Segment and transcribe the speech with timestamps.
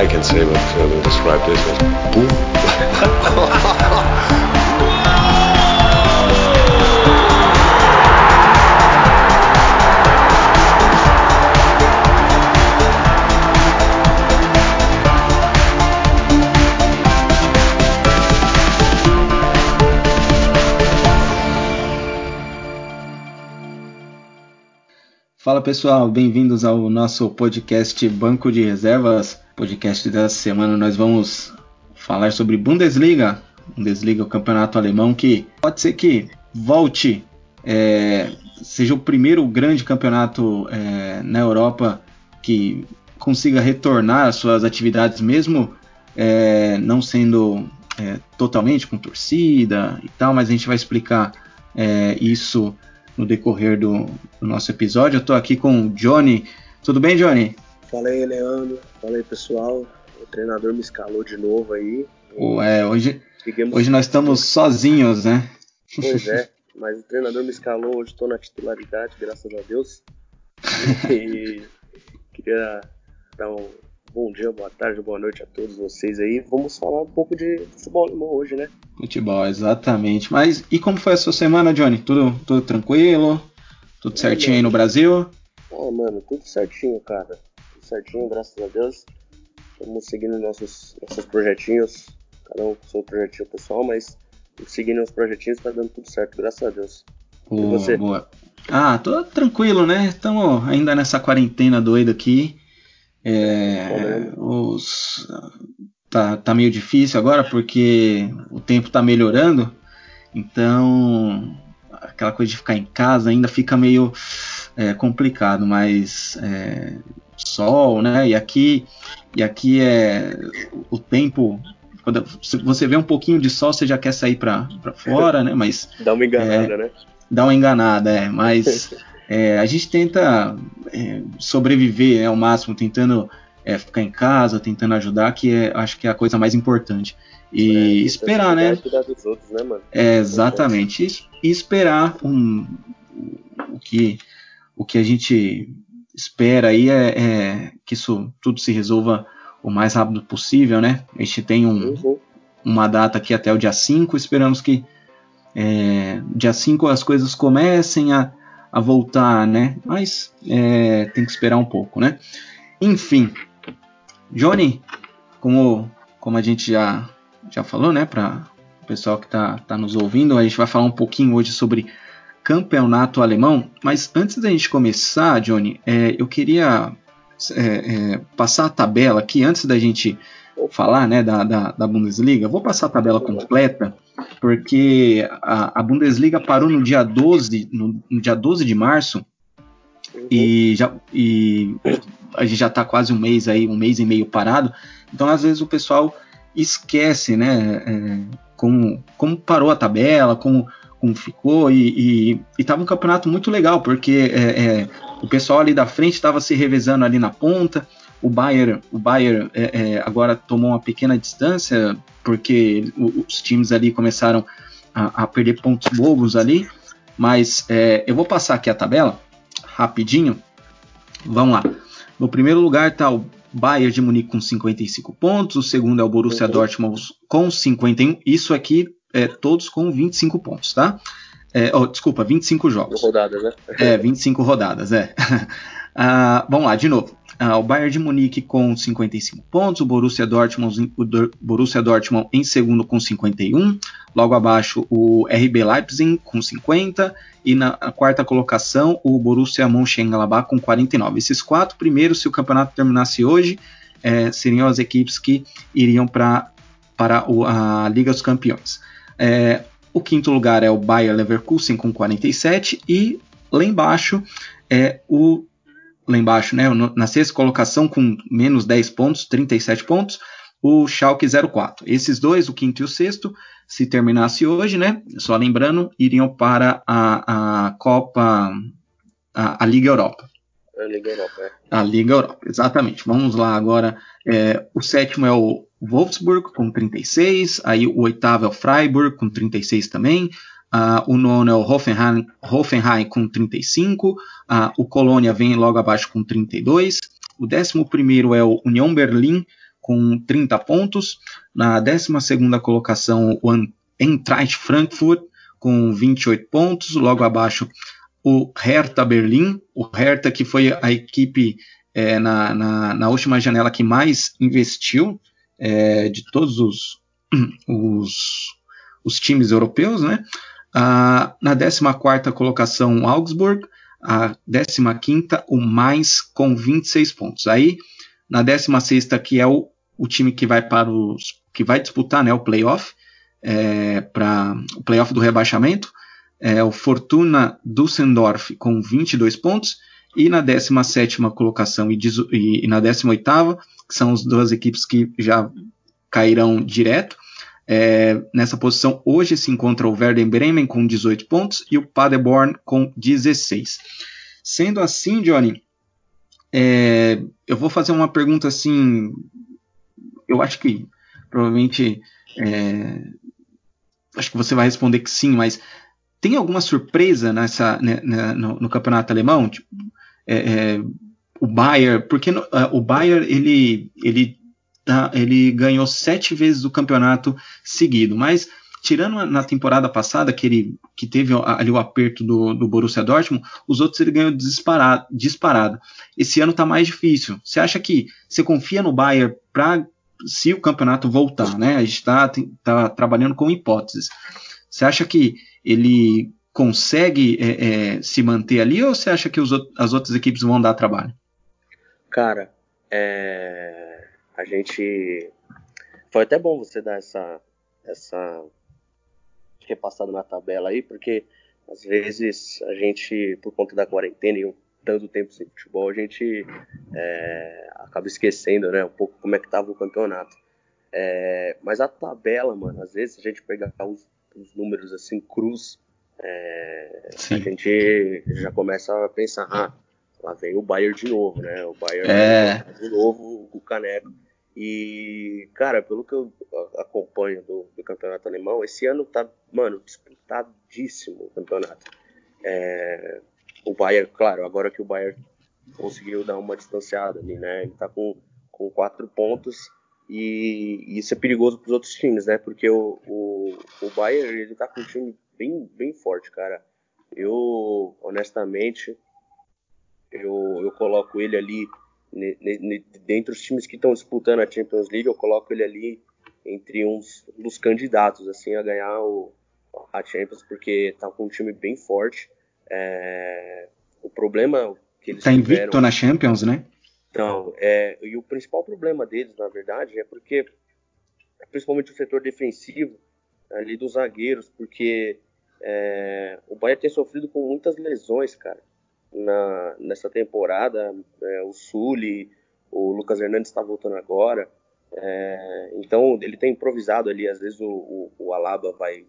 [0.00, 2.26] I can say, but uh, we'll describe as boom.
[25.36, 29.39] Fala pessoal, bem-vindos ao nosso podcast Banco de Reservas.
[29.60, 31.52] Podcast dessa semana nós vamos
[31.94, 33.42] falar sobre Bundesliga.
[33.76, 37.22] Bundesliga, o campeonato alemão que pode ser que volte,
[37.62, 38.32] é,
[38.62, 42.00] seja o primeiro grande campeonato é, na Europa
[42.42, 42.86] que
[43.18, 45.74] consiga retornar às suas atividades, mesmo
[46.16, 47.68] é, não sendo
[47.98, 51.32] é, totalmente com torcida e tal, mas a gente vai explicar
[51.76, 52.74] é, isso
[53.14, 54.06] no decorrer do,
[54.40, 55.18] do nosso episódio.
[55.18, 56.46] Eu estou aqui com o Johnny.
[56.82, 57.54] Tudo bem, Johnny?
[57.90, 58.78] Fala aí, Leandro.
[59.00, 59.86] Fala aí, pessoal.
[60.20, 62.06] O treinador me escalou de novo aí.
[62.62, 63.20] É, hoje,
[63.72, 65.50] hoje nós estamos sozinhos, né?
[65.96, 67.98] Pois é, mas o treinador me escalou.
[67.98, 70.02] Hoje estou na titularidade, graças a Deus.
[71.10, 71.62] E
[72.32, 72.80] queria
[73.36, 73.68] dar um
[74.12, 76.40] Bom dia, boa tarde, boa noite a todos vocês aí.
[76.50, 78.68] Vamos falar um pouco de futebol alemão hoje, né?
[78.96, 80.32] Futebol, exatamente.
[80.32, 81.98] Mas e como foi a sua semana, Johnny?
[81.98, 83.40] Tudo, tudo tranquilo?
[84.02, 85.30] Tudo certinho aí no Brasil?
[85.72, 87.38] Ah, mano, tudo certinho, cara.
[87.90, 89.04] Certinho, graças a Deus.
[89.72, 92.06] Estamos seguindo nossos, nossos projetinhos,
[92.44, 94.16] cada um com seu projetinho pessoal, mas
[94.64, 97.04] seguindo os projetinhos tá dando tudo certo, graças a Deus.
[97.50, 97.96] Boa, e você?
[97.96, 98.30] Boa.
[98.68, 100.06] Ah, tô tranquilo, né?
[100.06, 102.60] Estamos ainda nessa quarentena doida aqui.
[103.24, 105.26] É, os,
[106.08, 109.74] tá, tá meio difícil agora porque o tempo tá melhorando,
[110.32, 111.58] então
[111.90, 114.12] aquela coisa de ficar em casa ainda fica meio
[114.76, 116.96] é, complicado, mas é,
[117.46, 118.28] sol, né?
[118.28, 118.84] E aqui,
[119.36, 120.36] e aqui é
[120.90, 121.60] o tempo.
[122.02, 122.24] Quando
[122.64, 125.54] você vê um pouquinho de sol, você já quer sair para fora, né?
[125.54, 126.90] Mas dá uma enganada, é, né?
[127.30, 128.28] Dá uma enganada, é.
[128.28, 128.94] Mas
[129.30, 130.56] É, a gente tenta
[130.92, 133.30] é, sobreviver né, ao máximo, tentando
[133.64, 137.16] é, ficar em casa, tentando ajudar, que é, acho que é a coisa mais importante.
[137.52, 138.70] E é, esperar, né?
[138.70, 141.06] Outros, né é, exatamente.
[141.06, 142.66] E, e esperar um,
[143.72, 144.18] o, que,
[144.76, 145.72] o que a gente
[146.20, 149.26] espera aí é, é, que isso tudo se resolva
[149.62, 151.04] o mais rápido possível, né?
[151.16, 152.18] A gente tem um, uhum.
[152.64, 154.84] uma data aqui até o dia 5, esperamos que
[155.54, 158.32] é, dia 5 as coisas comecem a,
[158.70, 159.76] a voltar, né?
[159.84, 162.18] Mas é, tem que esperar um pouco, né?
[162.80, 163.32] Enfim,
[164.30, 164.82] Johnny,
[165.40, 167.08] como, como a gente já,
[167.50, 168.04] já falou, né?
[168.04, 168.46] Para
[168.82, 171.86] o pessoal que está tá nos ouvindo, a gente vai falar um pouquinho hoje sobre
[172.50, 173.70] campeonato alemão.
[173.80, 176.92] Mas antes da gente começar, Johnny, é, eu queria
[177.52, 180.18] é, é, passar a tabela aqui antes da gente
[180.72, 182.48] falar né, da, da, da Bundesliga.
[182.48, 183.94] Vou passar a tabela completa
[184.40, 189.24] porque a, a Bundesliga parou no dia 12, no, no dia 12 de março
[190.28, 191.76] e, já, e
[192.34, 194.72] a gente já está quase um mês aí, um mês e meio parado.
[195.14, 196.12] Então, às vezes, o pessoal
[196.56, 197.82] esquece, né?
[197.86, 200.66] É, como, como parou a tabela, como,
[201.00, 204.88] como ficou, e, e, e tava um campeonato muito legal, porque é, é,
[205.22, 207.86] o pessoal ali da frente estava se revezando ali na ponta,
[208.22, 213.90] o Bayern, o Bayern é, é, agora tomou uma pequena distância, porque os times ali
[213.90, 214.44] começaram
[214.94, 216.68] a, a perder pontos bobos ali.
[217.16, 219.20] Mas é, eu vou passar aqui a tabela
[219.64, 220.38] rapidinho.
[221.24, 221.62] Vamos lá.
[222.18, 225.56] No primeiro lugar está o Bayern de Munique com 55 pontos.
[225.56, 226.52] O segundo é o Borussia uhum.
[226.52, 228.18] Dortmund com 51.
[228.24, 231.00] Isso aqui é todos com 25 pontos, tá?
[231.52, 233.02] É, oh, desculpa, 25 jogos.
[233.02, 233.52] Rodadas, né?
[233.78, 235.14] É, 25 rodadas, é.
[235.94, 237.16] ah, vamos lá, de novo.
[237.42, 241.06] Ah, o Bayern de Munique com 55 pontos, o Borussia Dortmund, o
[241.40, 243.78] Borussia Dortmund em segundo com 51,
[244.14, 250.58] logo abaixo o RB Leipzig com 50 e na quarta colocação o Borussia Mönchengladbach com
[250.58, 251.18] 49.
[251.18, 253.58] Esses quatro primeiros, se o campeonato terminasse hoje,
[254.02, 255.42] é, seriam as equipes que
[255.74, 256.50] iriam pra,
[256.94, 258.80] para o, a Liga dos Campeões.
[259.22, 263.20] É, o quinto lugar é o Bayer Leverkusen com 47 e
[263.52, 264.22] lá embaixo
[264.70, 265.44] é o
[266.08, 266.64] lá embaixo, né,
[266.96, 270.18] na sexta colocação com menos 10 pontos, 37 pontos,
[270.60, 271.84] o Schalke 04.
[271.86, 273.32] Esses dois, o quinto e o sexto,
[273.68, 278.52] se terminasse hoje, né, só lembrando, iriam para a, a Copa,
[279.32, 280.28] a, a Liga Europa.
[280.76, 281.50] A Liga Europa, é.
[281.70, 283.04] A Liga Europa, exatamente.
[283.06, 283.98] Vamos lá agora.
[284.26, 289.28] É, o sétimo é o Wolfsburg com 36, aí o oitavo é o Freiburg com
[289.30, 290.30] 36 também,
[290.72, 294.10] Uh, o nono é o Hoffenheim, Hoffenheim com 35.
[294.10, 294.16] Uh,
[294.78, 297.00] o Colônia vem logo abaixo com 32.
[297.36, 299.44] O décimo primeiro é o União Berlim
[299.80, 301.18] com 30 pontos.
[301.52, 302.12] Na 12
[302.62, 303.50] colocação, o
[303.98, 305.22] Eintracht Frankfurt
[305.58, 306.94] com 28 pontos.
[306.94, 307.68] Logo abaixo,
[308.22, 309.60] o Hertha Berlim.
[309.74, 311.56] O Hertha que foi a equipe
[311.92, 315.20] é, na, na, na, última janela que mais investiu
[315.60, 316.98] é, de todos os,
[317.68, 318.56] os,
[319.04, 320.00] os, times europeus.
[320.00, 320.24] Né?
[320.74, 323.64] Ah, na 14 colocação, o Augsburg.
[324.02, 324.80] A 15
[325.46, 327.46] o Mainz com 26 pontos.
[327.46, 327.76] Aí,
[328.30, 329.68] na 16 que é o,
[329.98, 332.94] o time que vai para os que vai disputar né, o playoff,
[333.42, 335.92] é, para o playoff do rebaixamento,
[336.40, 339.76] é o Fortuna Düsseldorf com 22 pontos,
[340.16, 341.98] e na 17 colocação e,
[342.32, 343.22] e, e na 18
[343.88, 345.50] que são as duas equipes que já
[346.10, 347.16] cairão direto,
[347.66, 352.56] é, nessa posição hoje se encontra o Werder Bremen com 18 pontos e o Paderborn
[352.64, 353.78] com 16.
[354.42, 355.62] Sendo assim, Johnny,
[356.52, 359.12] é, eu vou fazer uma pergunta assim,
[360.28, 360.88] eu acho que
[361.30, 362.00] provavelmente
[362.38, 363.02] é,
[364.16, 365.60] acho que você vai responder que sim, mas
[366.20, 369.48] tem alguma surpresa nessa né, né, no, no, campeonato alemão?
[369.48, 369.66] Tipo,
[370.26, 370.80] é, é,
[371.40, 374.38] o Bayern, porque no, uh, o Bayern ele ele
[374.84, 377.34] tá, ele ganhou sete vezes o campeonato
[377.64, 378.48] seguido, mas
[378.82, 383.44] tirando na temporada passada que ele que teve ali o aperto do, do Borussia Dortmund,
[383.66, 385.78] os outros ele ganhou disparado, disparado.
[386.16, 387.40] Esse ano está mais difícil.
[387.42, 389.86] Você acha que você confia no Bayern para
[390.26, 391.76] se o campeonato voltar, né?
[391.76, 392.30] A gente está
[392.62, 394.08] tá trabalhando com hipóteses.
[394.68, 395.34] Você acha que
[395.64, 400.42] ele consegue é, é, se manter ali ou você acha que os, as outras equipes
[400.42, 401.14] vão dar trabalho?
[402.10, 402.52] Cara,
[402.90, 405.30] é, a gente
[406.10, 407.40] foi até bom você dar essa
[407.84, 408.44] essa
[409.66, 411.24] repassada na tabela aí, porque
[411.70, 414.54] às vezes a gente, por conta da quarentena e
[414.84, 416.44] tanto tempo sem futebol, a gente
[416.94, 420.36] é, acaba esquecendo, né, um pouco como é que tava o campeonato.
[420.92, 425.78] É, mas a tabela, mano, às vezes a gente pegar os, os números assim, cruz,
[426.22, 429.72] é, a gente já começa a pensar, ah,
[430.22, 431.64] lá vem o Bayern de novo, né?
[431.64, 432.62] O Bayern é.
[432.78, 434.12] de novo, o caneco.
[434.54, 436.32] E, cara, pelo que eu
[436.76, 441.90] acompanho do, do, campeonato alemão, esse ano tá, mano, disputadíssimo o campeonato.
[442.44, 443.20] É,
[443.64, 445.16] o Bayern, claro, agora que o Bayern
[445.76, 447.62] conseguiu dar uma distanciada ali, né?
[447.62, 448.16] Ele tá com,
[448.50, 449.70] com quatro pontos
[450.10, 452.36] e, e isso é perigoso para os outros times, né?
[452.36, 456.60] Porque o, o, o Bayern, ele tá com um time bem, bem forte, cara.
[457.14, 458.98] Eu, honestamente,
[460.10, 461.68] eu, eu coloco ele ali
[463.06, 466.02] dentre os times que estão disputando a Champions League, eu coloco ele ali
[466.44, 469.32] entre uns dos candidatos assim a ganhar o,
[469.92, 472.28] a Champions, porque tá com um time bem forte.
[472.68, 473.68] É,
[474.02, 475.62] o problema que eles tá tiveram...
[475.62, 476.64] invicto na Champions, né?
[477.10, 480.46] Então, é, e o principal problema deles, na verdade, é porque,
[481.50, 482.98] principalmente o setor defensivo,
[483.50, 485.18] ali dos zagueiros, porque
[485.60, 488.62] é, o Bayern tem sofrido com muitas lesões, cara,
[489.12, 490.94] na, nessa temporada.
[491.22, 492.30] É, o Sully,
[492.70, 494.48] o Lucas Hernandes está voltando agora,
[494.96, 499.06] é, então ele tem improvisado ali, às vezes o, o, o Alaba vai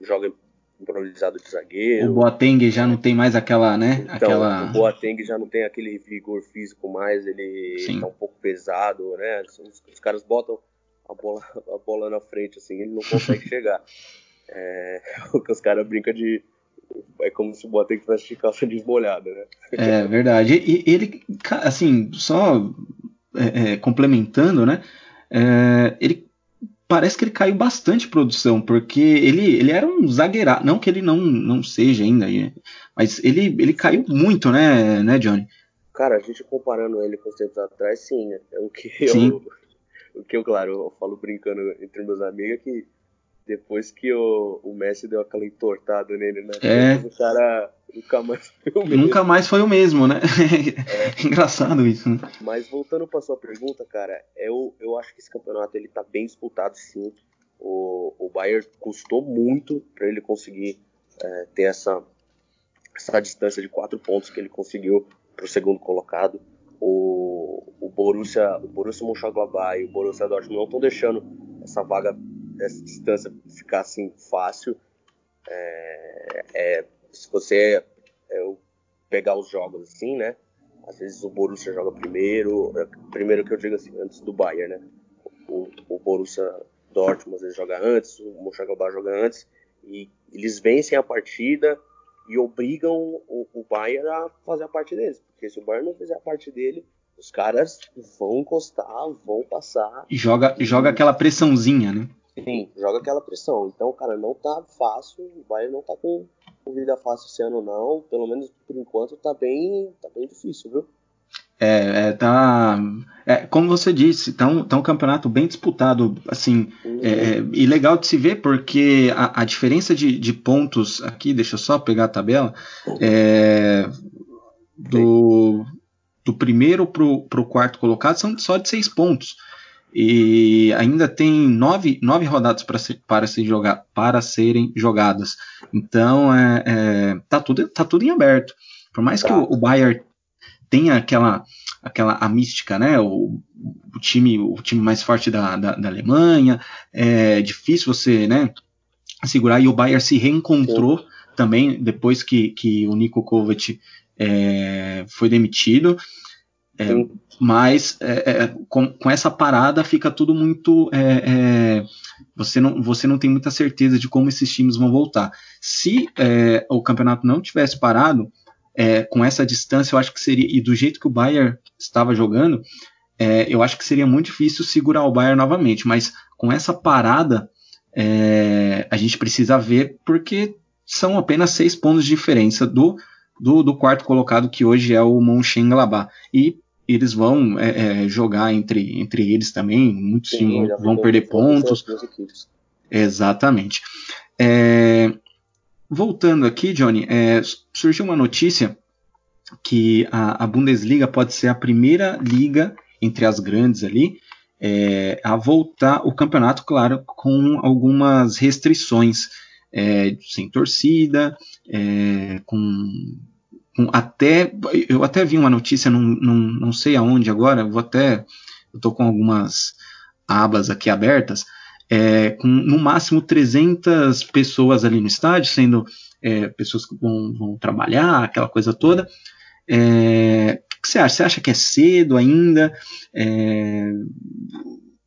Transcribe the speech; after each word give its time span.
joga 0.00 0.32
improvisado 0.80 1.38
de 1.38 1.50
zagueiro. 1.50 2.10
O 2.10 2.14
Boateng 2.14 2.70
já 2.70 2.86
não 2.86 2.96
tem 2.96 3.14
mais 3.14 3.34
aquela, 3.34 3.76
né? 3.76 4.00
Então, 4.02 4.14
aquela... 4.14 4.70
o 4.70 4.72
Boateng 4.72 5.22
já 5.24 5.38
não 5.38 5.48
tem 5.48 5.64
aquele 5.64 5.98
vigor 5.98 6.42
físico 6.42 6.88
mais, 6.88 7.26
ele 7.26 7.78
Sim. 7.78 8.00
tá 8.00 8.06
um 8.06 8.12
pouco 8.12 8.34
pesado, 8.40 9.16
né? 9.16 9.42
Os, 9.42 9.82
os, 9.92 10.00
caras 10.00 10.22
botam 10.22 10.58
a 11.08 11.14
bola, 11.14 11.40
a 11.74 11.78
bola 11.78 12.10
na 12.10 12.20
frente, 12.20 12.58
assim, 12.58 12.80
ele 12.80 12.92
não 12.92 13.02
consegue 13.02 13.46
chegar. 13.48 13.82
É, 14.48 15.02
o 15.32 15.40
que 15.40 15.52
os 15.52 15.60
caras 15.60 15.86
brincam 15.86 16.12
de. 16.12 16.42
É 17.22 17.30
como 17.30 17.52
se 17.52 17.66
o 17.66 17.70
Boateng 17.70 18.00
tivesse 18.00 18.28
de 18.28 18.36
calça 18.36 18.66
desmolhada, 18.66 19.30
né? 19.30 19.44
É 19.72 20.06
verdade. 20.06 20.54
E 20.54 20.84
ele, 20.86 21.22
assim, 21.62 22.12
só 22.12 22.70
é, 23.34 23.72
é, 23.72 23.76
complementando, 23.76 24.64
né? 24.64 24.82
É, 25.30 25.96
ele 26.00 26.25
parece 26.88 27.16
que 27.16 27.24
ele 27.24 27.30
caiu 27.30 27.54
bastante 27.54 28.08
produção, 28.08 28.60
porque 28.60 29.00
ele, 29.00 29.56
ele 29.56 29.72
era 29.72 29.86
um 29.86 30.06
zagueirado, 30.08 30.64
não 30.64 30.78
que 30.78 30.88
ele 30.88 31.02
não, 31.02 31.16
não 31.16 31.62
seja 31.62 32.04
ainda, 32.04 32.26
mas 32.96 33.22
ele, 33.24 33.56
ele 33.58 33.72
caiu 33.72 34.04
muito, 34.08 34.50
né, 34.50 35.02
né, 35.02 35.18
Johnny? 35.18 35.46
Cara, 35.92 36.16
a 36.16 36.20
gente 36.20 36.44
comparando 36.44 37.02
ele 37.02 37.16
com 37.16 37.28
os 37.28 37.36
tempos 37.36 37.58
atrás, 37.58 38.00
sim, 38.00 38.32
é 38.32 38.60
o 38.60 38.68
que 38.68 38.90
eu, 39.00 39.42
o 40.14 40.22
que 40.22 40.36
eu, 40.36 40.44
claro, 40.44 40.72
eu 40.72 40.96
falo 41.00 41.16
brincando 41.16 41.60
entre 41.80 42.04
meus 42.04 42.20
amigos 42.20 42.52
é 42.52 42.56
que 42.58 42.86
depois 43.46 43.90
que 43.90 44.12
o, 44.12 44.60
o 44.62 44.74
Messi 44.74 45.06
deu 45.06 45.20
aquela 45.20 45.46
entortada 45.46 46.16
nele 46.16 46.42
na 46.42 46.54
é. 46.62 46.96
o 46.96 47.10
cara 47.16 47.72
nunca 47.94 48.22
mais 48.22 48.48
foi 48.62 48.72
o 48.74 48.86
mesmo. 48.86 49.04
Nunca 49.04 49.24
mais 49.24 49.46
foi 49.46 49.62
o 49.62 49.68
mesmo, 49.68 50.06
né? 50.08 50.20
É. 50.86 51.22
Engraçado 51.24 51.86
isso, 51.86 52.08
né? 52.08 52.18
Mas 52.40 52.68
voltando 52.68 53.06
para 53.06 53.20
sua 53.20 53.36
pergunta, 53.36 53.84
cara, 53.84 54.20
eu, 54.36 54.74
eu 54.80 54.98
acho 54.98 55.14
que 55.14 55.20
esse 55.20 55.30
campeonato 55.30 55.76
ele 55.76 55.88
tá 55.88 56.02
bem 56.02 56.26
disputado 56.26 56.76
sim. 56.76 57.12
O, 57.58 58.14
o 58.18 58.28
Bayern 58.28 58.66
custou 58.80 59.22
muito 59.22 59.80
para 59.94 60.08
ele 60.08 60.20
conseguir 60.20 60.78
é, 61.22 61.46
ter 61.54 61.62
essa, 61.62 62.02
essa 62.94 63.20
distância 63.20 63.62
de 63.62 63.68
quatro 63.68 63.98
pontos 63.98 64.28
que 64.28 64.40
ele 64.40 64.48
conseguiu 64.48 65.06
para 65.34 65.44
o 65.44 65.48
segundo 65.48 65.78
colocado. 65.78 66.40
O, 66.78 67.72
o 67.80 67.88
Borussia, 67.88 68.56
o 68.58 68.68
Borussia 68.68 69.06
Mönchengladbach 69.06 69.80
e 69.80 69.84
o 69.84 69.88
Borussia 69.88 70.28
Dortmund 70.28 70.56
não 70.56 70.64
estão 70.64 70.80
deixando 70.80 71.24
essa 71.62 71.82
vaga 71.82 72.14
essa 72.60 72.82
distância 72.82 73.32
ficar 73.48 73.80
assim 73.80 74.12
fácil. 74.30 74.76
É, 75.48 76.44
é, 76.54 76.84
se 77.12 77.30
você 77.30 77.84
é, 78.30 78.52
pegar 79.08 79.36
os 79.36 79.48
jogos 79.48 79.82
assim, 79.82 80.16
né? 80.16 80.36
Às 80.86 80.98
vezes 80.98 81.22
o 81.24 81.28
Borussia 81.28 81.72
joga 81.72 81.92
primeiro, 81.92 82.72
é, 82.78 82.86
primeiro 83.10 83.44
que 83.44 83.52
eu 83.52 83.56
digo 83.56 83.74
assim, 83.74 83.92
antes 84.00 84.20
do 84.20 84.32
Bayern, 84.32 84.76
né? 84.76 84.80
O, 85.48 85.68
o 85.88 85.98
Borussia 85.98 86.48
Dortmund 86.92 87.36
às 87.36 87.42
vezes 87.42 87.56
joga 87.56 87.78
antes, 87.80 88.18
o 88.18 88.42
Mönchengladbach 88.42 88.92
joga 88.92 89.24
antes, 89.24 89.46
e 89.84 90.10
eles 90.32 90.58
vencem 90.58 90.96
a 90.98 91.02
partida 91.02 91.78
e 92.28 92.38
obrigam 92.38 92.92
o, 93.28 93.46
o 93.52 93.64
Bayern 93.68 94.08
a 94.08 94.30
fazer 94.44 94.64
a 94.64 94.68
parte 94.68 94.96
deles, 94.96 95.22
porque 95.32 95.48
se 95.48 95.60
o 95.60 95.64
Bayern 95.64 95.88
não 95.88 95.94
fizer 95.94 96.14
a 96.14 96.20
parte 96.20 96.50
dele, 96.50 96.84
Os 97.18 97.30
caras 97.30 97.78
vão 98.18 98.40
encostar, 98.40 99.08
vão 99.24 99.42
passar. 99.48 100.04
Joga, 100.10 100.54
e 100.58 100.64
joga 100.64 100.90
aquela 100.90 101.14
pressãozinha, 101.14 101.92
né? 101.92 102.08
Sim, 102.44 102.68
joga 102.76 102.98
aquela 102.98 103.20
pressão. 103.20 103.72
Então, 103.74 103.92
cara, 103.92 104.16
não 104.16 104.34
tá 104.34 104.62
fácil. 104.78 105.24
O 105.24 105.44
Bayern 105.48 105.72
não 105.72 105.82
tá 105.82 105.94
com, 105.96 106.26
vida 106.72 106.96
fácil 106.96 107.26
esse 107.26 107.42
ano, 107.42 107.62
não. 107.62 108.04
Pelo 108.10 108.26
menos 108.26 108.50
por 108.66 108.76
enquanto 108.76 109.16
tá 109.16 109.32
bem, 109.32 109.92
tá 110.02 110.08
bem 110.14 110.26
difícil, 110.26 110.70
viu? 110.70 110.86
É, 111.58 112.08
é, 112.08 112.12
tá. 112.12 112.78
É, 113.24 113.46
como 113.46 113.68
você 113.68 113.92
disse, 113.92 114.34
tá 114.34 114.46
um, 114.46 114.62
tá 114.62 114.76
um 114.76 114.82
campeonato 114.82 115.28
bem 115.28 115.46
disputado, 115.46 116.16
assim, 116.28 116.70
uhum. 116.84 117.00
é, 117.02 117.38
e 117.52 117.66
legal 117.66 117.96
de 117.96 118.06
se 118.06 118.16
ver, 118.16 118.36
porque 118.36 119.10
a, 119.16 119.40
a 119.40 119.44
diferença 119.44 119.94
de, 119.94 120.18
de, 120.18 120.32
pontos 120.32 121.02
aqui, 121.02 121.32
deixa 121.32 121.54
eu 121.54 121.58
só 121.58 121.78
pegar 121.78 122.04
a 122.04 122.08
tabela, 122.08 122.54
é, 123.00 123.88
do, 124.76 125.64
do 126.24 126.34
primeiro 126.34 126.86
pro, 126.86 127.22
pro 127.22 127.46
quarto 127.46 127.78
colocado 127.78 128.16
são 128.16 128.38
só 128.38 128.58
de 128.58 128.68
seis 128.68 128.86
pontos. 128.86 129.36
E 129.94 130.72
ainda 130.74 131.08
tem 131.08 131.32
nove, 131.48 131.98
nove 132.02 132.26
rodadas 132.26 132.62
para 132.62 132.78
para, 133.06 133.26
se 133.26 133.44
jogar, 133.44 133.84
para 133.94 134.20
serem 134.20 134.72
jogadas. 134.76 135.36
Então 135.72 136.34
é, 136.34 136.64
é, 136.66 137.20
tá, 137.28 137.40
tudo, 137.40 137.68
tá 137.68 137.84
tudo 137.84 138.04
em 138.04 138.10
aberto. 138.10 138.54
Por 138.92 139.02
mais 139.02 139.22
que 139.22 139.32
o, 139.32 139.44
o 139.44 139.56
Bayern 139.56 140.00
tenha 140.68 140.96
aquela 140.96 141.44
aquela 141.82 142.14
a 142.14 142.28
mística, 142.28 142.78
né? 142.78 142.98
O, 142.98 143.40
o, 143.94 144.00
time 144.00 144.38
o 144.38 144.56
time 144.56 144.80
mais 144.80 145.02
forte 145.02 145.30
da, 145.30 145.56
da, 145.56 145.76
da, 145.76 145.88
Alemanha, 145.88 146.60
é 146.92 147.40
difícil 147.40 147.92
você, 147.94 148.26
né? 148.26 148.52
Segurar 149.24 149.60
e 149.60 149.68
o 149.68 149.72
Bayern 149.72 150.00
se 150.00 150.18
reencontrou 150.18 150.98
Sim. 150.98 151.04
também 151.36 151.82
depois 151.82 152.22
que, 152.22 152.50
que 152.50 152.86
o 152.86 152.94
Nico 152.94 153.22
Kovac 153.22 153.80
é, 154.18 155.04
foi 155.08 155.28
demitido. 155.28 155.96
É, 156.78 156.92
mas 157.40 157.96
é, 158.00 158.30
é, 158.30 158.54
com, 158.68 158.88
com, 158.92 159.10
essa 159.10 159.30
parada 159.30 159.82
fica 159.84 160.10
tudo 160.10 160.34
muito. 160.34 160.90
É, 160.92 161.00
é, 161.00 161.84
você, 162.34 162.60
não, 162.60 162.82
você 162.82 163.06
não 163.06 163.18
tem 163.18 163.30
muita 163.30 163.50
certeza 163.50 163.98
de 163.98 164.08
como 164.08 164.28
esses 164.28 164.52
times 164.52 164.76
vão 164.76 164.90
voltar. 164.90 165.30
Se 165.60 166.08
é, 166.18 166.66
o 166.70 166.82
campeonato 166.82 167.26
não 167.26 167.40
tivesse 167.40 167.78
parado, 167.78 168.30
com 169.08 169.24
essa 169.24 169.46
distância, 169.46 169.94
eu 169.94 169.98
acho 169.98 170.12
que 170.12 170.20
seria. 170.20 170.46
E 170.50 170.60
do 170.60 170.74
jeito 170.74 171.00
que 171.00 171.06
o 171.06 171.10
Bayern 171.10 171.56
estava 171.78 172.14
jogando, 172.14 172.60
eu 173.48 173.62
acho 173.62 173.78
que 173.78 173.84
seria 173.86 174.06
muito 174.06 174.26
difícil 174.26 174.66
segurar 174.66 175.02
o 175.04 175.10
Bayern 175.10 175.34
novamente. 175.34 175.88
Mas 175.88 176.12
com 176.36 176.52
essa 176.52 176.74
parada, 176.74 177.48
a 178.90 178.96
gente 178.98 179.16
precisa 179.16 179.56
ver, 179.58 179.96
porque 180.04 180.56
são 180.84 181.16
apenas 181.16 181.52
seis 181.52 181.74
pontos 181.74 182.04
de 182.04 182.10
diferença 182.10 182.66
do. 182.66 182.96
Do, 183.38 183.62
do 183.62 183.76
quarto 183.76 184.04
colocado, 184.04 184.48
que 184.48 184.64
hoje 184.64 184.94
é 184.94 185.02
o 185.02 185.20
Mönchengladbach. 185.20 186.10
E 186.32 186.58
eles 186.88 187.12
vão 187.12 187.58
é, 187.58 188.04
é, 188.04 188.08
jogar 188.08 188.52
entre, 188.52 189.00
entre 189.00 189.32
eles 189.32 189.52
também, 189.52 189.92
muitos 189.92 190.30
Sim, 190.30 190.38
times 190.38 190.68
vão, 190.68 190.78
vão 190.78 190.96
perder 190.98 191.22
pontos. 191.22 191.84
Exatamente. 192.90 193.82
É, 194.38 195.12
voltando 195.90 196.46
aqui, 196.46 196.72
Johnny, 196.72 197.06
é, 197.08 197.40
surgiu 197.72 198.04
uma 198.04 198.16
notícia 198.16 198.78
que 199.62 200.06
a, 200.12 200.44
a, 200.44 200.46
Bundesliga 200.46 201.08
pode 201.08 201.32
ser 201.32 201.48
a 201.48 201.54
primeira 201.54 202.18
liga 202.22 202.74
entre 203.00 203.24
as 203.24 203.40
grandes 203.40 203.82
ali 203.84 204.20
é, 204.60 205.20
a 205.24 205.36
voltar 205.36 206.06
o 206.06 206.14
campeonato, 206.14 206.64
claro, 206.64 207.02
com 207.06 207.60
algumas 207.62 208.38
restrições, 208.38 209.28
é, 209.72 210.16
sem 210.20 210.48
torcida, 210.48 211.36
com 212.46 213.18
até 213.92 214.52
eu 214.88 215.04
até 215.04 215.24
vi 215.24 215.36
uma 215.36 215.50
notícia, 215.50 215.90
não, 215.90 216.00
não, 216.00 216.34
não 216.34 216.72
sei 216.72 216.96
aonde 216.96 217.30
agora, 217.30 217.64
vou 217.64 217.80
até 217.80 218.24
eu 218.72 218.80
tô 218.80 218.92
com 218.92 219.04
algumas 219.04 219.74
abas 220.28 220.70
aqui 220.70 220.90
abertas, 220.90 221.44
é, 221.88 222.30
com 222.30 222.46
no 222.46 222.78
máximo 222.78 223.22
300 223.22 224.24
pessoas 224.24 224.84
ali 224.84 225.00
no 225.00 225.06
estádio, 225.06 225.50
sendo 225.50 225.84
é, 226.22 226.48
pessoas 226.48 226.84
que 226.86 226.96
vão, 226.96 227.32
vão, 227.38 227.58
trabalhar, 227.58 228.24
aquela 228.24 228.48
coisa 228.48 228.72
toda. 228.74 229.06
É, 229.68 230.60
o 230.62 230.82
que 230.82 230.88
você 230.88 230.98
acha? 230.98 231.16
Você 231.16 231.22
acha 231.22 231.40
que 231.40 231.50
é 231.50 231.54
cedo 231.54 232.16
ainda? 232.16 232.72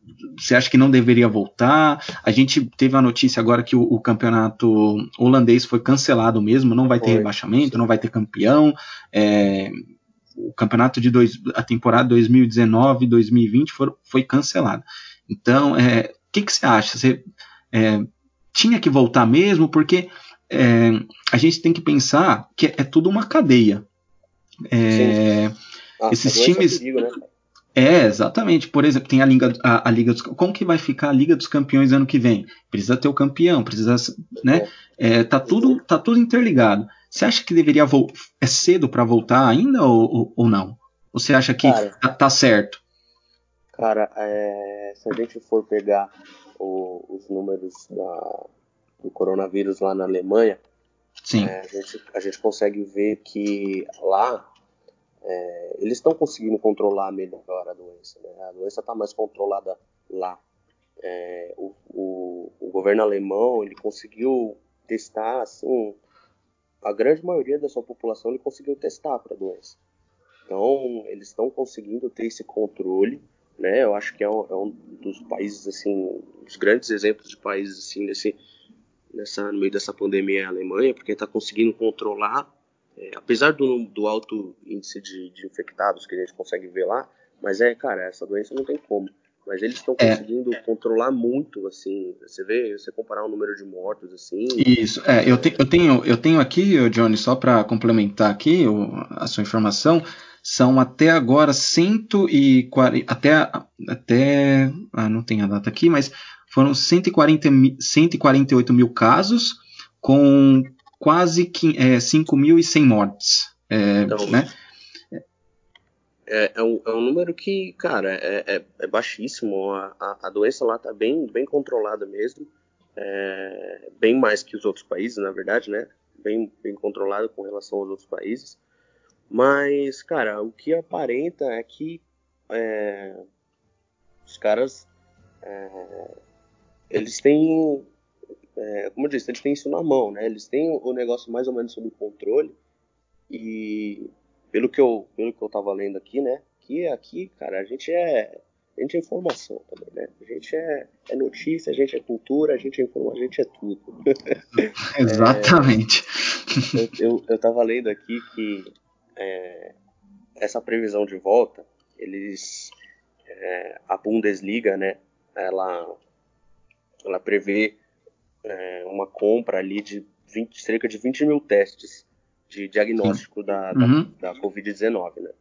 É, 0.09 0.41
você 0.41 0.55
acha 0.55 0.69
que 0.69 0.77
não 0.77 0.89
deveria 0.89 1.27
voltar? 1.27 2.03
A 2.23 2.31
gente 2.31 2.69
teve 2.77 2.95
a 2.95 3.01
notícia 3.01 3.39
agora 3.39 3.63
que 3.63 3.75
o, 3.75 3.81
o 3.81 3.99
campeonato 3.99 4.97
holandês 5.17 5.65
foi 5.65 5.79
cancelado 5.79 6.41
mesmo, 6.41 6.75
não 6.75 6.87
vai 6.87 6.99
ter 6.99 7.07
foi. 7.07 7.15
rebaixamento, 7.15 7.77
não 7.77 7.87
vai 7.87 7.97
ter 7.97 8.09
campeão. 8.09 8.73
É, 9.11 9.71
o 10.35 10.53
campeonato 10.53 11.01
de 11.01 11.09
dois, 11.09 11.33
a 11.53 11.63
temporada 11.63 12.15
2019-2020 12.15 13.67
foi 14.03 14.23
cancelado. 14.23 14.83
Então, 15.29 15.73
o 15.73 15.79
é, 15.79 16.11
que, 16.31 16.41
que 16.41 16.51
você 16.51 16.65
acha? 16.65 16.97
Você 16.97 17.23
é, 17.71 17.99
tinha 18.53 18.79
que 18.79 18.89
voltar 18.89 19.25
mesmo? 19.25 19.69
Porque 19.69 20.09
é, 20.49 20.91
a 21.31 21.37
gente 21.37 21.61
tem 21.61 21.71
que 21.71 21.81
pensar 21.81 22.47
que 22.55 22.67
é, 22.67 22.83
tudo 22.83 23.09
uma 23.09 23.25
cadeia. 23.25 23.85
É, 24.71 25.51
ah, 26.01 26.09
esses 26.11 26.33
times. 26.41 26.79
Perigo, 26.79 27.01
né? 27.01 27.09
É, 27.75 28.05
exatamente. 28.05 28.67
Por 28.67 28.83
exemplo, 28.83 29.07
tem 29.07 29.21
a 29.21 29.25
Liga, 29.25 29.53
a, 29.63 29.87
a, 29.87 29.91
Liga 29.91 30.11
dos 30.11 30.21
Como 30.21 30.53
que 30.53 30.65
vai 30.65 30.77
ficar 30.77 31.09
a 31.09 31.13
Liga 31.13 31.35
dos 31.35 31.47
Campeões 31.47 31.91
ano 31.91 32.05
que 32.05 32.19
vem? 32.19 32.45
Precisa 32.69 32.97
ter 32.97 33.07
o 33.07 33.13
campeão, 33.13 33.63
precisa. 33.63 33.95
Né? 34.43 34.67
É, 34.97 35.23
tá, 35.23 35.39
tudo, 35.39 35.79
tá 35.81 35.97
tudo 35.97 36.19
interligado. 36.19 36.87
Você 37.09 37.25
acha 37.25 37.43
que 37.43 37.53
deveria 37.53 37.85
é 38.41 38.45
cedo 38.45 38.89
para 38.89 39.03
voltar 39.03 39.47
ainda 39.47 39.83
ou, 39.83 40.01
ou, 40.01 40.33
ou, 40.35 40.47
não? 40.47 40.77
Ou 41.11 41.19
você 41.19 41.33
acha 41.33 41.53
que 41.53 41.71
cara, 41.71 41.89
tá, 42.01 42.09
tá, 42.09 42.29
certo? 42.29 42.81
Cara, 43.73 44.11
é, 44.15 44.93
se 44.95 45.09
a 45.09 45.13
gente 45.13 45.39
for 45.39 45.63
pegar 45.63 46.09
o, 46.59 47.05
os 47.09 47.29
números 47.29 47.87
da, 47.89 48.45
do 49.03 49.09
coronavírus 49.09 49.79
lá 49.79 49.95
na 49.95 50.03
Alemanha, 50.03 50.59
Sim. 51.23 51.45
É, 51.45 51.61
a, 51.61 51.67
gente, 51.67 52.03
a 52.15 52.19
gente 52.19 52.39
consegue 52.39 52.83
ver 52.83 53.17
que 53.17 53.85
lá 54.01 54.45
é, 55.23 55.75
eles 55.79 55.97
estão 55.97 56.13
conseguindo 56.13 56.57
controlar 56.57 57.11
melhor 57.11 57.67
a 57.67 57.73
doença. 57.73 58.19
Né? 58.21 58.43
A 58.43 58.51
doença 58.51 58.79
está 58.79 58.95
mais 58.95 59.13
controlada 59.13 59.77
lá. 60.09 60.39
É, 61.01 61.53
o, 61.57 61.73
o, 61.89 62.51
o, 62.59 62.69
governo 62.71 63.01
alemão 63.01 63.63
ele 63.63 63.73
conseguiu 63.75 64.57
testar 64.85 65.41
assim 65.41 65.95
a 66.81 66.91
grande 66.91 67.23
maioria 67.23 67.57
da 67.57 67.69
sua 67.69 67.81
população 67.81 68.31
ele 68.31 68.39
conseguiu 68.39 68.75
testar 68.75 69.17
para 69.19 69.33
a 69.33 69.37
doença. 69.37 69.77
Então 70.45 71.03
eles 71.07 71.29
estão 71.29 71.49
conseguindo 71.49 72.09
ter 72.09 72.25
esse 72.25 72.43
controle, 72.43 73.21
né? 73.57 73.83
Eu 73.83 73.95
acho 73.95 74.15
que 74.15 74.23
é 74.23 74.29
um, 74.29 74.45
é 74.49 74.55
um 74.55 74.69
dos 75.01 75.21
países 75.21 75.67
assim, 75.67 76.21
dos 76.43 76.57
grandes 76.57 76.89
exemplos 76.89 77.29
de 77.29 77.37
países 77.37 77.79
assim 77.79 78.05
nesse 78.05 78.35
nessa 79.13 79.51
no 79.51 79.59
meio 79.59 79.71
dessa 79.71 79.93
pandemia 79.93 80.41
é 80.41 80.45
a 80.45 80.49
Alemanha, 80.49 80.93
porque 80.93 81.13
está 81.13 81.25
conseguindo 81.25 81.73
controlar 81.73 82.51
é, 82.99 83.11
apesar 83.15 83.53
do, 83.53 83.85
do, 83.85 84.07
alto 84.07 84.55
índice 84.65 85.01
de, 85.01 85.29
de, 85.29 85.47
infectados 85.47 86.05
que 86.05 86.15
a 86.15 86.19
gente 86.19 86.33
consegue 86.33 86.67
ver 86.67 86.85
lá, 86.85 87.09
mas 87.41 87.61
é, 87.61 87.73
cara, 87.73 88.03
essa 88.03 88.27
doença 88.27 88.53
não 88.53 88.65
tem 88.65 88.77
como. 88.77 89.09
Mas 89.47 89.63
eles 89.63 89.77
estão 89.77 89.95
é. 89.97 90.09
conseguindo 90.09 90.51
controlar 90.63 91.09
muito, 91.09 91.65
assim. 91.65 92.13
Você 92.21 92.43
vê, 92.43 92.77
você 92.77 92.91
comparar 92.91 93.25
o 93.25 93.29
número 93.29 93.55
de 93.55 93.63
mortos, 93.63 94.13
assim. 94.13 94.45
Isso, 94.57 95.01
é, 95.09 95.29
eu, 95.29 95.37
te, 95.37 95.55
eu, 95.57 95.65
tenho, 95.65 96.05
eu 96.05 96.17
tenho 96.17 96.39
aqui, 96.41 96.89
Johnny, 96.89 97.17
só 97.17 97.35
para 97.35 97.63
complementar 97.63 98.29
aqui 98.29 98.67
o, 98.67 98.91
a 99.11 99.25
sua 99.27 99.41
informação, 99.41 100.03
são 100.43 100.79
até 100.79 101.09
agora 101.09 101.53
140, 101.53 103.11
até, 103.11 103.49
até, 103.87 104.71
ah, 104.93 105.09
não 105.09 105.23
tem 105.23 105.41
a 105.41 105.47
data 105.47 105.69
aqui, 105.69 105.89
mas 105.89 106.11
foram 106.53 106.73
140, 106.73 107.49
148 107.79 108.73
mil 108.73 108.89
casos, 108.89 109.55
com 110.01 110.63
quase 110.99 111.43
é, 111.77 111.97
5.100 111.97 112.85
mortes. 112.85 113.55
É, 113.69 114.01
então, 114.01 114.29
né? 114.29 114.51
é, 116.27 116.51
é, 116.55 116.63
um, 116.63 116.81
é 116.85 116.91
um 116.91 117.01
número 117.01 117.33
que, 117.33 117.73
cara, 117.73 118.13
é, 118.13 118.43
é, 118.45 118.65
é 118.79 118.87
baixíssimo. 118.87 119.71
A, 119.71 119.95
a, 119.99 120.27
a, 120.27 120.29
doença 120.29 120.63
lá 120.65 120.77
tá 120.77 120.93
bem, 120.93 121.25
bem 121.25 121.45
controlada 121.45 122.05
mesmo. 122.05 122.45
É, 122.95 123.89
bem 123.99 124.19
mais 124.19 124.43
que 124.43 124.55
os 124.55 124.65
outros 124.65 124.83
países, 124.83 125.17
na 125.17 125.31
verdade, 125.31 125.71
né? 125.71 125.87
Bem, 126.17 126.51
bem 126.61 126.75
controlada 126.75 127.29
com 127.29 127.41
relação 127.43 127.79
aos 127.79 127.89
outros 127.89 128.07
países. 128.07 128.57
Mas, 129.29 130.03
cara, 130.03 130.41
o 130.41 130.51
que 130.51 130.73
aparenta 130.73 131.45
é 131.45 131.63
que 131.63 132.01
é, 132.49 133.15
os 134.25 134.37
caras 134.37 134.87
é, 135.41 136.11
eles 136.89 137.21
têm 137.21 137.85
é, 138.59 138.89
como 138.89 139.07
eu 139.07 139.09
disse, 139.09 139.31
eles 139.31 139.41
têm 139.41 139.53
isso 139.53 139.69
na 139.69 139.81
mão, 139.81 140.11
né? 140.11 140.25
Eles 140.25 140.47
têm 140.47 140.69
o 140.69 140.93
negócio 140.93 141.31
mais 141.31 141.47
ou 141.47 141.53
menos 141.53 141.71
sob 141.71 141.89
controle 141.91 142.53
e 143.31 144.09
pelo 144.51 144.67
que 144.67 144.81
eu 144.81 145.07
pelo 145.15 145.31
que 145.31 145.41
eu 145.41 145.49
tava 145.49 145.71
lendo 145.73 145.97
aqui, 145.97 146.19
né? 146.19 146.41
Que 146.59 146.85
aqui, 146.87 147.31
cara, 147.39 147.61
a 147.61 147.63
gente 147.63 147.89
é 147.91 148.41
a 148.77 148.81
gente 148.81 148.97
é 148.97 148.99
informação 148.99 149.61
também, 149.69 149.93
né? 149.93 150.09
A 150.21 150.25
gente 150.25 150.55
é, 150.55 150.87
é 151.09 151.15
notícia, 151.15 151.71
a 151.71 151.75
gente 151.75 151.95
é 151.95 151.99
cultura, 152.01 152.53
a 152.53 152.57
gente 152.57 152.81
é 152.81 152.83
informação, 152.83 153.17
a 153.17 153.23
gente 153.23 153.41
é 153.41 153.45
tudo. 153.45 153.81
Exatamente. 154.99 156.03
É, 156.77 157.03
eu, 157.03 157.09
eu, 157.11 157.23
eu 157.29 157.37
tava 157.37 157.63
lendo 157.63 157.89
aqui 157.89 158.19
que 158.35 158.73
é, 159.15 159.73
essa 160.35 160.61
previsão 160.61 161.05
de 161.05 161.17
volta, 161.17 161.65
eles 161.97 162.69
é, 163.25 163.79
a 163.87 163.97
Bundesliga, 163.97 164.75
né, 164.75 164.97
ela, 165.35 165.95
ela 167.05 167.19
prevê 167.19 167.75
é, 168.43 168.83
uma 168.85 169.07
compra 169.07 169.59
ali 169.59 169.81
de 169.81 170.05
20, 170.27 170.61
cerca 170.61 170.87
de 170.87 170.97
20 170.97 171.25
mil 171.25 171.39
testes 171.39 172.05
de 172.47 172.67
diagnóstico 172.67 173.43
da, 173.43 173.73
uhum. 173.75 174.11
da, 174.19 174.33
da 174.33 174.41
Covid-19, 174.41 175.21
né? 175.21 175.31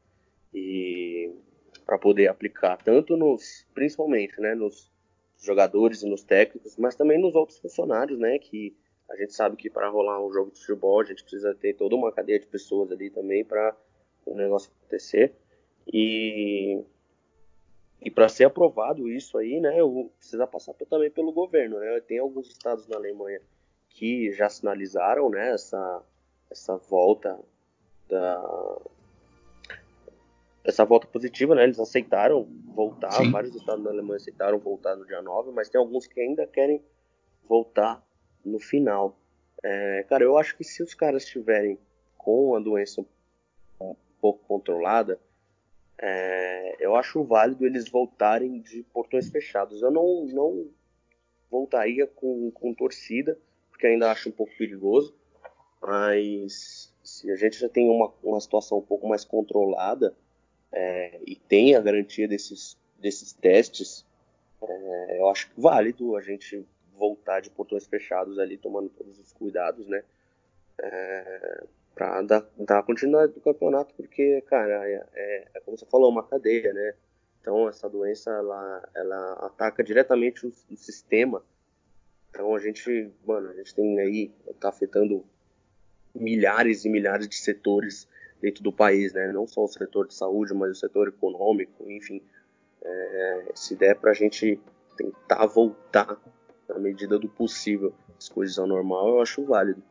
E 0.52 1.33
para 1.85 1.99
poder 1.99 2.28
aplicar 2.28 2.76
tanto 2.76 3.17
nos, 3.17 3.67
principalmente, 3.73 4.38
né, 4.40 4.55
nos 4.55 4.93
jogadores 5.40 6.02
e 6.02 6.09
nos 6.09 6.23
técnicos, 6.23 6.76
mas 6.76 6.95
também 6.95 7.19
nos 7.19 7.35
outros 7.35 7.59
funcionários, 7.59 8.19
né, 8.19 8.38
que 8.38 8.76
a 9.11 9.17
gente 9.17 9.33
sabe 9.33 9.57
que 9.57 9.71
para 9.71 9.88
rolar 9.88 10.23
um 10.23 10.31
jogo 10.31 10.50
de 10.50 10.61
futebol 10.61 11.00
a 11.00 11.05
gente 11.05 11.23
precisa 11.23 11.55
ter 11.55 11.75
toda 11.75 11.97
uma 11.97 12.12
cadeia 12.12 12.38
de 12.38 12.47
pessoas 12.47 12.93
ali 12.93 13.09
também 13.09 13.43
para 13.43 13.75
o 14.26 14.35
negócio 14.35 14.71
acontecer. 14.78 15.33
E 15.90 16.83
e 18.00 18.11
para 18.11 18.28
ser 18.28 18.45
aprovado 18.45 19.09
isso 19.09 19.37
aí, 19.38 19.61
né, 19.61 19.76
precisa 20.19 20.47
passar 20.47 20.73
também 20.88 21.11
pelo 21.11 21.33
governo, 21.33 21.78
né? 21.81 22.00
Tem 22.00 22.19
alguns 22.19 22.49
estados 22.49 22.87
na 22.87 22.97
Alemanha 22.97 23.40
que 23.90 24.33
já 24.33 24.49
sinalizaram, 24.49 25.28
né, 25.31 25.52
essa 25.52 26.02
essa 26.50 26.76
volta 26.76 27.38
da 28.09 28.78
essa 30.64 30.85
volta 30.85 31.07
positiva, 31.07 31.55
né? 31.55 31.64
Eles 31.64 31.81
aceitaram 31.81 32.47
voltar, 32.75 33.11
Sim. 33.12 33.31
vários 33.31 33.55
estados 33.55 33.83
da 33.83 33.90
Alemanha 33.90 34.17
aceitaram 34.17 34.59
voltar 34.59 34.95
no 34.97 35.07
dia 35.07 35.23
9, 35.23 35.50
mas 35.50 35.69
tem 35.69 35.78
alguns 35.78 36.07
que 36.07 36.21
ainda 36.21 36.47
querem 36.47 36.83
voltar 37.49 38.02
no 38.45 38.59
final. 38.59 39.17
É, 39.62 40.05
cara, 40.09 40.23
eu 40.23 40.37
acho 40.37 40.57
que 40.57 40.64
se 40.64 40.83
os 40.83 40.95
caras 40.95 41.25
estiverem 41.25 41.78
com 42.17 42.55
a 42.55 42.61
doença 42.61 43.05
um 43.81 43.97
pouco 44.21 44.45
controlada, 44.47 45.19
é, 46.00 46.76
eu 46.78 46.95
acho 46.95 47.25
válido 47.25 47.67
eles 47.67 47.88
voltarem 47.88 48.61
de 48.61 48.83
portões 48.93 49.28
fechados. 49.28 49.83
Eu 49.83 49.90
não, 49.90 50.25
não 50.26 50.67
voltaria 51.50 52.07
com, 52.07 52.50
com 52.52 52.73
torcida, 52.73 53.38
porque 53.71 53.87
ainda 53.87 54.11
acho 54.11 54.28
um 54.28 54.33
pouco 54.33 54.57
perigoso, 54.57 55.14
mas 55.83 56.93
se 57.02 57.31
a 57.31 57.37
gente 57.37 57.59
já 57.59 57.69
tem 57.69 57.88
uma, 57.88 58.12
uma 58.23 58.40
situação 58.40 58.78
um 58.78 58.83
pouco 58.83 59.09
mais 59.09 59.25
controlada 59.25 60.14
é, 60.71 61.21
e 61.26 61.35
tem 61.35 61.75
a 61.75 61.81
garantia 61.81 62.28
desses, 62.28 62.76
desses 62.99 63.33
testes, 63.33 64.05
é, 64.62 65.19
eu 65.19 65.28
acho 65.28 65.50
válido 65.57 66.17
a 66.17 66.21
gente 66.21 66.64
voltar 66.97 67.40
de 67.40 67.50
portões 67.50 67.87
fechados 67.87 68.38
ali, 68.38 68.57
tomando 68.57 68.88
todos 68.88 69.19
os 69.19 69.33
cuidados, 69.33 69.87
né? 69.87 70.02
É, 70.81 71.64
para 71.99 72.23
dar, 72.23 72.47
dar 72.57 72.83
continuidade 72.85 73.33
do 73.33 73.40
campeonato, 73.40 73.93
porque, 73.97 74.40
cara, 74.43 74.88
é, 74.88 75.05
é, 75.14 75.49
é, 75.52 75.61
como 75.61 75.76
você 75.76 75.85
falou, 75.87 76.09
uma 76.09 76.23
cadeia, 76.23 76.73
né? 76.73 76.95
Então, 77.40 77.69
essa 77.69 77.88
doença, 77.90 78.31
ela, 78.31 78.88
ela 78.95 79.33
ataca 79.47 79.83
diretamente 79.83 80.47
o, 80.47 80.52
o 80.71 80.76
sistema. 80.76 81.43
Então, 82.31 82.55
a 82.55 82.61
gente, 82.61 83.11
mano, 83.26 83.50
a 83.50 83.55
gente 83.55 83.75
tem 83.75 83.99
aí, 83.99 84.31
tá 84.61 84.69
afetando 84.69 85.25
milhares 86.14 86.85
e 86.85 86.88
milhares 86.88 87.28
de 87.28 87.35
setores 87.35 88.09
dentro 88.40 88.62
do 88.62 88.73
país, 88.73 89.12
né? 89.12 89.33
Não 89.33 89.49
só 89.49 89.64
o 89.64 89.69
setor 89.69 90.07
de 90.07 90.14
saúde, 90.14 90.55
mas 90.55 90.71
o 90.71 90.81
setor 90.81 91.09
econômico, 91.09 91.90
enfim. 91.90 92.23
É, 92.81 93.52
se 93.57 93.75
der 93.75 93.97
para 93.97 94.12
a 94.12 94.14
gente 94.14 94.61
tentar 94.97 95.47
voltar 95.47 96.17
na 96.69 96.78
medida 96.78 97.19
do 97.19 97.28
possível 97.28 97.93
as 98.17 98.28
coisas 98.28 98.57
ao 98.57 98.69
normal, 98.69 99.09
eu 99.09 99.21
acho 99.21 99.45
válido. 99.45 99.83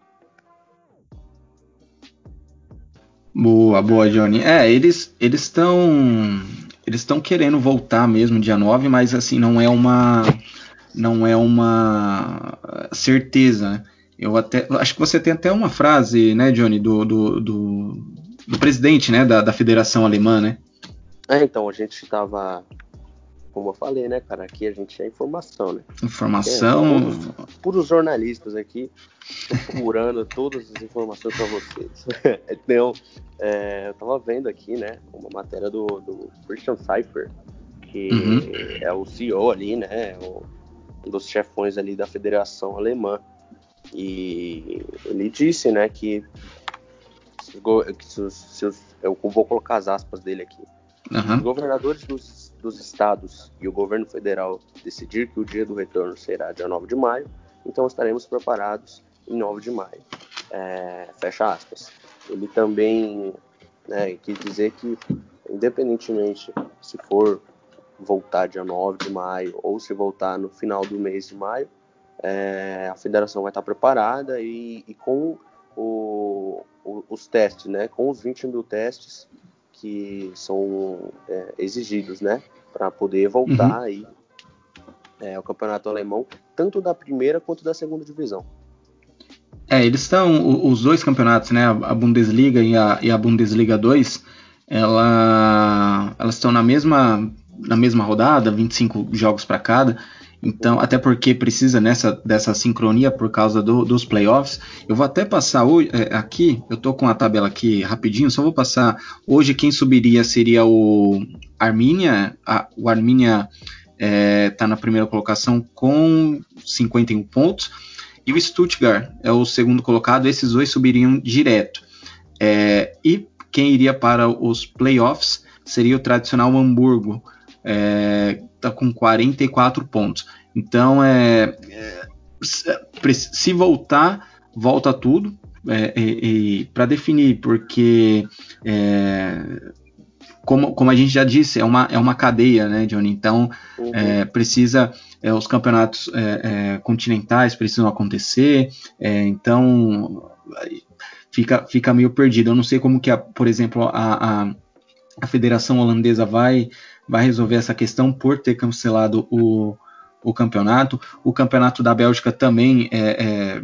Boa, 3.39 3.83
boa, 3.83 4.09
Johnny. 4.09 4.41
É, 4.41 4.67
eles 4.67 5.15
eles 5.19 5.41
estão 5.41 6.41
eles 6.87 7.01
estão 7.01 7.21
querendo 7.21 7.59
voltar 7.59 8.07
mesmo 8.07 8.39
dia 8.39 8.57
9, 8.57 8.89
mas 8.89 9.13
assim 9.13 9.37
não 9.37 9.61
é 9.61 9.69
uma 9.69 10.23
não 10.95 11.27
é 11.27 11.35
uma 11.35 12.57
certeza. 12.91 13.69
Né? 13.69 13.83
Eu 14.17 14.35
até 14.35 14.67
acho 14.79 14.95
que 14.95 14.99
você 14.99 15.19
tem 15.19 15.33
até 15.33 15.51
uma 15.51 15.69
frase, 15.69 16.33
né, 16.33 16.51
Johnny, 16.51 16.79
do, 16.79 17.05
do, 17.05 17.39
do, 17.39 18.03
do 18.47 18.57
presidente, 18.57 19.11
né, 19.11 19.23
da, 19.23 19.39
da 19.41 19.53
Federação 19.53 20.03
Alemã, 20.03 20.41
né? 20.41 20.57
É, 21.29 21.43
então 21.43 21.69
a 21.69 21.71
gente 21.71 22.03
estava 22.03 22.63
como 23.57 23.71
eu 23.71 23.73
falei, 23.73 24.07
né, 24.07 24.19
cara? 24.19 24.43
Aqui 24.43 24.67
a 24.67 24.71
gente 24.71 25.01
é 25.01 25.07
informação, 25.07 25.73
né? 25.73 25.83
Informação. 26.03 26.85
É, 26.85 27.45
puros, 27.59 27.87
jornalistas 27.87 28.55
aqui 28.55 28.91
procurando 29.65 30.23
todas 30.27 30.71
as 30.75 30.83
informações 30.83 31.35
para 31.35 31.45
vocês. 31.47 32.05
então, 32.51 32.93
é, 33.39 33.89
eu 33.89 33.95
tava 33.95 34.19
vendo 34.19 34.47
aqui, 34.47 34.77
né, 34.77 34.99
uma 35.11 35.29
matéria 35.33 35.71
do, 35.71 35.87
do 35.87 36.29
Christian 36.45 36.75
Cypher, 36.75 37.31
que 37.81 38.09
uhum. 38.11 38.51
é 38.79 38.93
o 38.93 39.03
CEO 39.05 39.49
ali, 39.49 39.75
né? 39.75 40.15
Um 40.21 41.09
dos 41.09 41.27
chefões 41.27 41.79
ali 41.79 41.95
da 41.95 42.05
Federação 42.05 42.77
Alemã. 42.77 43.19
E 43.91 44.85
ele 45.05 45.31
disse, 45.31 45.71
né, 45.71 45.89
que, 45.89 46.23
que 47.97 48.05
se, 48.05 48.29
se, 48.29 48.69
eu 49.01 49.17
vou 49.23 49.45
colocar 49.45 49.77
as 49.77 49.87
aspas 49.87 50.19
dele 50.19 50.43
aqui. 50.43 50.61
Uhum. 51.11 51.37
Os 51.37 51.41
governadores 51.41 52.03
dos 52.03 52.46
dos 52.61 52.79
estados 52.79 53.51
e 53.59 53.67
o 53.67 53.71
governo 53.71 54.05
federal 54.05 54.59
decidir 54.83 55.29
que 55.29 55.39
o 55.39 55.45
dia 55.45 55.65
do 55.65 55.73
retorno 55.73 56.17
será 56.17 56.51
dia 56.51 56.67
9 56.67 56.87
de 56.87 56.95
maio, 56.95 57.27
então 57.65 57.85
estaremos 57.87 58.25
preparados 58.25 59.03
em 59.27 59.37
9 59.37 59.61
de 59.61 59.71
maio. 59.71 60.01
É, 60.49 61.09
fecha 61.19 61.53
aspas. 61.53 61.91
Ele 62.29 62.47
também 62.47 63.33
né, 63.87 64.13
quis 64.15 64.37
dizer 64.39 64.71
que, 64.71 64.97
independentemente 65.49 66.53
se 66.81 66.97
for 66.97 67.41
voltar 67.99 68.47
dia 68.47 68.63
9 68.63 68.97
de 68.99 69.11
maio 69.11 69.59
ou 69.63 69.79
se 69.79 69.93
voltar 69.93 70.37
no 70.37 70.49
final 70.49 70.81
do 70.81 70.99
mês 70.99 71.27
de 71.27 71.35
maio, 71.35 71.69
é, 72.21 72.89
a 72.91 72.95
federação 72.95 73.43
vai 73.43 73.49
estar 73.49 73.61
preparada 73.61 74.39
e, 74.39 74.83
e 74.87 74.93
com 74.93 75.37
o, 75.75 76.63
o, 76.83 77.03
os 77.09 77.27
testes, 77.27 77.65
né, 77.65 77.87
com 77.87 78.09
os 78.09 78.21
20 78.21 78.47
mil 78.47 78.63
testes, 78.63 79.27
que 79.79 80.31
são 80.35 81.11
é, 81.29 81.53
exigidos, 81.57 82.21
né, 82.21 82.41
para 82.73 82.89
poder 82.91 83.27
voltar 83.29 83.77
uhum. 83.77 83.83
aí 83.83 84.05
é, 85.21 85.35
ao 85.35 85.43
campeonato 85.43 85.89
alemão, 85.89 86.25
tanto 86.55 86.81
da 86.81 86.93
primeira 86.93 87.39
quanto 87.39 87.63
da 87.63 87.73
segunda 87.73 88.03
divisão. 88.03 88.45
É, 89.69 89.85
eles 89.85 90.01
estão, 90.01 90.65
os 90.65 90.81
dois 90.81 91.03
campeonatos, 91.03 91.51
né, 91.51 91.65
a 91.65 91.93
Bundesliga 91.93 92.61
e 92.61 92.75
a, 92.75 92.99
e 93.01 93.11
a 93.11 93.17
Bundesliga 93.17 93.77
2, 93.77 94.23
ela, 94.67 96.15
elas 96.17 96.35
estão 96.35 96.51
na 96.51 96.63
mesma, 96.63 97.31
na 97.59 97.75
mesma 97.75 98.03
rodada, 98.03 98.49
25 98.49 99.09
jogos 99.11 99.43
para 99.43 99.59
cada, 99.59 99.97
então, 100.41 100.79
até 100.79 100.97
porque 100.97 101.33
precisa 101.33 101.81
nessa 101.81 102.11
dessa 102.23 102.53
sincronia 102.53 103.09
por 103.09 103.29
causa 103.29 103.61
do, 103.61 103.83
dos 103.83 104.05
playoffs. 104.05 104.59
Eu 104.87 104.95
vou 104.95 105.05
até 105.05 105.25
passar 105.25 105.65
é, 105.91 106.15
aqui, 106.15 106.61
eu 106.69 106.77
tô 106.77 106.93
com 106.93 107.07
a 107.07 107.13
tabela 107.13 107.47
aqui 107.47 107.81
rapidinho, 107.81 108.29
só 108.29 108.43
vou 108.43 108.53
passar. 108.53 108.97
Hoje 109.25 109.53
quem 109.53 109.71
subiria 109.71 110.23
seria 110.23 110.63
o 110.63 111.19
Arminia. 111.57 112.37
A, 112.45 112.67
o 112.77 112.87
Arminia 112.87 113.49
é, 113.97 114.51
tá 114.51 114.67
na 114.67 114.77
primeira 114.77 115.07
colocação 115.07 115.65
com 115.73 116.39
51 116.63 117.23
pontos. 117.23 117.71
E 118.25 118.33
o 118.33 118.39
Stuttgart 118.39 119.09
é 119.23 119.31
o 119.31 119.45
segundo 119.45 119.81
colocado, 119.81 120.27
esses 120.27 120.51
dois 120.51 120.69
subiriam 120.69 121.17
direto. 121.17 121.81
É, 122.39 122.93
e 123.03 123.25
quem 123.51 123.71
iria 123.71 123.93
para 123.93 124.27
os 124.27 124.65
playoffs 124.65 125.43
seria 125.65 125.95
o 125.95 125.99
tradicional 125.99 126.55
Hamburgo, 126.55 127.23
é, 127.67 128.41
tá 128.61 128.71
com 128.71 128.93
44 128.93 129.85
pontos. 129.85 130.25
Então, 130.55 131.03
é, 131.03 131.55
é 131.69 132.07
se 133.13 133.53
voltar, 133.53 134.27
volta 134.55 134.93
tudo. 134.93 135.37
É, 135.69 135.93
para 136.73 136.85
definir, 136.85 137.41
porque 137.41 138.25
é, 138.63 139.43
como, 140.45 140.73
como 140.73 140.89
a 140.89 140.95
gente 140.95 141.09
já 141.11 141.25
disse, 141.25 141.59
é 141.59 141.65
uma, 141.65 141.89
é 141.91 141.97
uma 141.97 142.15
cadeia, 142.15 142.69
né, 142.69 142.85
Johnny? 142.85 143.09
Então 143.09 143.49
uhum. 143.77 143.91
é, 143.93 144.23
precisa 144.23 144.93
é, 145.21 145.33
os 145.33 145.45
campeonatos 145.45 146.09
é, 146.13 146.75
é, 146.75 146.77
continentais 146.77 147.53
precisam 147.53 147.85
acontecer, 147.85 148.69
então 148.97 150.31
fica, 151.31 151.65
fica 151.67 151.93
meio 151.93 152.11
perdido. 152.11 152.51
Eu 152.51 152.55
não 152.55 152.63
sei 152.63 152.79
como 152.79 153.01
que, 153.01 153.11
a, 153.11 153.17
por 153.17 153.45
exemplo, 153.45 153.83
a, 153.83 154.43
a, 154.43 154.55
a 155.21 155.27
Federação 155.27 155.79
Holandesa 155.79 156.25
vai 156.25 156.69
vai 157.07 157.23
resolver 157.25 157.55
essa 157.55 157.73
questão 157.73 158.11
por 158.11 158.39
ter 158.39 158.55
cancelado 158.55 159.27
o, 159.31 159.75
o 160.21 160.33
campeonato. 160.33 160.99
O 161.23 161.31
campeonato 161.31 161.81
da 161.81 161.95
Bélgica 161.95 162.31
também 162.31 162.89
é, 162.91 162.99
é, 162.99 163.63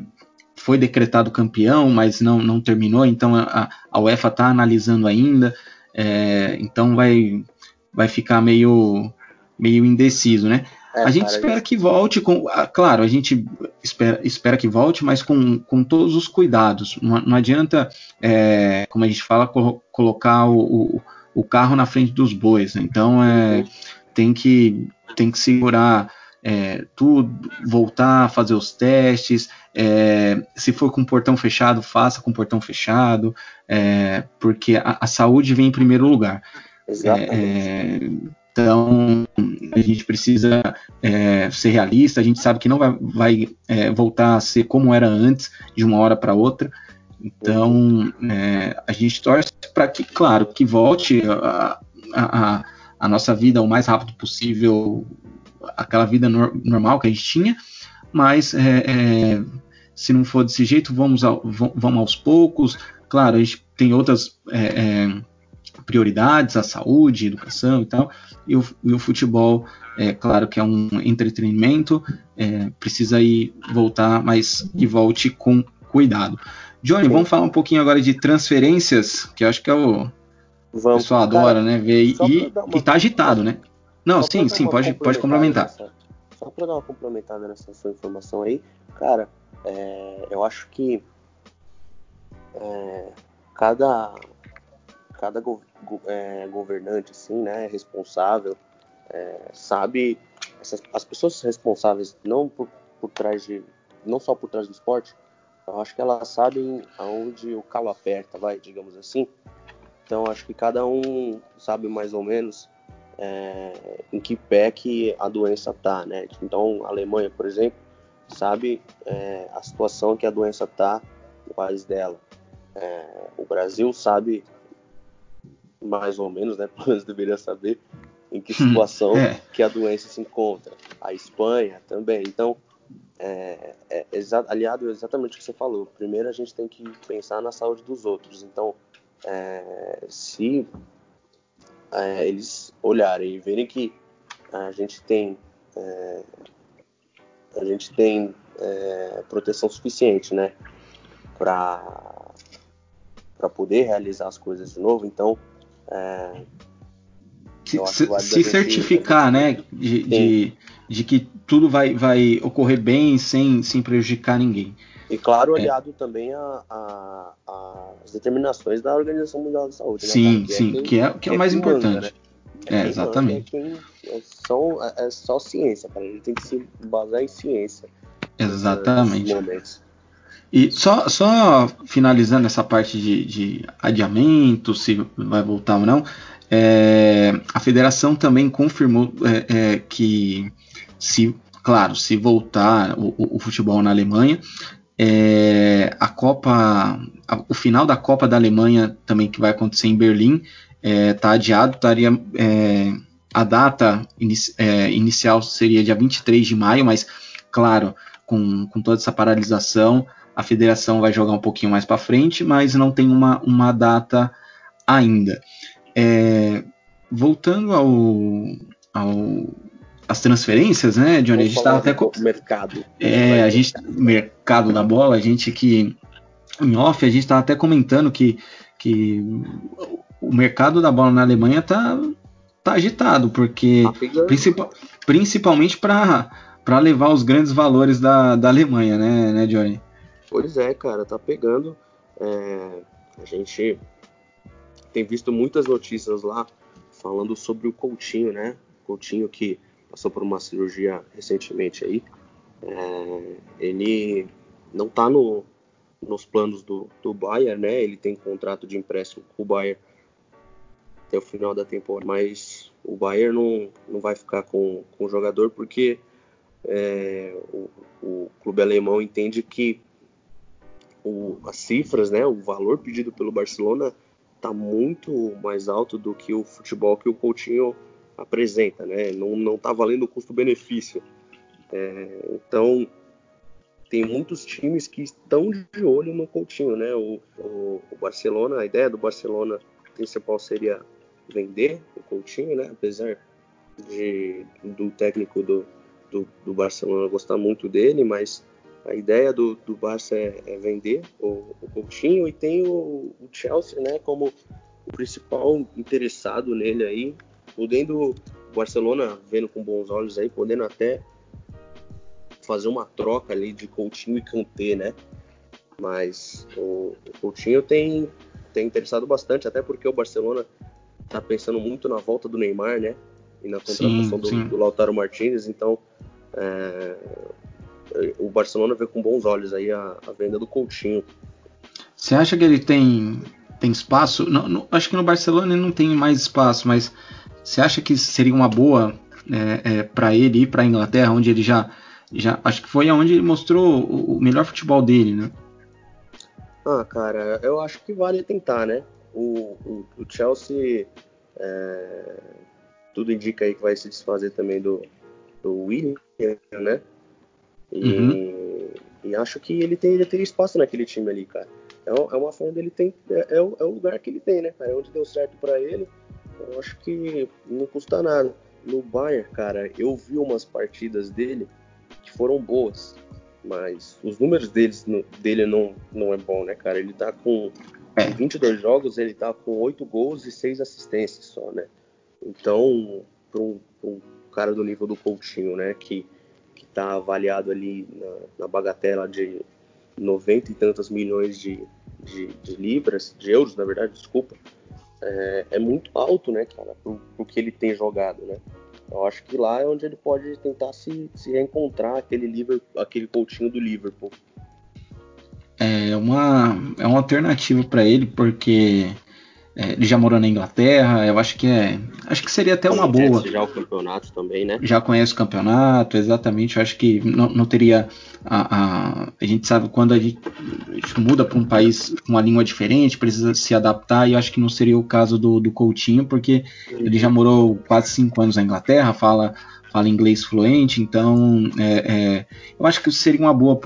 foi 0.56 0.78
decretado 0.78 1.30
campeão, 1.30 1.90
mas 1.90 2.22
não, 2.22 2.40
não 2.40 2.62
terminou, 2.62 3.06
então 3.06 3.36
a, 3.36 3.70
a 3.92 4.00
UEFA 4.00 4.30
está 4.30 4.48
analisando 4.48 5.08
ainda, 5.08 5.54
é, 5.94 6.58
então 6.60 6.96
vai, 6.96 7.44
vai 7.94 8.08
ficar 8.08 8.42
meio, 8.42 9.12
meio 9.60 9.84
indeciso, 9.84 10.48
né? 10.48 10.66
É, 10.96 11.04
a 11.04 11.10
gente 11.10 11.28
espera 11.28 11.60
que 11.60 11.76
volte 11.76 12.22
com. 12.22 12.46
Claro, 12.72 13.02
a 13.02 13.08
gente 13.08 13.46
espera, 13.84 14.22
espera 14.24 14.56
que 14.56 14.68
volte, 14.68 15.04
mas 15.04 15.24
com, 15.24 15.58
com 15.58 15.84
todos 15.84 16.16
os 16.16 16.28
cuidados. 16.28 17.00
Não, 17.02 17.20
não 17.20 17.36
adianta, 17.36 17.90
é, 18.22 18.86
como 18.90 19.04
a 19.04 19.08
gente 19.08 19.24
fala, 19.24 19.52
colocar 19.92 20.46
o, 20.46 20.98
o 20.98 21.02
o 21.34 21.44
carro 21.44 21.76
na 21.76 21.86
frente 21.86 22.12
dos 22.12 22.34
bois. 22.34 22.76
Né? 22.76 22.82
Então 22.84 23.24
é, 23.24 23.66
tem, 24.14 24.34
que, 24.34 24.88
tem 25.16 25.32
que 25.32 25.40
segurar 25.40 26.12
é, 26.44 26.86
tudo, 26.96 27.50
voltar 27.66 28.26
a 28.26 28.30
fazer 28.30 28.54
os 28.54 28.72
testes. 28.72 29.50
É, 29.74 30.42
se 30.56 30.74
for 30.74 30.92
com 30.92 31.06
portão 31.06 31.38
fechado, 31.38 31.82
faça 31.82 32.22
com 32.22 32.34
portão 32.34 32.60
fechado, 32.60 33.34
é, 33.68 34.24
porque 34.40 34.76
a, 34.76 34.98
a, 35.02 35.08
saúde 35.08 35.56
vem 35.56 35.68
em 35.68 35.72
primeiro 35.72 36.08
lugar. 36.08 36.44
É, 37.06 38.00
então 38.52 39.26
a 39.74 39.80
gente 39.80 40.06
precisa 40.06 40.62
é, 41.02 41.50
ser 41.50 41.70
realista. 41.70 42.20
A 42.20 42.24
gente 42.24 42.40
sabe 42.40 42.60
que 42.60 42.70
não 42.70 42.78
vai, 42.78 42.98
vai 43.02 43.50
é, 43.68 43.90
voltar 43.90 44.36
a 44.36 44.40
ser 44.40 44.66
como 44.66 44.94
era 44.94 45.08
antes, 45.08 45.52
de 45.76 45.84
uma 45.84 45.98
hora 45.98 46.16
para 46.16 46.34
outra. 46.34 46.70
Então, 47.24 48.14
é, 48.30 48.76
a 48.86 48.92
gente 48.92 49.22
torce 49.22 49.50
para 49.74 49.88
que, 49.88 50.04
claro, 50.04 50.46
que 50.48 50.66
volte 50.66 51.24
a, 51.26 51.80
a, 52.14 52.66
a, 53.00 53.08
nossa 53.08 53.34
vida 53.34 53.62
o 53.62 53.68
mais 53.68 53.86
rápido 53.86 54.14
possível, 54.14 55.08
aquela 55.78 56.04
vida 56.04 56.28
no, 56.28 56.54
normal 56.66 57.00
que 57.00 57.08
a 57.08 57.10
gente 57.10 57.24
tinha, 57.24 57.56
mas 58.12 58.54
é, 58.54 58.84
é, 58.86 59.44
se 59.96 60.12
não 60.12 60.26
for 60.26 60.44
desse 60.44 60.66
jeito, 60.66 60.94
vamos, 60.94 61.24
ao, 61.24 61.42
vamos 61.44 62.00
aos 62.00 62.16
poucos. 62.16 62.78
Claro, 63.08 63.38
a 63.38 63.40
gente 63.40 63.66
tem 63.78 63.94
outras 63.94 64.38
é, 64.52 64.82
é, 64.82 65.22
prioridades, 65.86 66.58
a 66.58 66.64
saúde, 66.64 67.26
a 67.26 67.28
educação 67.30 67.82
e 67.82 67.86
tal, 67.86 68.12
e 68.46 68.56
o, 68.56 68.66
e 68.84 68.94
o 68.94 69.00
futebol, 69.00 69.66
é 69.98 70.12
claro 70.12 70.48
que 70.48 70.60
é 70.60 70.64
um 70.64 70.90
entretenimento, 71.04 72.04
é, 72.36 72.70
precisa 72.80 73.22
ir 73.22 73.54
voltar, 73.72 74.22
mas 74.24 74.70
que 74.78 74.86
volte 74.86 75.30
com 75.30 75.64
cuidado. 75.94 76.40
Johnny, 76.82 77.08
vamos 77.08 77.30
falar 77.30 77.44
um 77.44 77.50
pouquinho 77.50 77.80
agora 77.80 78.02
de 78.02 78.16
transferências, 78.16 79.26
que 79.36 79.46
eu 79.46 79.50
acho 79.50 79.62
que 79.62 79.70
é 79.70 79.74
o, 79.74 80.12
vamos, 80.74 81.04
pessoal 81.04 81.22
adora, 81.22 81.62
né? 81.62 81.78
Ver 81.78 82.04
e, 82.04 82.18
uma... 82.20 82.78
e 82.78 82.82
tá 82.82 82.94
agitado, 82.94 83.44
né? 83.44 83.60
Não, 84.04 84.22
só 84.22 84.28
sim, 84.32 84.50
sim, 84.50 84.68
pode, 84.68 84.94
pode 84.96 85.20
complementar. 85.20 85.66
Nessa, 85.66 85.94
só 86.38 86.50
para 86.50 86.66
dar 86.66 86.74
uma 86.74 86.82
complementada 86.82 87.48
nessa 87.48 87.74
sua 87.74 87.92
informação 87.92 88.42
aí, 88.42 88.62
cara, 88.96 89.30
é, 89.64 90.28
eu 90.30 90.44
acho 90.44 90.68
que 90.70 91.02
é, 92.56 93.10
cada, 93.56 94.14
cada 95.14 95.40
go, 95.40 95.62
go, 95.84 96.02
é, 96.08 96.48
governante, 96.48 97.12
assim, 97.12 97.36
né, 97.36 97.68
responsável, 97.68 98.58
é, 99.10 99.52
sabe, 99.54 100.18
essas, 100.60 100.82
as 100.92 101.06
pessoas 101.06 101.40
responsáveis, 101.42 102.18
não 102.26 102.50
por, 102.50 102.68
por 103.00 103.10
trás 103.10 103.46
de, 103.46 103.64
não 104.06 104.20
só 104.20 104.36
por 104.36 104.50
trás 104.50 104.68
do 104.68 104.74
esporte, 104.74 105.16
eu 105.68 105.80
acho 105.80 105.96
que 105.96 106.02
elas 106.02 106.28
sabem 106.28 106.82
aonde 106.98 107.54
o 107.54 107.62
calo 107.62 107.90
aperta, 107.90 108.38
vai, 108.38 108.60
digamos 108.60 108.98
assim. 108.98 109.28
Então 110.06 110.26
acho 110.28 110.46
que 110.46 110.54
cada 110.54 110.86
um 110.86 111.40
sabe 111.58 111.88
mais 111.88 112.14
ou 112.14 112.24
menos 112.24 112.70
é, 113.18 114.02
em 114.12 114.20
que 114.20 114.36
pé 114.36 114.72
que 114.72 115.16
a 115.18 115.30
doença 115.30 115.74
tá, 115.74 116.06
né? 116.06 116.28
Então 116.42 116.86
a 116.86 116.90
Alemanha, 116.90 117.30
por 117.30 117.46
exemplo, 117.46 117.80
sabe 118.28 118.82
é, 119.06 119.48
a 119.54 119.62
situação 119.64 120.18
que 120.18 120.26
a 120.26 120.32
doença 120.32 120.68
tá 120.68 121.02
no 121.48 121.54
país 121.54 121.86
dela. 121.86 122.20
É, 122.76 123.06
o 123.38 123.46
Brasil 123.46 123.94
sabe 123.94 124.44
mais 125.82 126.20
ou 126.20 126.30
menos, 126.30 126.58
né? 126.58 126.68
Pelo 126.76 126.90
menos 126.90 127.04
deveria 127.04 127.38
saber 127.38 127.80
em 128.32 128.42
que 128.42 128.52
hum, 128.52 128.70
situação 128.70 129.16
é. 129.16 129.40
que 129.54 129.62
a 129.62 129.68
doença 129.68 130.10
se 130.10 130.20
encontra. 130.20 130.74
A 131.00 131.14
Espanha 131.14 131.82
também. 131.88 132.24
Então 132.28 132.58
é, 133.24 133.76
é, 133.90 134.06
exa 134.12 134.44
aliado 134.50 134.90
exatamente 134.90 135.36
o 135.36 135.38
que 135.38 135.44
você 135.46 135.54
falou. 135.54 135.86
Primeiro 135.86 136.28
a 136.28 136.32
gente 136.34 136.54
tem 136.54 136.68
que 136.68 136.84
pensar 137.08 137.42
na 137.42 137.54
saúde 137.54 137.82
dos 137.82 138.06
outros. 138.06 138.44
Então, 138.44 138.76
é, 139.24 140.04
se 140.10 140.68
é, 141.90 142.28
eles 142.28 142.74
olharem 142.82 143.36
e 143.36 143.40
verem 143.40 143.66
que 143.66 143.94
a 144.52 144.74
gente 144.74 145.02
tem 145.04 145.38
é, 145.78 146.24
a 147.56 147.64
gente 147.64 147.94
tem 147.94 148.36
é, 148.60 149.24
proteção 149.30 149.70
suficiente, 149.70 150.36
né, 150.36 150.54
para 151.38 152.32
para 153.38 153.50
poder 153.50 153.84
realizar 153.84 154.28
as 154.28 154.38
coisas 154.38 154.74
de 154.74 154.80
novo, 154.80 155.06
então 155.06 155.38
se, 157.88 158.08
se 158.20 158.44
certificar, 158.44 159.32
né, 159.32 159.58
de, 159.72 160.04
de, 160.04 160.54
de, 160.88 161.04
que 161.04 161.28
tudo 161.48 161.70
vai, 161.70 161.94
vai 161.94 162.40
ocorrer 162.44 162.80
bem 162.80 163.18
sem, 163.18 163.64
sem 163.64 163.82
prejudicar 163.82 164.38
ninguém. 164.38 164.76
E 165.10 165.18
claro, 165.18 165.56
é. 165.56 165.62
aliado 165.62 165.90
é. 165.90 165.94
também 165.94 166.32
às 166.34 168.12
determinações 168.12 168.82
da 168.82 168.96
Organização 168.96 169.44
Mundial 169.44 169.68
da 169.68 169.74
Saúde. 169.74 170.08
Sim, 170.08 170.42
né, 170.42 170.48
sim, 170.48 170.84
que 170.84 171.00
é, 171.00 171.14
que 171.14 171.30
é, 171.30 171.32
o 171.32 171.38
mais 171.38 171.54
importante. 171.54 171.96
Manda, 171.96 172.02
né? 172.02 172.12
É, 172.66 172.76
é 172.82 172.88
exatamente. 172.88 173.56
Manda, 173.56 173.80
é, 174.08 174.22
só, 174.24 174.94
é, 174.98 175.10
só 175.10 175.40
ciência, 175.40 175.90
cara. 175.90 176.06
Ele 176.06 176.20
tem 176.20 176.34
que 176.34 176.48
se 176.48 176.66
basear 176.86 177.24
em 177.24 177.28
ciência. 177.28 177.88
Exatamente. 178.38 179.34
E 180.52 180.72
só, 180.72 181.10
só 181.10 181.68
finalizando 181.86 182.46
essa 182.46 182.64
parte 182.64 183.02
de, 183.02 183.26
de 183.26 183.66
adiamento, 183.80 184.76
se 184.76 185.04
vai 185.18 185.42
voltar 185.42 185.78
ou 185.78 185.86
não, 185.86 186.04
é, 186.56 187.34
a 187.52 187.60
federação 187.60 188.16
também 188.16 188.48
confirmou 188.48 189.12
é, 189.26 189.74
é, 189.74 189.80
que, 189.80 190.54
se, 191.00 191.36
claro, 191.64 191.96
se 191.96 192.16
voltar 192.16 192.94
o, 192.96 193.16
o 193.18 193.40
futebol 193.40 193.82
na 193.82 193.90
Alemanha, 193.90 194.40
é, 194.96 195.98
a 196.00 196.08
Copa, 196.08 197.00
a, 197.28 197.44
o 197.50 197.56
final 197.56 197.88
da 197.88 197.98
Copa 197.98 198.28
da 198.28 198.38
Alemanha 198.38 198.96
também 199.04 199.28
que 199.28 199.40
vai 199.40 199.50
acontecer 199.50 199.88
em 199.88 199.98
Berlim 199.98 200.44
está 200.84 201.32
é, 201.32 201.36
adiado, 201.36 201.74
estaria 201.74 202.22
é, 202.36 202.94
a 203.34 203.44
data 203.44 204.08
inici, 204.20 204.54
inicial 204.92 205.42
seria 205.42 205.84
dia 205.84 205.96
23 205.96 206.46
de 206.46 206.56
maio, 206.56 206.86
mas 206.86 207.08
claro, 207.50 207.96
com, 208.28 208.68
com 208.68 208.80
toda 208.80 208.98
essa 208.98 209.12
paralisação, 209.12 210.06
a 210.36 210.44
federação 210.44 211.02
vai 211.02 211.12
jogar 211.12 211.32
um 211.34 211.42
pouquinho 211.42 211.72
mais 211.72 211.84
para 211.84 211.98
frente, 211.98 212.44
mas 212.44 212.76
não 212.76 212.92
tem 212.92 213.10
uma, 213.10 213.42
uma 213.42 213.72
data 213.72 214.32
ainda. 214.86 215.42
É, 215.96 216.64
voltando 217.12 217.74
ao, 217.74 217.92
ao 218.94 219.48
as 220.08 220.22
transferências, 220.22 220.98
né, 220.98 221.22
Johnny? 221.22 221.44
A 221.44 221.46
gente 221.46 221.58
estava 221.58 221.78
até 221.78 221.94
com 221.94 222.12
mercado. 222.20 222.84
É, 223.00 223.44
a 223.44 223.50
gente 223.50 223.74
mercado 223.88 224.74
da 224.74 224.84
bola, 224.84 225.16
a 225.16 225.20
gente 225.20 225.52
que 225.52 225.96
em 226.62 226.76
off 226.76 227.04
a 227.06 227.10
gente 227.10 227.20
estava 227.20 227.42
até 227.42 227.56
comentando 227.56 228.12
que 228.12 228.38
que 228.78 229.22
o 230.22 230.34
mercado 230.34 230.82
da 230.82 230.92
bola 230.92 231.12
na 231.12 231.22
Alemanha 231.22 231.62
tá 231.62 232.00
tá 232.64 232.74
agitado 232.74 233.30
porque 233.30 233.84
tá 233.84 234.26
principal, 234.26 234.70
principalmente 235.06 235.78
para 235.78 236.30
para 236.64 236.80
levar 236.80 237.10
os 237.10 237.24
grandes 237.24 237.52
valores 237.52 238.00
da, 238.00 238.36
da 238.36 238.48
Alemanha, 238.48 238.98
né, 238.98 239.32
né, 239.32 239.48
Johnny? 239.48 239.82
Pois 240.30 240.58
é, 240.58 240.74
cara, 240.74 241.04
tá 241.04 241.20
pegando. 241.20 241.76
É, 242.20 242.82
a 243.22 243.26
gente 243.26 243.78
tem 244.94 245.04
visto 245.04 245.32
muitas 245.32 245.66
notícias 245.66 246.22
lá 246.22 246.46
falando 246.92 247.36
sobre 247.36 247.68
o 247.68 247.74
Coutinho, 247.74 248.32
né? 248.32 248.56
Coutinho 248.86 249.28
que 249.28 249.60
passou 249.90 250.12
por 250.12 250.22
uma 250.22 250.40
cirurgia 250.40 251.04
recentemente 251.14 251.84
aí. 251.84 252.04
É, 252.62 253.38
ele 253.60 254.28
não 254.74 254.86
está 254.86 255.10
no, 255.10 255.44
nos 256.02 256.26
planos 256.26 256.64
do, 256.64 256.88
do 257.02 257.14
Bayern, 257.14 257.62
né? 257.62 257.82
Ele 257.82 257.98
tem 257.98 258.16
contrato 258.16 258.68
de 258.68 258.78
empréstimo 258.78 259.26
com 259.36 259.44
o 259.44 259.46
Bayern 259.46 259.80
até 261.08 261.18
o 261.18 261.22
final 261.22 261.54
da 261.54 261.66
temporada, 261.66 262.06
mas 262.06 262.72
o 262.84 262.96
Bayern 262.96 263.36
não, 263.36 263.70
não 263.88 264.00
vai 264.00 264.16
ficar 264.16 264.44
com, 264.44 264.84
com 264.98 265.06
o 265.06 265.10
jogador 265.10 265.50
porque 265.50 266.00
é, 266.66 267.36
o, 267.52 267.70
o 268.02 268.32
clube 268.42 268.62
alemão 268.62 269.02
entende 269.02 269.44
que 269.44 269.82
o, 271.04 271.38
as 271.46 271.58
cifras, 271.58 272.10
né, 272.10 272.26
o 272.26 272.36
valor 272.36 272.78
pedido 272.78 273.12
pelo 273.12 273.32
Barcelona 273.32 273.94
está 274.44 274.52
muito 274.52 275.34
mais 275.42 275.70
alto 275.70 275.98
do 275.98 276.14
que 276.14 276.34
o 276.34 276.44
futebol 276.44 276.98
que 276.98 277.08
o 277.08 277.14
Coutinho 277.14 277.74
apresenta, 278.18 278.86
né? 278.86 279.14
Não, 279.14 279.38
não 279.38 279.58
tá 279.58 279.72
valendo 279.72 280.04
o 280.04 280.08
custo-benefício. 280.08 281.02
É, 281.72 282.20
então, 282.30 282.86
tem 283.90 284.04
muitos 284.04 284.44
times 284.46 284.86
que 284.86 285.02
estão 285.02 285.50
de 285.50 285.86
olho 285.86 286.14
no 286.14 286.28
Coutinho, 286.28 286.76
né? 286.76 286.94
O, 286.94 287.22
o, 287.38 287.82
o, 287.90 287.96
Barcelona, 287.96 288.60
a 288.60 288.66
ideia 288.66 288.90
do 288.90 288.98
Barcelona 288.98 289.60
principal 289.96 290.38
seria 290.38 290.82
vender 291.34 291.82
o 291.96 292.04
Coutinho, 292.04 292.58
né? 292.58 292.68
Apesar 292.70 293.18
de, 293.88 294.46
do 294.62 294.92
técnico 294.92 295.42
do, 295.42 295.66
do, 296.12 296.28
do 296.46 296.54
Barcelona 296.54 297.08
gostar 297.08 297.38
muito 297.38 297.70
dele, 297.70 298.04
mas 298.04 298.46
a 298.86 298.94
ideia 298.94 299.32
do, 299.32 299.56
do 299.56 299.76
Barça 299.76 300.16
é, 300.16 300.42
é 300.46 300.58
vender 300.58 301.02
o, 301.20 301.56
o, 301.62 301.70
Coutinho 301.74 302.28
e 302.28 302.32
tem 302.32 302.68
o, 302.68 303.14
o, 303.20 303.30
Chelsea, 303.32 303.80
né, 303.82 304.00
como 304.00 304.34
o 304.86 304.92
principal 304.92 305.66
interessado 305.78 306.54
nele 306.54 306.84
aí, 306.84 307.16
podendo 307.56 308.10
o 308.10 308.16
Barcelona 308.54 309.18
vendo 309.30 309.48
com 309.48 309.64
bons 309.64 309.90
olhos 309.90 310.18
aí, 310.18 310.30
podendo 310.30 310.64
até 310.64 311.02
fazer 312.42 312.68
uma 312.68 312.86
troca 312.86 313.34
ali 313.34 313.54
de 313.54 313.68
Coutinho 313.68 314.18
e 314.18 314.22
Kanté, 314.22 314.76
né? 314.76 314.94
Mas 315.80 316.46
o, 316.58 316.96
o 317.08 317.20
Coutinho 317.22 317.62
tem 317.62 318.10
tem 318.54 318.68
interessado 318.68 319.08
bastante, 319.08 319.48
até 319.48 319.62
porque 319.62 319.88
o 319.88 319.94
Barcelona 319.94 320.46
tá 321.10 321.20
pensando 321.20 321.60
muito 321.60 321.90
na 321.90 321.98
volta 321.98 322.30
do 322.30 322.38
Neymar, 322.38 322.80
né? 322.80 322.96
E 323.44 323.48
na 323.48 323.58
contratação 323.58 324.20
sim, 324.20 324.26
sim. 324.26 324.44
do, 324.44 324.50
do, 324.50 324.58
Lautaro 324.58 324.94
Martinez, 324.94 325.48
então 325.48 325.78
é, 326.34 326.96
o 328.20 328.30
Barcelona 328.30 328.76
vê 328.76 328.88
com 328.88 329.02
bons 329.02 329.26
olhos 329.26 329.54
aí 329.54 329.72
a, 329.72 329.98
a 330.08 330.12
venda 330.12 330.40
do 330.40 330.48
Coutinho. 330.48 331.04
Você 331.96 332.16
acha 332.16 332.36
que 332.36 332.44
ele 332.44 332.60
tem, 332.60 333.22
tem 333.60 333.72
espaço? 333.72 334.30
Não, 334.30 334.48
não, 334.48 334.68
acho 334.72 334.90
que 334.90 334.96
no 334.96 335.04
Barcelona 335.04 335.54
ele 335.54 335.62
não 335.62 335.72
tem 335.72 335.90
mais 335.90 336.20
espaço, 336.20 336.68
mas 336.68 336.92
você 337.44 337.62
acha 337.62 337.82
que 337.82 337.98
seria 337.98 338.34
uma 338.34 338.50
boa 338.50 338.94
é, 339.32 339.80
é, 339.80 339.84
para 339.84 340.16
ele 340.16 340.42
ir 340.42 340.48
para 340.48 340.64
a 340.64 340.66
Inglaterra, 340.66 341.12
onde 341.12 341.30
ele 341.30 341.42
já, 341.42 341.70
já. 342.12 342.40
Acho 342.44 342.62
que 342.62 342.70
foi 342.70 342.90
onde 342.92 343.14
ele 343.14 343.22
mostrou 343.22 343.82
o, 343.82 344.18
o 344.18 344.22
melhor 344.22 344.46
futebol 344.46 344.82
dele, 344.82 345.16
né? 345.16 345.32
Ah, 346.66 346.86
cara, 346.86 347.40
eu 347.44 347.60
acho 347.60 347.80
que 347.84 347.94
vale 347.94 348.24
tentar, 348.24 348.66
né? 348.66 348.84
O, 349.14 349.58
o, 349.66 349.86
o 349.98 350.06
Chelsea, 350.08 350.88
é, 351.38 352.20
tudo 352.94 353.12
indica 353.12 353.46
aí 353.46 353.54
que 353.54 353.62
vai 353.62 353.76
se 353.76 353.90
desfazer 353.90 354.32
também 354.32 354.62
do, 354.62 354.82
do 355.42 355.66
William, 355.66 355.96
né? 356.52 356.82
E, 357.74 357.94
uhum. 357.94 358.70
e, 359.04 359.16
acho 359.16 359.40
que 359.40 359.62
ele, 359.62 359.76
tem, 359.76 359.94
ele 359.94 360.06
teria 360.06 360.24
espaço 360.24 360.58
naquele 360.58 360.86
time 360.86 361.10
ali, 361.10 361.26
cara. 361.26 361.48
É, 361.86 361.90
é 361.90 362.18
uma 362.18 362.32
forma 362.32 362.54
dele 362.54 362.70
tem, 362.70 362.94
é, 363.10 363.38
é, 363.38 363.42
o, 363.42 363.58
é 363.60 363.64
o 363.64 363.72
lugar 363.72 363.98
que 364.00 364.10
ele 364.10 364.20
tem, 364.20 364.42
né, 364.42 364.54
cara? 364.58 364.72
É 364.72 364.76
onde 364.76 364.92
deu 364.92 365.04
certo 365.04 365.36
para 365.38 365.60
ele. 365.60 365.88
Eu 366.40 366.60
acho 366.60 366.78
que 366.80 367.28
não 367.48 367.66
custa 367.66 368.02
nada. 368.04 368.34
No 368.66 368.82
Bayern, 368.82 369.28
cara, 369.32 369.70
eu 369.78 369.96
vi 369.96 370.18
umas 370.18 370.46
partidas 370.46 371.10
dele 371.10 371.48
que 372.02 372.12
foram 372.12 372.40
boas 372.40 372.96
mas 373.44 374.00
os 374.04 374.18
números 374.20 374.50
deles, 374.50 374.86
dele 375.20 375.46
não, 375.46 375.76
não 375.92 376.14
é 376.14 376.18
bom, 376.18 376.46
né, 376.46 376.56
cara? 376.56 376.80
Ele 376.80 376.94
tá 376.94 377.12
com 377.12 377.52
é. 377.96 378.10
22 378.10 378.62
jogos, 378.62 378.98
ele 378.98 379.14
tá 379.14 379.34
com 379.34 379.60
8 379.60 379.86
gols 379.86 380.26
e 380.26 380.32
6 380.32 380.62
assistências 380.62 381.26
só, 381.26 381.52
né? 381.52 381.68
Então, 382.26 383.04
para 383.30 383.42
um, 383.42 383.60
um, 383.84 384.00
cara 384.32 384.54
do 384.54 384.64
nível 384.64 384.88
do 384.88 384.96
Coutinho, 384.96 385.56
né, 385.58 385.74
que, 385.74 386.06
que 386.74 386.82
tá 386.82 386.94
avaliado 386.94 387.52
ali 387.52 387.88
na, 387.96 388.16
na 388.40 388.48
bagatela 388.48 389.08
de 389.08 389.40
90 389.98 390.52
e 390.52 390.56
tantas 390.56 390.90
milhões 390.90 391.40
de, 391.40 391.64
de, 392.04 392.28
de, 392.42 392.56
libras, 392.56 393.16
de 393.20 393.32
euros, 393.32 393.56
na 393.56 393.64
verdade, 393.64 393.94
desculpa, 393.94 394.36
é, 395.02 395.46
é 395.52 395.60
muito 395.60 395.92
alto, 395.94 396.32
né, 396.32 396.46
cara, 396.46 396.76
pro 396.84 397.26
que 397.26 397.40
ele 397.40 397.52
tem 397.52 397.76
jogado, 397.76 398.26
né? 398.26 398.38
Eu 398.92 399.06
acho 399.06 399.24
que 399.24 399.38
lá 399.38 399.62
é 399.62 399.66
onde 399.66 399.86
ele 399.86 399.96
pode 399.96 400.38
tentar 400.40 400.74
se, 400.74 401.10
se 401.16 401.32
reencontrar 401.32 401.98
aquele 401.98 402.28
Liverpool, 402.28 402.82
aquele 402.82 403.08
Coutinho 403.08 403.50
do 403.50 403.60
Liverpool. 403.60 404.12
É 405.58 405.96
uma, 405.96 406.56
é 406.78 406.86
uma 406.86 406.98
alternativa 406.98 407.64
para 407.64 407.86
ele, 407.86 408.06
porque 408.06 408.92
é, 409.56 409.74
ele 409.74 409.86
já 409.86 410.00
morou 410.00 410.20
na 410.20 410.28
Inglaterra, 410.28 411.06
eu 411.06 411.20
acho 411.20 411.38
que 411.38 411.46
é. 411.46 411.80
Acho 412.08 412.24
que 412.24 412.32
seria 412.32 412.56
até 412.56 412.72
uma 412.72 412.88
boa. 412.88 413.22
Já 413.30 413.44
o 413.44 413.48
campeonato 413.48 414.12
também, 414.12 414.46
né? 414.46 414.58
Já 414.64 414.82
conhece 414.82 415.14
o 415.14 415.16
campeonato, 415.16 415.96
exatamente. 415.96 416.58
Eu 416.58 416.64
acho 416.64 416.76
que 416.76 417.00
não, 417.06 417.30
não 417.30 417.46
teria. 417.46 417.88
A, 418.26 418.56
a, 418.56 419.10
a, 419.22 419.26
gente 419.26 419.46
sabe 419.46 419.70
quando 419.70 419.94
a 419.94 420.00
gente, 420.00 420.18
a 420.70 420.74
gente 420.74 421.00
muda 421.00 421.24
para 421.24 421.38
um 421.38 421.46
país 421.46 421.94
com 422.06 422.14
uma 422.14 422.22
língua 422.22 422.44
diferente, 422.44 422.98
precisa 422.98 423.34
se 423.36 423.54
adaptar, 423.54 424.10
e 424.10 424.14
eu 424.14 424.18
acho 424.18 424.32
que 424.32 424.40
não 424.40 424.50
seria 424.50 424.78
o 424.78 424.84
caso 424.84 425.20
do, 425.20 425.40
do 425.40 425.52
Coutinho, 425.52 426.06
porque 426.06 426.44
ele 426.72 426.98
já 426.98 427.10
morou 427.10 427.56
quase 427.68 427.90
cinco 427.90 428.22
anos 428.22 428.36
na 428.38 428.42
Inglaterra, 428.42 428.92
fala 428.94 429.36
fala 429.74 429.90
inglês 429.90 430.24
fluente, 430.24 430.84
então 430.84 431.50
é, 431.58 431.74
é, 431.92 432.26
eu 432.60 432.66
acho 432.68 432.80
que 432.84 432.92
seria 432.92 433.20
uma 433.20 433.34
boa 433.34 433.60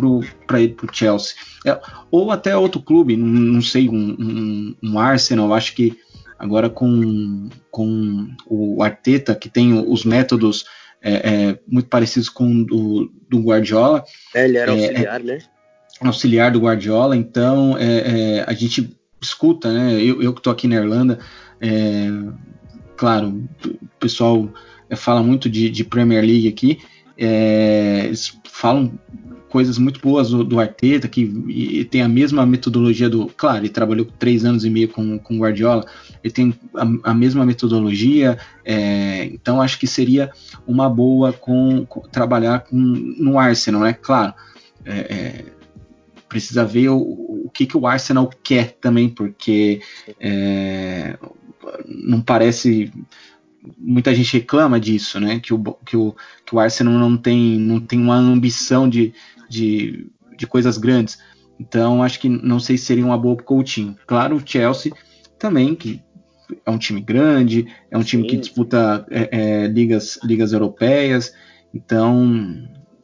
para 0.47 0.61
ele 0.61 0.73
para 0.73 0.89
o 0.89 0.95
Chelsea. 0.95 1.35
É, 1.65 1.77
ou 2.09 2.31
até 2.31 2.55
outro 2.55 2.81
clube, 2.81 3.17
não, 3.17 3.27
não 3.27 3.61
sei, 3.61 3.89
um, 3.89 4.15
um, 4.17 4.75
um, 4.81 4.97
Arsenal, 4.97 5.53
acho 5.53 5.75
que 5.75 5.99
agora 6.39 6.69
com, 6.69 7.49
com 7.69 8.29
o 8.47 8.81
Arteta, 8.81 9.35
que 9.35 9.49
tem 9.49 9.73
os 9.73 10.05
métodos 10.05 10.65
é, 11.01 11.13
é, 11.13 11.59
muito 11.67 11.89
parecidos 11.89 12.29
com 12.29 12.61
o 12.61 12.65
do, 12.65 13.11
do 13.29 13.39
Guardiola. 13.39 14.05
É, 14.33 14.45
ele 14.45 14.57
era 14.57 14.71
auxiliar, 14.71 15.19
né? 15.21 15.39
Auxiliar 15.99 16.51
do 16.51 16.61
Guardiola, 16.61 17.17
então 17.17 17.75
a 18.45 18.53
gente 18.53 18.97
escuta, 19.21 19.73
né? 19.73 19.95
Eu, 19.95 20.21
eu 20.21 20.31
que 20.31 20.39
estou 20.39 20.53
aqui 20.53 20.69
na 20.69 20.75
Irlanda, 20.75 21.19
claro, 22.95 23.43
o 23.65 23.99
pessoal 23.99 24.47
fala 24.95 25.21
muito 25.21 25.49
de, 25.49 25.69
de, 25.69 25.83
Premier 25.83 26.23
League 26.23 26.47
aqui, 26.47 26.79
é, 27.17 28.03
eles 28.05 28.37
falam 28.43 28.97
coisas 29.49 29.77
muito 29.77 29.99
boas 29.99 30.29
do, 30.29 30.43
do 30.43 30.59
Arteta, 30.59 31.07
que 31.07 31.87
tem 31.89 32.01
a 32.01 32.07
mesma 32.07 32.45
metodologia 32.45 33.09
do. 33.09 33.27
Claro, 33.27 33.59
ele 33.59 33.69
trabalhou 33.69 34.05
três 34.05 34.45
anos 34.45 34.65
e 34.65 34.69
meio 34.69 34.89
com 34.89 35.19
o 35.29 35.37
Guardiola, 35.37 35.85
ele 36.23 36.33
tem 36.33 36.53
a, 36.75 37.11
a 37.11 37.13
mesma 37.13 37.45
metodologia, 37.45 38.37
é, 38.63 39.25
então 39.25 39.61
acho 39.61 39.79
que 39.79 39.87
seria 39.87 40.31
uma 40.65 40.89
boa 40.89 41.33
com, 41.33 41.85
com 41.85 42.01
trabalhar 42.01 42.59
com, 42.59 42.75
no 42.75 43.39
Arsenal, 43.39 43.81
né? 43.81 43.93
Claro. 43.93 44.33
É, 44.85 44.99
é, 44.99 45.45
precisa 46.29 46.65
ver 46.65 46.89
o, 46.89 46.97
o 46.97 47.49
que, 47.53 47.65
que 47.65 47.77
o 47.77 47.87
Arsenal 47.87 48.29
quer 48.43 48.73
também, 48.81 49.09
porque 49.09 49.81
é, 50.19 51.17
não 51.85 52.21
parece 52.21 52.91
muita 53.77 54.13
gente 54.13 54.37
reclama 54.37 54.79
disso, 54.79 55.19
né? 55.19 55.39
Que 55.39 55.53
o, 55.53 55.61
que 55.85 55.97
o, 55.97 56.15
que 56.45 56.55
o 56.55 56.59
Arsenal 56.59 56.93
não 56.93 57.17
tem, 57.17 57.59
não 57.59 57.79
tem 57.79 57.99
uma 57.99 58.15
ambição 58.15 58.87
de, 58.87 59.13
de, 59.49 60.09
de 60.37 60.47
coisas 60.47 60.77
grandes. 60.77 61.17
Então, 61.59 62.03
acho 62.03 62.19
que 62.19 62.29
não 62.29 62.59
sei 62.59 62.77
se 62.77 62.85
seria 62.85 63.05
uma 63.05 63.17
boa 63.17 63.35
para 63.35 63.43
o 63.43 63.45
Coutinho. 63.45 63.95
Claro, 64.05 64.35
o 64.35 64.41
Chelsea 64.45 64.93
também, 65.39 65.75
que 65.75 66.01
é 66.65 66.71
um 66.71 66.77
time 66.77 67.01
grande, 67.01 67.67
é 67.89 67.97
um 67.97 68.03
time 68.03 68.23
Sim. 68.23 68.29
que 68.29 68.37
disputa 68.37 69.05
é, 69.09 69.29
é, 69.31 69.67
ligas, 69.67 70.19
ligas 70.23 70.53
europeias. 70.53 71.33
Então, 71.73 72.25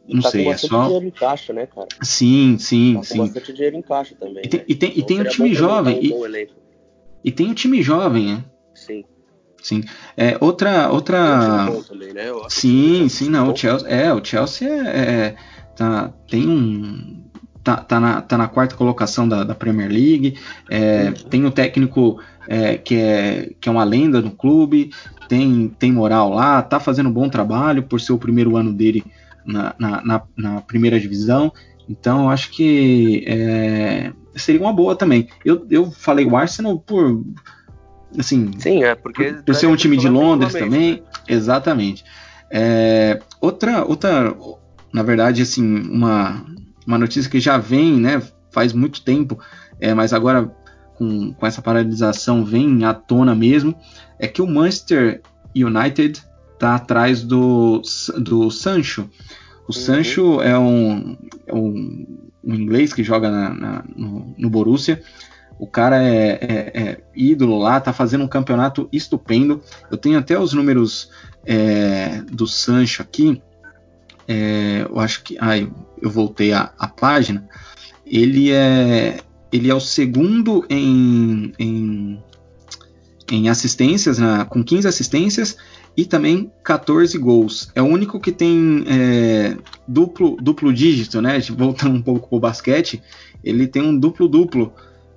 não 0.08 0.22
tá 0.22 0.30
sei, 0.30 0.48
é 0.48 0.58
só. 0.58 0.86
dinheiro 0.86 1.06
em 1.08 1.12
caixa, 1.12 1.54
né, 1.54 1.66
cara? 1.66 1.88
Sim, 2.02 2.58
sim, 2.60 2.96
tá 2.96 3.04
sim. 3.04 3.18
Com 3.18 3.26
bastante 3.26 3.54
dinheiro 3.54 3.78
em 3.78 3.82
caixa 3.82 4.16
também. 4.16 4.44
E 4.46 4.48
tem, 4.48 4.60
né? 4.60 4.66
e 4.68 4.76
tem, 4.76 4.90
então, 4.92 5.04
e 5.04 5.06
tem 5.06 5.22
um 5.22 5.24
time 5.26 5.54
jovem. 5.54 6.00
E, 6.04 6.48
e 7.24 7.32
tem 7.32 7.50
um 7.50 7.54
time 7.54 7.82
jovem, 7.82 8.28
né? 8.28 8.46
Sim. 8.74 9.04
Sim. 9.64 9.82
É, 10.16 10.38
outra. 10.42 10.92
outra... 10.92 11.68
Também, 11.88 12.14
né? 12.14 12.26
Sim, 12.50 13.08
sim, 13.10 13.30
não. 13.30 13.52
O 13.52 13.56
Chelsea, 13.56 13.88
é, 13.88 14.14
o 14.14 14.24
Chelsea 14.24 14.70
é, 14.70 15.00
é, 15.00 15.36
tá, 15.76 16.14
tem 16.30 16.48
um. 16.48 17.24
Tá, 17.64 17.78
tá, 17.78 17.98
na, 17.98 18.22
tá 18.22 18.38
na 18.38 18.50
quarta 18.50 18.76
colocação 18.76 19.28
da, 19.28 19.46
da 19.46 19.56
Premier 19.56 19.90
League. 19.90 20.38
É, 20.70 21.06
uhum. 21.06 21.14
Tem 21.30 21.46
um 21.46 21.52
técnico 21.52 22.20
é, 22.46 22.78
que, 22.78 22.96
é, 22.96 23.52
que 23.60 23.70
é 23.70 23.72
uma 23.72 23.86
lenda 23.86 24.22
no 24.22 24.32
clube, 24.32 24.92
tem, 25.30 25.70
tem 25.80 25.90
moral 25.90 26.30
lá, 26.30 26.62
tá 26.62 26.78
fazendo 26.78 27.08
um 27.08 27.14
bom 27.14 27.30
trabalho 27.30 27.84
por 27.84 28.02
ser 28.02 28.12
o 28.12 28.18
primeiro 28.18 28.58
ano 28.58 28.74
dele 28.74 29.02
na, 29.46 29.74
na, 29.80 30.04
na, 30.04 30.22
na 30.36 30.62
primeira 30.62 31.00
divisão. 31.00 31.54
Então, 31.88 32.24
eu 32.24 32.30
acho 32.30 32.52
que 32.52 33.24
é, 33.26 34.12
seria 34.36 34.60
uma 34.60 34.74
boa 34.74 34.94
também. 34.96 35.30
Eu, 35.46 35.66
eu 35.70 35.90
falei 35.90 36.26
o 36.26 36.36
Arsenal 36.36 36.78
por 36.80 37.24
Assim, 38.18 38.52
Sim, 38.58 38.84
é 38.84 38.96
porque. 38.96 39.34
Por, 39.46 39.56
ser 39.56 39.68
um 39.68 39.76
time 39.76 39.98
de 39.98 40.08
Londres 40.08 40.54
também. 40.54 40.94
Né? 40.94 41.00
Exatamente. 41.28 42.04
É, 42.52 43.20
outra, 43.42 43.84
outra, 43.84 44.36
na 44.94 45.02
verdade, 45.02 45.42
assim, 45.42 45.64
uma, 45.90 46.46
uma 46.86 46.98
notícia 46.98 47.30
que 47.30 47.40
já 47.40 47.58
vem, 47.58 48.00
né, 48.00 48.22
faz 48.52 48.74
muito 48.74 49.02
tempo, 49.02 49.40
é, 49.80 49.94
mas 49.94 50.14
agora 50.14 50.52
com, 50.96 51.34
com 51.34 51.48
essa 51.48 51.62
paralisação 51.62 52.46
vem 52.46 52.86
à 52.86 52.94
tona 52.94 53.34
mesmo, 53.34 53.76
é 54.20 54.28
que 54.28 54.42
o 54.42 54.48
Manchester 54.48 55.22
United 55.56 56.22
está 56.54 56.76
atrás 56.76 57.24
do, 57.24 57.82
do 58.18 58.50
Sancho. 58.52 59.10
O 59.68 59.68
uhum. 59.68 59.74
Sancho 59.74 60.42
é 60.42 60.58
um, 60.58 61.18
é 61.48 61.54
um, 61.54 62.06
um, 62.44 62.54
inglês 62.54 62.94
que 62.94 63.04
joga 63.04 63.30
na, 63.30 63.50
na, 63.54 63.84
no, 63.96 64.34
no 64.38 64.50
Borussia 64.50 65.02
o 65.60 65.68
cara 65.68 66.02
é, 66.02 66.40
é, 66.42 66.82
é, 66.82 67.04
ídolo 67.16 67.58
lá, 67.58 67.80
tá 67.80 67.94
fazendo 67.94 68.24
um 68.24 68.28
campeonato 68.28 68.88
estupendo. 68.92 69.62
Eu 69.90 69.98
tenho 69.98 70.18
até 70.18 70.38
os 70.38 70.54
números 70.54 71.10
é, 71.46 72.22
do 72.32 72.48
Sancho 72.48 73.02
aqui. 73.02 73.42
É, 74.28 74.86
eu 74.90 75.00
acho 75.00 75.24
que. 75.24 75.38
Ai, 75.40 75.72
eu 76.02 76.10
voltei 76.10 76.54
a, 76.54 76.74
a, 76.78 76.88
página. 76.88 77.48
Ele 78.06 78.52
é, 78.52 79.20
ele 79.52 79.70
é 79.70 79.76
o 79.76 79.80
segundo 79.80 80.66
em, 80.70 81.54
em, 81.58 82.24
em 83.32 83.50
assistências, 83.50 84.18
na, 84.18 84.46
com 84.46 84.64
15 84.64 84.88
assistências 84.88 85.58
e 85.96 86.06
também 86.06 86.52
14 86.64 87.18
gols. 87.18 87.70
É 87.76 87.82
o 87.82 87.86
único 87.86 88.20
que 88.20 88.32
tem 88.32 88.84
é, 88.88 89.58
duplo, 89.88 90.38
duplo 90.42 90.74
dígito, 90.74 91.22
né? 91.22 91.40
Voltando 91.52 91.96
um 91.96 92.02
pouco 92.02 92.28
pro 92.28 92.40
basquete, 92.40 93.02
ele 93.44 93.68
tem 93.68 93.82
um 93.82 93.98
duplo-duplo 93.98 94.74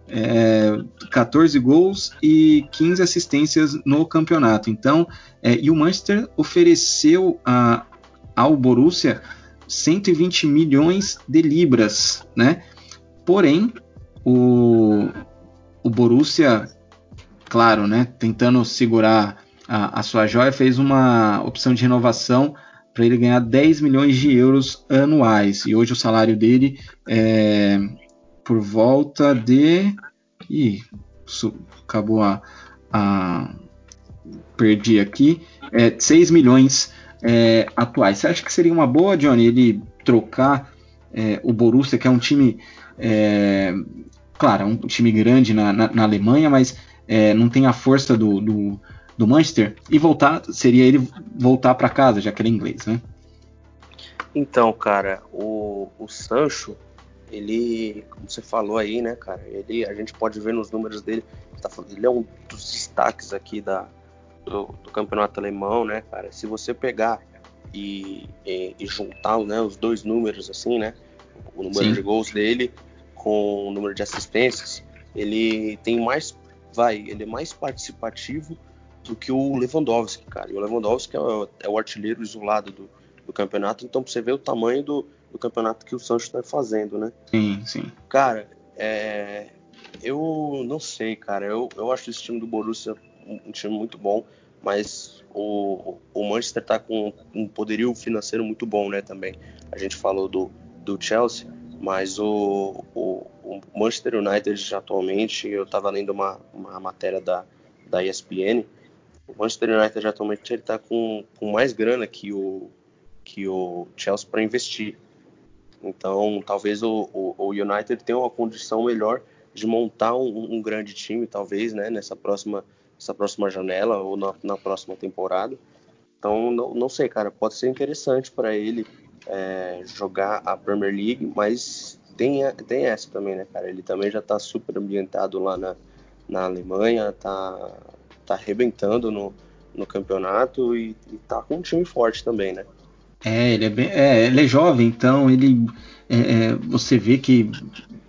é, 0.08 0.78
14 1.10 1.58
gols 1.58 2.12
e 2.22 2.66
15 2.72 3.02
assistências 3.02 3.78
no 3.84 4.06
campeonato. 4.06 4.70
Então, 4.70 5.06
é, 5.42 5.54
e 5.54 5.70
o 5.70 5.76
Manchester 5.76 6.28
ofereceu 6.36 7.40
a, 7.44 7.84
ao 8.34 8.56
Borussia 8.56 9.20
120 9.68 10.46
milhões 10.46 11.18
de 11.28 11.42
libras, 11.42 12.26
né? 12.36 12.62
Porém, 13.24 13.72
o, 14.24 15.08
o 15.82 15.90
Borussia 15.90 16.68
claro, 17.48 17.86
né, 17.86 18.06
tentando 18.18 18.64
segurar 18.64 19.42
a, 19.68 20.00
a 20.00 20.02
sua 20.02 20.26
joia, 20.26 20.52
fez 20.52 20.78
uma 20.78 21.42
opção 21.44 21.74
de 21.74 21.82
renovação 21.82 22.54
para 22.92 23.04
ele 23.04 23.16
ganhar 23.16 23.40
10 23.40 23.80
milhões 23.80 24.16
de 24.16 24.34
euros 24.34 24.84
anuais. 24.88 25.64
E 25.66 25.74
hoje 25.74 25.92
o 25.92 25.96
salário 25.96 26.36
dele 26.36 26.78
é 27.08 27.78
por 28.46 28.60
volta 28.60 29.34
de. 29.34 29.94
Ih, 30.48 30.80
acabou 31.82 32.22
a, 32.22 32.40
a. 32.92 33.52
Perdi 34.56 35.00
aqui. 35.00 35.42
É 35.72 35.94
6 35.98 36.30
milhões 36.30 36.92
é, 37.22 37.66
atuais. 37.76 38.18
Você 38.18 38.28
acha 38.28 38.42
que 38.44 38.52
seria 38.52 38.72
uma 38.72 38.86
boa, 38.86 39.16
Johnny, 39.16 39.46
ele 39.46 39.82
trocar 40.04 40.72
é, 41.12 41.40
o 41.42 41.52
Borussia, 41.52 41.98
que 41.98 42.06
é 42.06 42.10
um 42.10 42.18
time. 42.18 42.58
É, 42.98 43.74
claro, 44.38 44.62
é 44.62 44.66
um 44.66 44.76
time 44.76 45.10
grande 45.10 45.52
na, 45.52 45.72
na, 45.72 45.92
na 45.92 46.02
Alemanha, 46.04 46.48
mas 46.48 46.78
é, 47.06 47.34
não 47.34 47.48
tem 47.48 47.66
a 47.66 47.72
força 47.72 48.16
do, 48.16 48.40
do, 48.40 48.80
do, 49.18 49.26
Manchester, 49.26 49.76
e 49.90 49.98
voltar, 49.98 50.42
seria 50.50 50.84
ele 50.84 51.06
voltar 51.38 51.74
para 51.74 51.88
casa, 51.88 52.20
já 52.20 52.32
que 52.32 52.40
ele 52.40 52.48
é 52.48 52.52
inglês, 52.52 52.86
né? 52.86 53.00
Então, 54.34 54.72
cara, 54.72 55.22
o, 55.32 55.88
o 55.98 56.08
Sancho, 56.08 56.76
ele, 57.30 58.04
como 58.10 58.28
você 58.28 58.40
falou 58.40 58.78
aí, 58.78 59.02
né, 59.02 59.16
cara, 59.16 59.42
ele, 59.46 59.84
a 59.84 59.94
gente 59.94 60.12
pode 60.12 60.38
ver 60.40 60.52
nos 60.52 60.70
números 60.70 61.02
dele, 61.02 61.24
tá 61.60 61.68
ele 61.90 62.06
é 62.06 62.10
um 62.10 62.24
dos 62.48 62.70
destaques 62.72 63.32
aqui 63.32 63.60
da, 63.60 63.88
do, 64.44 64.66
do, 64.84 64.90
campeonato 64.90 65.40
alemão, 65.40 65.84
né, 65.84 66.02
cara? 66.10 66.30
Se 66.30 66.46
você 66.46 66.72
pegar 66.72 67.20
e, 67.74 68.28
e, 68.44 68.76
e 68.78 68.86
juntar 68.86 69.38
né, 69.40 69.60
os 69.60 69.76
dois 69.76 70.04
números, 70.04 70.48
assim, 70.48 70.78
né, 70.78 70.94
o 71.54 71.62
número 71.62 71.84
Sim. 71.84 71.92
de 71.92 72.02
gols 72.02 72.30
dele 72.30 72.72
com 73.14 73.68
o 73.68 73.72
número 73.72 73.94
de 73.94 74.02
assistências, 74.02 74.84
ele 75.14 75.76
tem 75.78 76.00
mais, 76.00 76.36
vai, 76.72 76.96
ele 76.96 77.24
é 77.24 77.26
mais 77.26 77.52
participativo 77.52 78.56
do 79.02 79.16
que 79.16 79.32
o 79.32 79.56
Lewandowski, 79.56 80.24
cara. 80.26 80.50
E 80.50 80.54
o 80.54 80.60
Lewandowski 80.60 81.16
é 81.16 81.20
o, 81.20 81.48
é 81.60 81.68
o 81.68 81.78
artilheiro 81.78 82.22
isolado 82.22 82.70
do, 82.70 82.90
do 83.26 83.32
campeonato, 83.32 83.84
então 83.84 84.04
você 84.06 84.20
vê 84.20 84.30
o 84.30 84.38
tamanho 84.38 84.82
do, 84.82 85.06
do 85.30 85.38
campeonato 85.38 85.84
que 85.84 85.94
o 85.94 85.98
Sancho 85.98 86.26
está 86.26 86.42
fazendo, 86.42 86.98
né? 86.98 87.12
Sim, 87.30 87.62
sim. 87.66 87.92
Cara, 88.08 88.48
é, 88.76 89.48
eu 90.02 90.62
não 90.66 90.78
sei, 90.78 91.16
cara. 91.16 91.46
Eu, 91.46 91.68
eu 91.76 91.92
acho 91.92 92.10
esse 92.10 92.22
time 92.22 92.40
do 92.40 92.46
Borussia 92.46 92.94
um, 93.26 93.40
um 93.46 93.52
time 93.52 93.76
muito 93.76 93.98
bom, 93.98 94.24
mas 94.62 95.24
o, 95.34 95.98
o 96.14 96.28
Manchester 96.28 96.62
está 96.62 96.78
com 96.78 97.12
um 97.34 97.46
poderio 97.46 97.94
financeiro 97.94 98.44
muito 98.44 98.64
bom, 98.64 98.88
né? 98.88 99.02
Também. 99.02 99.34
A 99.72 99.78
gente 99.78 99.96
falou 99.96 100.28
do, 100.28 100.50
do 100.84 100.96
Chelsea, 101.00 101.46
mas 101.80 102.18
o, 102.18 102.84
o, 102.94 103.26
o 103.42 103.60
Manchester 103.74 104.14
United 104.14 104.74
atualmente, 104.74 105.48
eu 105.48 105.64
estava 105.64 105.90
lendo 105.90 106.10
uma, 106.10 106.40
uma 106.52 106.80
matéria 106.80 107.20
da, 107.20 107.44
da 107.88 108.04
ESPN, 108.04 108.64
o 109.26 109.34
Manchester 109.36 109.70
United 109.78 110.06
atualmente 110.06 110.52
ele 110.52 110.62
está 110.62 110.78
com, 110.78 111.24
com 111.38 111.50
mais 111.50 111.72
grana 111.72 112.06
que 112.06 112.32
o, 112.32 112.70
que 113.24 113.48
o 113.48 113.88
Chelsea 113.96 114.28
para 114.30 114.42
investir. 114.42 114.96
Então, 115.82 116.42
talvez 116.44 116.82
o, 116.82 117.08
o, 117.12 117.34
o, 117.38 117.50
United 117.50 118.02
tenha 118.02 118.18
uma 118.18 118.30
condição 118.30 118.84
melhor 118.84 119.20
de 119.52 119.66
montar 119.66 120.14
um, 120.16 120.54
um, 120.54 120.62
grande 120.62 120.94
time, 120.94 121.26
talvez, 121.26 121.72
né, 121.72 121.90
nessa 121.90 122.14
próxima, 122.14 122.64
nessa 122.94 123.14
próxima 123.14 123.50
janela 123.50 123.98
ou 123.98 124.16
na, 124.16 124.34
na 124.42 124.56
próxima 124.56 124.96
temporada. 124.96 125.56
Então, 126.18 126.50
não, 126.50 126.74
não, 126.74 126.88
sei, 126.88 127.08
cara, 127.08 127.30
pode 127.30 127.54
ser 127.54 127.68
interessante 127.68 128.30
para 128.30 128.54
ele 128.56 128.86
é, 129.26 129.82
jogar 129.84 130.42
a 130.44 130.56
Premier 130.56 130.94
League, 130.94 131.32
mas 131.34 132.00
tem, 132.16 132.40
tem 132.66 132.86
essa 132.86 133.10
também, 133.10 133.36
né, 133.36 133.46
cara? 133.52 133.68
Ele 133.68 133.82
também 133.82 134.10
já 134.10 134.18
está 134.18 134.38
super 134.38 134.76
ambientado 134.78 135.38
lá 135.38 135.56
na, 135.56 135.76
na 136.28 136.44
Alemanha, 136.44 137.12
tá, 137.12 137.70
tá 138.24 138.34
arrebentando 138.34 139.10
no, 139.10 139.32
no 139.74 139.86
campeonato 139.86 140.76
e, 140.76 140.96
e 141.12 141.18
tá 141.28 141.42
com 141.42 141.56
um 141.56 141.62
time 141.62 141.84
forte 141.84 142.24
também, 142.24 142.52
né? 142.52 142.64
É, 143.26 143.54
ele 143.54 143.64
é, 143.64 143.68
bem, 143.68 143.88
é, 143.88 144.26
ele 144.26 144.40
é 144.40 144.46
jovem, 144.46 144.86
então 144.86 145.28
ele 145.28 145.66
é, 146.08 146.16
é, 146.16 146.54
você 146.54 146.96
vê 146.96 147.18
que 147.18 147.50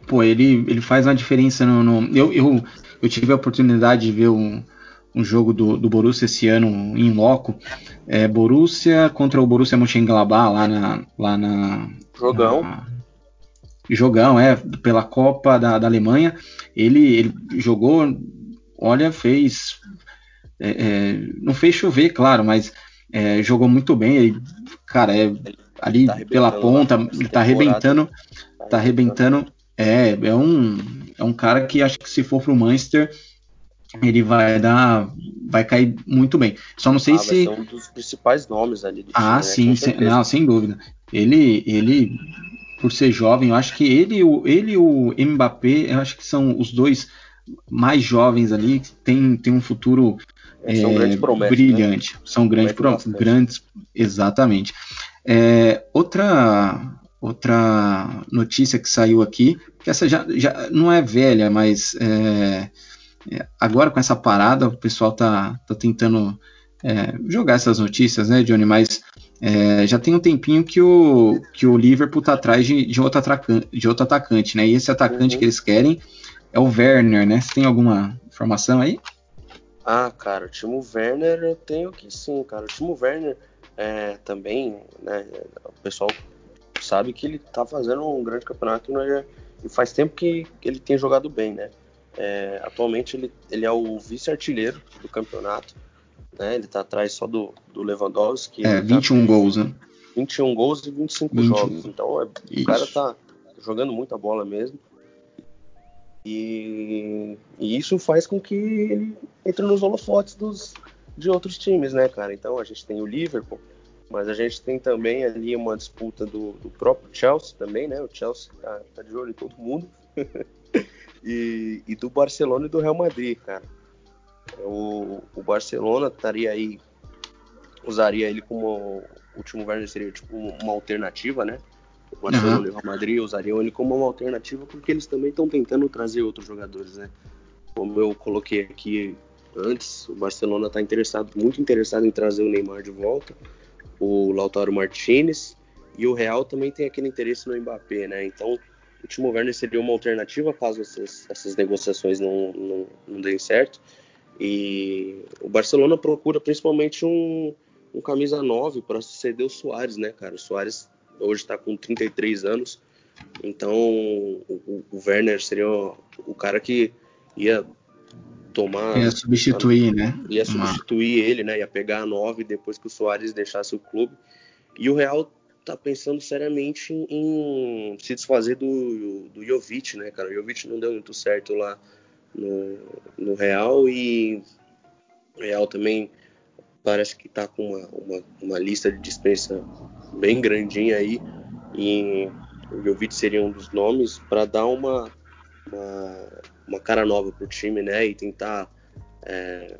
pô, 0.06 0.21
ele, 0.21 0.63
ele 0.67 0.80
faz 0.80 1.08
uma 1.08 1.15
diferença 1.15 1.65
no. 1.65 1.84
no 1.84 2.15
eu, 2.15 2.32
eu, 2.32 2.63
eu 3.01 3.10
tive 3.10 3.32
a 3.32 3.36
oportunidade 3.36 4.06
de 4.06 4.12
ver 4.12 4.30
um, 4.30 4.63
um 5.15 5.23
jogo 5.23 5.53
do, 5.53 5.75
do 5.75 5.89
Borussia 5.89 6.25
esse 6.25 6.47
ano 6.47 6.67
em 6.95 7.12
loco. 7.12 7.56
É, 8.06 8.27
Borussia 8.27 9.10
contra 9.10 9.41
o 9.41 9.47
Borussia 9.47 9.75
Mönchengladbach 9.75 10.53
lá 10.53 10.67
na. 10.67 11.06
Lá 11.17 11.36
na 11.36 11.89
Jogão. 12.15 12.62
Na, 12.62 12.86
jogão, 13.89 14.39
é, 14.39 14.56
pela 14.84 15.01
Copa 15.01 15.58
da, 15.58 15.80
da 15.80 15.88
Alemanha. 15.88 16.36
Ele, 16.75 17.15
ele 17.15 17.34
jogou, 17.56 18.06
olha, 18.77 19.12
fez. 19.12 19.80
É, 20.60 20.69
é 20.69 21.19
não 21.41 21.56
fez 21.56 21.73
chover, 21.73 22.10
claro, 22.10 22.43
mas 22.43 22.71
é, 23.12 23.41
jogou 23.41 23.67
muito 23.67 23.95
bem. 23.95 24.17
Ele, 24.17 24.41
cara, 24.88 25.15
é, 25.15 25.32
ali 25.82 26.08
tá 26.08 26.17
pela 26.28 26.52
ponta, 26.52 26.95
ele 27.13 27.28
tá 27.28 27.41
arrebentando. 27.41 28.10
Tá 28.69 28.78
arrebentando. 28.78 29.45
É, 29.78 30.17
é 30.21 30.36
um, 30.36 30.78
é 31.17 31.23
um 31.23 31.34
cara 31.34 31.65
que 31.65 31.84
acho 31.84 32.00
que 32.00 32.10
se 32.10 32.23
for 32.23 32.41
pro 32.41 32.56
Manchester, 32.56 33.12
ele 34.02 34.23
vai 34.23 34.60
dar. 34.60 35.10
Vai 35.50 35.63
cair 35.63 35.95
muito 36.06 36.38
bem. 36.38 36.56
Só 36.76 36.91
não 36.91 37.00
sei 37.00 37.15
ah, 37.15 37.19
se. 37.19 37.43
Ser 37.43 37.50
um 37.50 37.63
dos 37.63 37.88
principais 37.89 38.47
nomes 38.47 38.84
ali 38.84 39.04
do 39.04 39.12
Ah, 39.13 39.39
time, 39.41 39.54
sim, 39.54 39.69
né? 39.69 39.76
sem, 39.76 40.10
não, 40.10 40.23
sem 40.23 40.45
dúvida. 40.45 40.78
Ele, 41.13 41.63
ele, 41.65 42.19
por 42.82 42.91
ser 42.91 43.12
jovem, 43.12 43.50
eu 43.50 43.56
acho 43.56 43.76
que 43.76 43.86
ele, 43.86 44.23
o, 44.23 44.45
ele 44.45 44.73
e 44.73 44.78
o 44.78 45.13
Mbappé, 45.17 45.93
eu 45.93 46.00
acho 46.00 46.17
que 46.17 46.26
são 46.26 46.60
os 46.60 46.73
dois 46.73 47.08
mais 47.69 48.04
jovens 48.04 48.52
ali, 48.52 48.80
que 48.80 48.91
tem, 48.91 49.38
tem 49.38 49.54
um 49.54 49.62
futuro 49.62 50.17
é, 50.63 50.76
são 50.76 50.91
é, 50.91 50.93
grandes 50.96 51.20
promessas, 51.20 51.58
né? 51.58 51.65
brilhante. 51.65 52.13
Né? 52.13 52.20
São 52.26 52.48
grandes 52.48 52.74
promessas. 52.74 53.13
Grandes, 53.13 53.63
exatamente. 53.93 54.74
É, 55.26 55.84
outra, 55.93 56.80
outra 57.20 58.24
notícia 58.32 58.80
que 58.80 58.89
saiu 58.89 59.22
aqui, 59.22 59.58
que 59.84 59.89
essa 59.89 60.08
já, 60.08 60.26
já 60.30 60.70
não 60.72 60.91
é 60.91 61.02
velha, 61.02 61.50
mas 61.50 61.96
é, 62.00 62.70
é 63.32 63.48
agora 63.60 63.91
com 63.91 64.00
essa 64.00 64.15
parada 64.15 64.67
o 64.67 64.78
pessoal 64.78 65.12
tá, 65.12 65.60
tá 65.67 65.76
tentando 65.76 66.39
é, 66.84 67.13
jogar 67.28 67.56
essas 67.56 67.80
notícias, 67.80 68.30
né, 68.30 68.43
Johnny? 68.43 68.65
Mas 68.65 69.02
é, 69.41 69.86
já 69.86 70.00
tem 70.00 70.15
um 70.15 70.20
tempinho 70.20 70.63
que 70.63 70.82
o, 70.82 71.41
que 71.54 71.65
o 71.65 71.78
Liverpool 71.78 72.22
tá 72.22 72.34
atrás 72.34 72.65
de, 72.65 72.86
de, 72.86 73.02
outro, 73.02 73.20
atacante, 73.20 73.67
de 73.72 73.88
outro 73.88 74.04
atacante, 74.04 74.58
né? 74.58 74.67
E 74.67 74.74
esse 74.74 74.89
atacante 74.89 75.36
uhum. 75.36 75.39
que 75.39 75.46
eles 75.46 75.60
querem 75.60 76.00
é 76.52 76.60
o 76.60 76.65
Werner, 76.65 77.28
né? 77.28 77.41
Você 77.41 77.54
tem 77.56 77.65
alguma 77.65 78.20
informação 78.28 78.82
aí? 78.82 79.00
Ah, 79.89 80.12
cara, 80.12 80.47
o 80.47 80.50
Timo 80.50 80.86
Werner 80.93 81.41
eu 81.43 81.56
tenho 81.56 81.93
que 81.93 82.12
sim, 82.12 82.43
cara. 82.43 82.65
O 82.65 82.67
Timo 82.67 82.97
Werner 83.02 83.38
é, 83.78 84.17
também, 84.17 84.82
né? 85.02 85.26
O 85.63 85.82
pessoal 85.82 86.10
sabe 86.82 87.13
que 87.13 87.26
ele 87.26 87.39
tá 87.39 87.65
fazendo 87.65 88.06
um 88.06 88.21
grande 88.21 88.43
campeonato 88.43 88.91
né, 88.91 89.23
e 89.63 89.69
faz 89.69 89.93
tempo 89.93 90.13
que, 90.13 90.45
que 90.60 90.67
ele 90.67 90.82
tem 90.82 90.97
jogado 90.97 91.30
bem, 91.30 91.54
né? 91.54 91.71
É, 92.17 92.60
atualmente 92.65 93.15
ele, 93.15 93.32
ele 93.50 93.65
é 93.65 93.71
o 93.71 93.97
vice-artilheiro 93.97 94.82
do 95.02 95.08
campeonato, 95.08 95.73
né? 96.38 96.56
Ele 96.56 96.67
tá 96.67 96.82
atrás 96.82 97.13
só 97.13 97.26
do, 97.26 97.54
do 97.73 97.82
Lewandowski. 97.82 98.67
É, 98.67 98.82
21 98.82 99.21
tá 99.21 99.26
gols, 99.26 99.56
né? 99.56 99.73
21 100.17 100.54
gols 100.54 100.86
e 100.86 100.91
25 100.91 101.34
20. 101.34 101.47
jogos. 101.47 101.86
Então 101.86 102.21
é, 102.21 102.26
o 102.26 102.65
cara 102.65 102.86
tá 102.88 103.15
jogando 103.62 103.93
muita 103.93 104.17
bola 104.17 104.43
mesmo. 104.43 104.78
E, 106.30 107.38
e, 107.58 107.78
isso 107.78 107.98
faz 107.98 108.28
com 108.28 108.38
que 108.38 108.54
ele 108.54 109.18
entre 109.46 109.66
nos 109.66 109.82
holofotes 109.82 110.36
dos, 110.36 110.74
de 111.17 111.30
outros 111.30 111.58
times, 111.58 111.94
né, 111.94 112.10
cara? 112.10 112.34
Então 112.34 112.60
a 112.60 112.65
gente 112.65 112.86
tem 112.86 113.02
o 113.02 113.06
Liverpool, 113.06 113.62
mas 114.10 114.28
a 114.28 114.34
gente 114.34 114.62
tem 114.62 114.78
também 114.78 115.23
ali 115.23 115.56
uma 115.56 115.78
disputa 115.78 116.25
do, 116.25 116.52
do 116.62 116.69
próprio 116.69 117.10
Chelsea 117.13 117.56
também, 117.58 117.88
né? 117.88 118.02
O 118.02 118.10
Chelsea 118.12 118.52
tá, 118.62 118.82
tá 118.94 119.04
de 119.04 119.15
olho 119.15 119.30
em 119.30 119.34
todo 119.34 119.56
mundo. 119.58 119.90
e, 121.23 121.82
e, 121.88 121.96
do 121.96 122.10
Barcelona 122.10 122.65
e 122.65 122.69
do 122.69 122.82
Real 122.82 122.96
Madrid, 122.96 123.38
cara. 123.38 123.63
O, 124.60 125.21
o 125.34 125.42
Barcelona 125.42 126.08
estaria 126.08 126.52
aí, 126.52 126.78
usaria 127.86 128.30
ele 128.30 128.42
como 128.42 128.67
o 128.67 129.04
último 129.38 129.65
Werner 129.65 129.88
seria 129.88 130.12
tipo 130.12 130.36
uma 130.36 130.73
alternativa, 130.73 131.46
né? 131.46 131.58
O 132.12 132.15
Barcelona 132.15 132.60
uhum. 132.60 132.63
o 132.63 132.71
Real 132.71 132.81
Madrid 132.83 133.19
usariam 133.19 133.62
ele 133.62 133.71
como 133.71 133.95
uma 133.95 134.05
alternativa 134.05 134.65
porque 134.65 134.91
eles 134.91 135.05
também 135.05 135.29
estão 135.29 135.47
tentando 135.47 135.87
trazer 135.89 136.21
outros 136.21 136.45
jogadores, 136.45 136.97
né? 136.97 137.10
Como 137.75 137.99
eu 137.99 138.15
coloquei 138.15 138.62
aqui 138.62 139.15
antes, 139.55 140.08
o 140.10 140.15
Barcelona 140.15 140.67
está 140.67 140.81
interessado, 140.81 141.31
muito 141.35 141.62
interessado 141.62 142.05
em 142.05 142.12
trazer 142.12 142.43
o 142.43 142.49
Neymar 142.49 142.81
de 142.81 142.91
volta, 142.91 143.35
o 143.99 144.31
Lautaro 144.31 144.71
Martinez 144.71 145.55
e 145.97 146.08
o 146.08 146.13
Real 146.13 146.45
também 146.45 146.71
tem 146.71 146.85
aquele 146.85 147.08
interesse 147.08 147.47
no 147.47 147.60
Mbappé, 147.60 148.08
né? 148.08 148.25
Então 148.25 148.58
o 149.03 149.08
Timo 149.08 149.29
Werner 149.29 149.53
seria 149.53 149.79
uma 149.79 149.91
alternativa 149.91 150.53
caso 150.53 150.81
essas, 150.81 151.27
essas 151.29 151.55
negociações 151.55 152.19
não, 152.19 152.51
não, 152.53 152.87
não 153.08 153.21
deem 153.21 153.39
certo. 153.39 153.81
E 154.39 155.23
o 155.41 155.49
Barcelona 155.49 155.97
procura 155.97 156.39
principalmente 156.39 157.05
um, 157.05 157.53
um 157.93 158.01
camisa 158.01 158.43
9 158.43 158.81
para 158.81 159.01
suceder 159.01 159.45
o 159.45 159.49
Soares, 159.49 159.97
né, 159.97 160.12
cara? 160.12 160.35
O 160.35 160.37
Soares 160.37 160.89
hoje 161.20 161.42
está 161.42 161.58
com 161.58 161.76
33 161.76 162.46
anos. 162.46 162.82
Então, 163.44 163.74
o, 163.74 164.84
o, 164.92 165.02
Werner 165.06 165.42
seria 165.42 165.68
o, 165.70 166.36
cara 166.36 166.60
que 166.60 166.94
ia 167.36 167.65
tomar. 168.54 168.98
Ia 168.98 169.12
substituir, 169.12 169.94
né? 169.94 170.13
Ia 170.30 170.46
substituir 170.46 171.24
ele, 171.24 171.44
né? 171.44 171.60
Ia 171.60 171.68
pegar 171.68 172.02
a 172.02 172.06
9 172.06 172.44
depois 172.44 172.78
que 172.78 172.88
o 172.88 172.90
Soares 172.90 173.34
deixasse 173.34 173.76
o 173.76 173.80
clube. 173.80 174.15
E 174.78 174.90
o 174.90 174.96
Real 174.96 175.32
tá 175.65 175.76
pensando 175.76 176.22
seriamente 176.22 176.94
em, 176.94 177.06
em 177.10 177.98
se 178.00 178.15
desfazer 178.15 178.56
do, 178.56 179.28
do 179.34 179.44
Jovic, 179.44 179.98
né, 179.98 180.12
cara? 180.12 180.30
O 180.30 180.34
Jovic 180.34 180.68
não 180.68 180.80
deu 180.80 180.92
muito 180.92 181.13
certo 181.13 181.54
lá 181.54 181.78
no, 182.34 182.78
no 183.18 183.36
Real 183.36 183.90
e 183.90 184.42
o 185.36 185.42
Real 185.42 185.68
também 185.68 186.10
parece 186.84 187.18
que 187.18 187.28
tá 187.28 187.48
com 187.48 187.76
uma, 187.76 187.88
uma, 187.88 188.24
uma 188.42 188.60
lista 188.60 188.90
de 188.90 189.00
dispensa 189.00 189.62
bem 190.20 190.42
grandinha 190.42 190.98
aí 190.98 191.22
e 191.74 192.30
o 192.72 192.84
Jovic 192.84 193.13
seria 193.13 193.44
um 193.44 193.52
dos 193.52 193.70
nomes 193.72 194.20
para 194.30 194.46
dar 194.46 194.65
uma, 194.65 195.12
uma, 195.72 196.42
uma, 196.68 196.80
cara 196.80 197.06
nova 197.06 197.32
pro 197.32 197.48
time, 197.48 197.82
né? 197.82 198.06
E 198.06 198.15
tentar 198.15 198.70
é, 199.24 199.78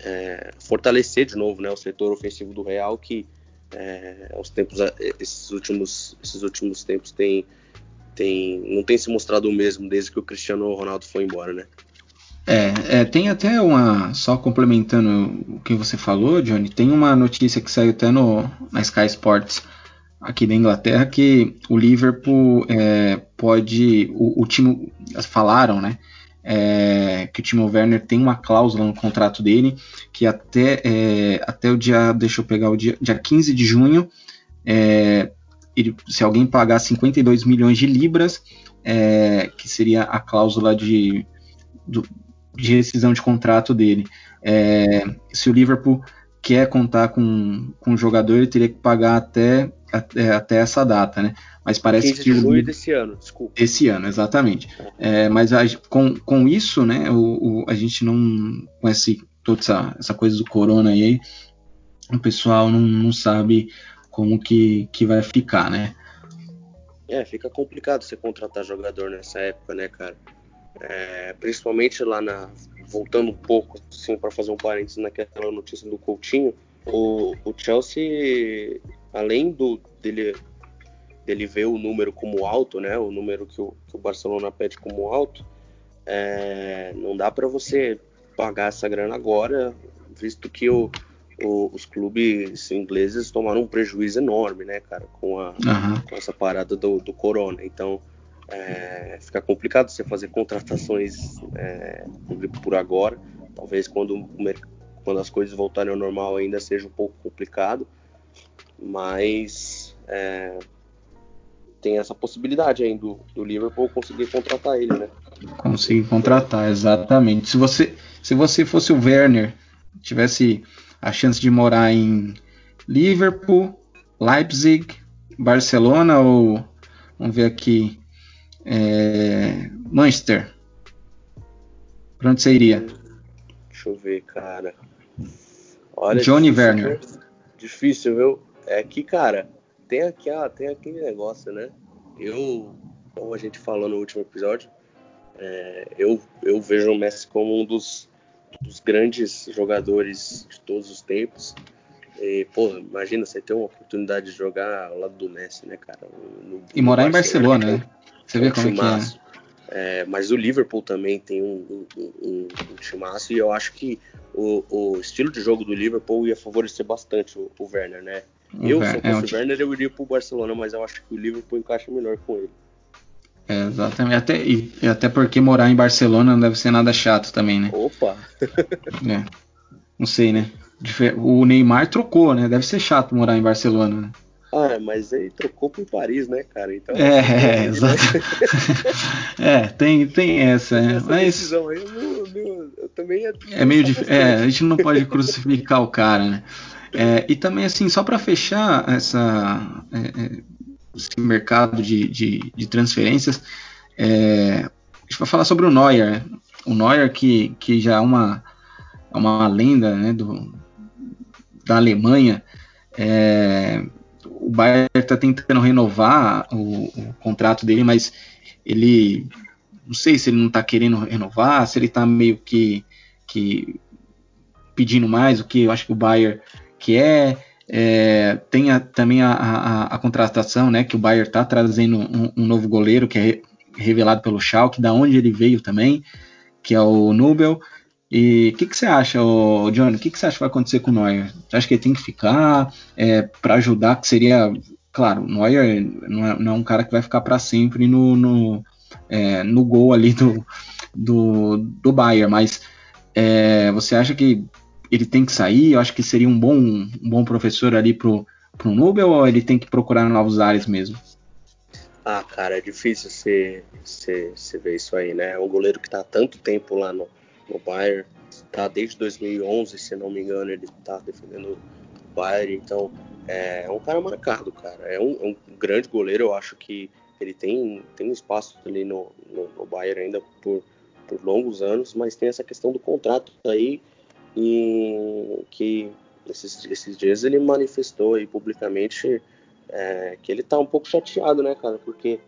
é, 0.00 0.50
fortalecer 0.58 1.26
de 1.26 1.36
novo 1.36 1.62
né, 1.62 1.70
o 1.70 1.76
setor 1.76 2.12
ofensivo 2.12 2.52
do 2.52 2.62
Real 2.62 2.98
que 2.98 3.26
é, 3.72 4.28
tempos, 4.54 4.78
esses 5.20 5.50
últimos, 5.50 6.16
esses 6.22 6.42
últimos 6.42 6.84
tempos 6.84 7.12
tem, 7.12 7.44
tem, 8.14 8.60
não 8.74 8.82
tem 8.82 8.96
se 8.96 9.10
mostrado 9.10 9.48
o 9.48 9.52
mesmo 9.52 9.88
desde 9.88 10.10
que 10.10 10.18
o 10.18 10.22
Cristiano 10.22 10.72
Ronaldo 10.74 11.04
foi 11.04 11.24
embora, 11.24 11.52
né? 11.52 11.66
É, 12.50 13.00
é, 13.00 13.04
tem 13.04 13.28
até 13.28 13.60
uma. 13.60 14.14
Só 14.14 14.38
complementando 14.38 15.44
o 15.46 15.60
que 15.60 15.74
você 15.74 15.98
falou, 15.98 16.40
Johnny, 16.40 16.70
tem 16.70 16.90
uma 16.90 17.14
notícia 17.14 17.60
que 17.60 17.70
saiu 17.70 17.90
até 17.90 18.10
no, 18.10 18.50
na 18.72 18.80
Sky 18.80 19.04
Sports 19.04 19.62
aqui 20.18 20.46
da 20.46 20.54
Inglaterra 20.54 21.04
que 21.04 21.56
o 21.68 21.76
Liverpool 21.76 22.64
é, 22.70 23.20
pode. 23.36 24.10
O, 24.14 24.42
o, 24.42 24.46
time. 24.46 24.90
Falaram, 25.24 25.78
né? 25.78 25.98
É, 26.42 27.28
que 27.34 27.40
o 27.40 27.42
Timo 27.42 27.70
Werner 27.70 28.06
tem 28.06 28.18
uma 28.18 28.34
cláusula 28.34 28.86
no 28.86 28.94
contrato 28.94 29.42
dele 29.42 29.76
que 30.10 30.24
até, 30.24 30.80
é, 30.82 31.44
até 31.46 31.70
o 31.70 31.76
dia. 31.76 32.14
Deixa 32.14 32.40
eu 32.40 32.46
pegar 32.46 32.70
o 32.70 32.78
dia, 32.78 32.96
dia 32.98 33.18
15 33.18 33.52
de 33.52 33.66
junho. 33.66 34.08
É, 34.64 35.32
ele, 35.76 35.94
se 36.08 36.24
alguém 36.24 36.46
pagar 36.46 36.78
52 36.78 37.44
milhões 37.44 37.76
de 37.76 37.86
libras, 37.86 38.42
é, 38.82 39.50
que 39.58 39.68
seria 39.68 40.04
a 40.04 40.18
cláusula 40.18 40.74
de, 40.74 41.26
do, 41.86 42.02
de 42.54 42.76
rescisão 42.76 43.12
de 43.12 43.22
contrato 43.22 43.74
dele. 43.74 44.06
É, 44.42 45.04
se 45.32 45.50
o 45.50 45.52
Liverpool 45.52 46.02
quer 46.42 46.68
contar 46.68 47.08
com, 47.08 47.72
com 47.80 47.94
o 47.94 47.96
jogador, 47.96 48.36
ele 48.36 48.46
teria 48.46 48.68
que 48.68 48.76
pagar 48.76 49.16
até, 49.16 49.72
até, 49.92 50.32
até 50.32 50.56
essa 50.56 50.84
data, 50.84 51.22
né? 51.22 51.34
Mas 51.64 51.78
parece 51.78 52.14
que. 52.14 52.32
De 52.32 52.40
junho 52.40 52.64
desse 52.64 52.92
ano, 52.92 53.16
desculpa. 53.16 53.52
Esse 53.56 53.88
ano, 53.88 54.06
exatamente. 54.06 54.68
É, 54.98 55.28
mas 55.28 55.52
a, 55.52 55.60
com, 55.88 56.14
com 56.16 56.48
isso, 56.48 56.86
né, 56.86 57.10
o, 57.10 57.62
o, 57.62 57.64
a 57.68 57.74
gente 57.74 58.04
não. 58.04 58.16
Com 58.80 58.88
esse, 58.88 59.22
toda 59.42 59.60
essa, 59.60 59.94
essa 59.98 60.14
coisa 60.14 60.36
do 60.36 60.44
corona 60.44 60.90
aí, 60.90 61.20
o 62.12 62.18
pessoal 62.18 62.70
não, 62.70 62.80
não 62.80 63.12
sabe 63.12 63.68
como 64.10 64.38
que, 64.38 64.88
que 64.92 65.04
vai 65.04 65.22
ficar, 65.22 65.70
né? 65.70 65.94
É, 67.08 67.24
fica 67.24 67.48
complicado 67.48 68.02
você 68.02 68.16
contratar 68.16 68.64
jogador 68.64 69.10
nessa 69.10 69.38
época, 69.38 69.74
né, 69.74 69.88
cara? 69.88 70.16
É, 70.80 71.32
principalmente 71.34 72.02
lá 72.04 72.20
na. 72.20 72.50
Voltando 72.86 73.32
um 73.32 73.36
pouco, 73.36 73.78
assim, 73.92 74.16
para 74.16 74.30
fazer 74.30 74.50
um 74.50 74.56
parênteses 74.56 74.96
naquela 74.96 75.52
notícia 75.52 75.88
do 75.90 75.98
Coutinho, 75.98 76.54
o, 76.86 77.34
o 77.44 77.54
Chelsea, 77.54 78.80
além 79.12 79.50
do 79.50 79.78
dele, 80.00 80.34
dele 81.26 81.46
ver 81.46 81.66
o 81.66 81.76
número 81.76 82.10
como 82.12 82.46
alto, 82.46 82.80
né? 82.80 82.98
O 82.98 83.10
número 83.10 83.44
que 83.44 83.60
o, 83.60 83.74
que 83.86 83.96
o 83.96 83.98
Barcelona 83.98 84.50
pede 84.50 84.78
como 84.78 85.08
alto, 85.08 85.44
é, 86.06 86.92
não 86.96 87.14
dá 87.14 87.30
para 87.30 87.46
você 87.46 87.98
pagar 88.36 88.68
essa 88.68 88.88
grana 88.88 89.14
agora, 89.14 89.74
visto 90.16 90.48
que 90.48 90.70
o, 90.70 90.90
o, 91.42 91.70
os 91.74 91.84
clubes 91.84 92.70
ingleses 92.70 93.30
tomaram 93.30 93.62
um 93.62 93.66
prejuízo 93.66 94.18
enorme, 94.18 94.64
né, 94.64 94.80
cara, 94.80 95.06
com, 95.20 95.38
a, 95.38 95.50
uhum. 95.50 96.00
com 96.08 96.16
essa 96.16 96.32
parada 96.32 96.74
do, 96.76 96.98
do 96.98 97.12
corona. 97.12 97.64
Então, 97.64 98.00
é, 98.48 99.18
fica 99.20 99.40
complicado 99.40 99.90
você 99.90 100.02
fazer 100.02 100.28
contratações 100.28 101.38
é, 101.54 102.04
por 102.62 102.74
agora. 102.74 103.18
Talvez 103.54 103.86
quando, 103.86 104.28
quando 105.04 105.20
as 105.20 105.28
coisas 105.28 105.54
voltarem 105.54 105.92
ao 105.92 105.98
normal 105.98 106.36
ainda 106.36 106.58
seja 106.60 106.86
um 106.86 106.90
pouco 106.90 107.14
complicado, 107.22 107.86
mas 108.80 109.96
é, 110.06 110.58
tem 111.80 111.98
essa 111.98 112.14
possibilidade 112.14 112.82
ainda 112.82 113.02
do, 113.02 113.20
do, 113.34 113.44
Liverpool 113.44 113.88
conseguir 113.88 114.26
contratar 114.28 114.80
ele, 114.80 114.96
né? 114.96 115.08
Conseguir 115.58 116.08
contratar, 116.08 116.70
exatamente. 116.70 117.48
Se 117.48 117.56
você, 117.56 117.94
se 118.22 118.34
você 118.34 118.64
fosse 118.64 118.92
o 118.92 119.04
Werner, 119.04 119.54
tivesse 120.00 120.62
a 121.02 121.12
chance 121.12 121.40
de 121.40 121.50
morar 121.50 121.92
em 121.92 122.34
Liverpool, 122.88 123.78
Leipzig, 124.20 124.86
Barcelona 125.38 126.18
ou 126.18 126.64
vamos 127.18 127.36
ver 127.36 127.44
aqui 127.44 127.97
é, 128.70 129.70
Manchester. 129.90 130.54
Pra 132.18 132.30
onde 132.30 132.42
você 132.42 132.52
iria? 132.52 132.84
Deixa 133.68 133.88
eu 133.88 133.94
ver, 133.94 134.22
cara. 134.22 134.74
Olha, 135.96 136.20
Johnny 136.20 136.50
difícil, 136.50 136.66
Werner. 136.66 137.00
Difícil, 137.56 138.16
viu? 138.16 138.42
É 138.66 138.82
que, 138.82 139.02
cara, 139.02 139.48
tem 139.88 140.02
aqui, 140.02 140.28
ah, 140.28 140.48
tem 140.48 140.68
aquele 140.68 141.00
negócio, 141.00 141.50
né? 141.50 141.70
Eu, 142.18 142.74
como 143.14 143.34
a 143.34 143.38
gente 143.38 143.58
falou 143.58 143.88
no 143.88 143.96
último 143.96 144.22
episódio, 144.22 144.68
é, 145.38 145.88
eu, 145.96 146.20
eu 146.42 146.60
vejo 146.60 146.92
o 146.92 146.98
Messi 146.98 147.26
como 147.26 147.60
um 147.60 147.64
dos, 147.64 148.08
dos 148.60 148.80
grandes 148.80 149.48
jogadores 149.52 150.46
de 150.50 150.60
todos 150.60 150.90
os 150.90 151.00
tempos. 151.00 151.54
E, 152.20 152.46
pô, 152.52 152.68
imagina 152.76 153.24
você 153.24 153.40
ter 153.40 153.54
uma 153.54 153.66
oportunidade 153.66 154.26
de 154.26 154.32
jogar 154.32 154.88
ao 154.88 154.98
lado 154.98 155.14
do 155.14 155.30
Messi, 155.30 155.66
né, 155.66 155.76
cara? 155.76 156.00
No, 156.44 156.62
e 156.74 156.82
morar 156.82 157.06
em 157.06 157.10
Barcelona, 157.10 157.78
né? 157.78 157.90
Você 158.28 158.38
vê 158.38 158.50
como 158.50 158.70
timaço. 158.70 159.16
é 159.16 159.32
que 159.70 159.78
é. 159.78 160.00
é. 160.00 160.04
Mas 160.04 160.30
o 160.30 160.36
Liverpool 160.36 160.82
também 160.82 161.18
tem 161.18 161.42
um, 161.42 161.86
um, 161.96 162.02
um, 162.22 162.48
um 162.70 162.74
timaço 162.76 163.32
e 163.32 163.38
eu 163.38 163.50
acho 163.50 163.72
que 163.72 163.98
o, 164.34 164.64
o, 164.68 165.00
estilo 165.00 165.32
de 165.32 165.40
jogo 165.40 165.64
do 165.64 165.74
Liverpool 165.74 166.28
ia 166.28 166.36
favorecer 166.36 166.84
bastante 166.84 167.38
o, 167.38 167.50
o 167.58 167.68
Werner, 167.72 168.02
né? 168.02 168.22
Eu, 168.62 168.82
se 168.82 168.96
eu 168.96 169.20
fosse 169.20 169.34
é 169.34 169.36
o 169.36 169.40
Werner, 169.40 169.60
eu 169.60 169.72
iria 169.72 169.90
pro 169.90 170.06
Barcelona, 170.06 170.54
mas 170.54 170.72
eu 170.72 170.84
acho 170.84 171.02
que 171.02 171.14
o 171.14 171.18
Liverpool 171.18 171.58
encaixa 171.58 171.90
melhor 171.90 172.16
com 172.18 172.36
ele. 172.36 172.50
É, 173.48 173.66
exatamente. 173.66 174.16
Até, 174.16 174.42
e, 174.42 174.72
até 174.86 175.08
porque 175.08 175.40
morar 175.40 175.70
em 175.70 175.74
Barcelona 175.74 176.32
não 176.32 176.40
deve 176.40 176.58
ser 176.58 176.70
nada 176.70 176.92
chato 176.92 177.32
também, 177.32 177.58
né? 177.58 177.70
Opa! 177.72 178.16
é. 179.08 179.24
Não 179.98 180.06
sei, 180.06 180.32
né? 180.32 180.50
O 181.16 181.44
Neymar 181.44 181.88
trocou, 181.88 182.34
né? 182.34 182.48
Deve 182.48 182.64
ser 182.64 182.78
chato 182.78 183.14
morar 183.14 183.36
em 183.36 183.42
Barcelona, 183.42 184.02
né? 184.02 184.10
Ah, 184.52 184.78
mas 184.80 185.12
ele 185.12 185.30
trocou 185.30 185.68
por 185.68 185.84
Paris, 185.84 186.26
né, 186.26 186.42
cara? 186.42 186.74
Então, 186.74 186.94
é, 186.96 187.18
é, 187.18 187.64
exato. 187.68 188.02
é, 189.38 189.66
tem, 189.68 190.06
tem 190.06 190.40
essa, 190.40 190.80
né? 190.80 190.96
Essa 190.96 191.06
mas... 191.06 191.24
decisão 191.24 191.68
aí, 191.68 191.78
eu, 191.78 192.26
eu, 192.34 192.72
eu 192.78 192.88
também 192.90 193.26
é, 193.26 193.32
é 193.50 193.64
meio 193.64 193.84
difícil. 193.84 194.12
É, 194.12 194.34
a 194.36 194.48
gente 194.48 194.64
não 194.64 194.76
pode 194.76 195.04
crucificar 195.04 195.82
o 195.82 195.88
cara, 195.88 196.24
né? 196.24 196.42
É, 196.94 197.26
e 197.28 197.36
também, 197.36 197.64
assim, 197.64 197.88
só 197.88 198.02
para 198.02 198.18
fechar 198.18 198.88
essa, 198.88 199.84
é, 199.92 199.98
é, 199.98 200.42
esse 200.96 201.20
mercado 201.20 201.82
de, 201.82 202.08
de, 202.08 202.52
de 202.56 202.66
transferências, 202.66 203.42
é, 203.96 204.64
a 204.64 205.00
gente 205.10 205.18
vai 205.18 205.28
falar 205.28 205.44
sobre 205.44 205.66
o 205.66 205.70
Neuer. 205.70 206.10
Né? 206.10 206.24
O 206.64 206.74
Neuer, 206.74 207.12
que, 207.12 207.54
que 207.60 207.80
já 207.80 207.96
é 207.96 208.00
uma, 208.00 208.42
uma 209.12 209.46
lenda 209.46 209.94
né, 209.94 210.12
do, 210.14 210.54
da 211.66 211.76
Alemanha, 211.76 212.42
é, 212.96 213.84
o 214.40 214.50
Bayern 214.50 214.88
está 214.94 215.16
tentando 215.16 215.60
renovar 215.60 216.46
o, 216.52 216.84
o, 216.86 217.14
contrato 217.20 217.64
dele, 217.64 217.84
mas 217.84 218.12
ele 218.64 219.26
não 219.86 219.94
sei 219.94 220.18
se 220.18 220.30
ele 220.30 220.36
não 220.36 220.48
está 220.48 220.62
querendo 220.62 220.98
renovar, 220.98 221.66
se 221.66 221.78
ele 221.78 221.86
está 221.86 222.04
meio 222.04 222.36
que, 222.36 222.84
que 223.26 223.80
pedindo 224.74 225.08
mais, 225.08 225.40
o 225.40 225.44
que 225.44 225.62
eu 225.62 225.70
acho 225.70 225.86
que 225.86 225.92
o 225.92 225.96
Bayern 225.96 226.40
quer. 226.78 227.44
É, 227.70 228.36
tem 228.50 228.70
a, 228.70 228.80
também 228.80 229.20
a, 229.20 229.32
a, 229.32 229.82
a, 229.94 229.98
contratação, 229.98 230.70
né, 230.70 230.84
que 230.84 230.96
o 230.96 230.98
Bayern 230.98 231.28
está 231.28 231.44
trazendo 231.44 231.98
um, 231.98 232.32
um, 232.34 232.46
novo 232.46 232.66
goleiro 232.66 233.06
que 233.06 233.18
é 233.18 233.42
revelado 233.76 234.22
pelo 234.22 234.40
Schalke, 234.40 234.80
da 234.80 234.92
onde 234.92 235.18
ele 235.18 235.30
veio 235.30 235.60
também, 235.60 236.02
que 236.62 236.74
é 236.74 236.80
o 236.80 237.12
Nubel. 237.12 237.60
E 238.10 238.52
o 238.54 238.56
que, 238.56 238.66
que, 238.66 238.76
você 238.76 238.86
acha, 238.86 239.22
ô, 239.22 239.70
John? 239.70 239.90
O 239.90 239.98
que, 239.98 240.10
que, 240.10 240.18
você 240.18 240.26
acha 240.26 240.36
que 240.36 240.40
vai 240.40 240.48
acontecer 240.48 240.80
com 240.80 240.90
o 240.90 240.94
Neuer? 240.94 241.30
Você 241.48 241.56
acha 241.56 241.68
que 241.68 241.74
ele 241.74 241.82
tem 241.82 241.92
que 241.92 242.02
ficar 242.02 242.72
é, 242.96 243.22
para 243.22 243.54
ajudar? 243.54 244.00
Que 244.00 244.08
seria, 244.08 244.50
claro, 244.92 245.22
o 245.22 245.26
Neuer 245.28 245.82
não 246.08 246.26
é, 246.26 246.38
não 246.38 246.52
é 246.52 246.54
um 246.56 246.62
cara 246.62 246.84
que 246.84 246.92
vai 246.92 247.02
ficar 247.02 247.20
para 247.20 247.38
sempre 247.38 247.86
no, 247.86 248.16
no, 248.16 248.64
é, 249.08 249.42
no 249.42 249.64
gol 249.64 249.92
ali 249.92 250.14
do, 250.14 250.44
do, 250.94 251.58
do 251.58 251.92
Bayern, 251.92 252.30
mas 252.30 252.62
é, 253.14 253.70
você 253.72 253.94
acha 253.94 254.14
que 254.14 254.44
ele 254.90 255.04
tem 255.04 255.26
que 255.26 255.32
sair? 255.32 255.72
Eu 255.72 255.80
acho 255.80 255.92
que 255.92 256.02
seria 256.02 256.28
um 256.28 256.38
bom, 256.38 256.56
um 256.56 257.10
bom 257.10 257.24
professor 257.24 257.74
ali 257.74 257.92
pro, 257.92 258.26
pro 258.56 258.70
Nubel 258.70 259.10
ou 259.10 259.26
ele 259.26 259.42
tem 259.42 259.58
que 259.58 259.70
procurar 259.70 260.08
novos 260.08 260.40
ares 260.40 260.66
mesmo? 260.66 260.98
Ah, 262.04 262.24
cara, 262.24 262.56
é 262.56 262.60
difícil 262.60 263.10
você, 263.10 263.62
você, 263.84 264.58
ver 264.58 264.76
isso 264.76 264.96
aí, 264.96 265.12
né? 265.12 265.38
Um 265.38 265.46
goleiro 265.46 265.78
que 265.78 265.90
tá 265.90 266.02
tanto 266.02 266.38
tempo 266.38 266.74
lá 266.74 266.90
no, 266.90 267.06
no 267.48 267.58
Bayern. 267.58 268.04
Tá 268.52 268.68
desde 268.68 268.98
2011, 268.98 269.78
se 269.78 269.96
não 269.96 270.10
me 270.10 270.20
engano, 270.20 270.50
ele 270.50 270.66
tá 270.84 270.98
defendendo 270.98 271.52
o 271.52 272.14
Bayern. 272.14 272.54
Então, 272.54 272.90
é 273.26 273.66
um 273.70 273.78
cara 273.78 274.00
marcado, 274.00 274.52
cara. 274.52 274.84
É 274.84 275.00
um, 275.00 275.16
é 275.20 275.26
um 275.26 275.36
grande 275.58 275.88
goleiro. 275.88 276.24
Eu 276.24 276.34
acho 276.34 276.56
que 276.56 276.90
ele 277.20 277.34
tem, 277.34 277.82
tem 277.96 278.10
espaço 278.10 278.58
ali 278.64 278.84
no, 278.84 279.12
no, 279.30 279.48
no 279.56 279.66
Bayern 279.66 280.02
ainda 280.02 280.20
por, 280.40 280.62
por 281.06 281.24
longos 281.24 281.62
anos, 281.62 281.94
mas 281.94 282.14
tem 282.14 282.28
essa 282.28 282.44
questão 282.44 282.72
do 282.72 282.78
contrato 282.78 283.32
aí 283.46 283.80
e 284.36 285.44
que 285.50 285.90
esses, 286.28 286.64
esses 286.66 286.96
dias 286.96 287.24
ele 287.24 287.38
manifestou 287.38 288.14
aí 288.14 288.26
publicamente 288.26 289.20
é, 289.68 290.16
que 290.22 290.30
ele 290.30 290.42
tá 290.42 290.58
um 290.58 290.66
pouco 290.66 290.88
chateado, 290.88 291.42
né, 291.42 291.54
cara, 291.54 291.78
porque 291.84 292.20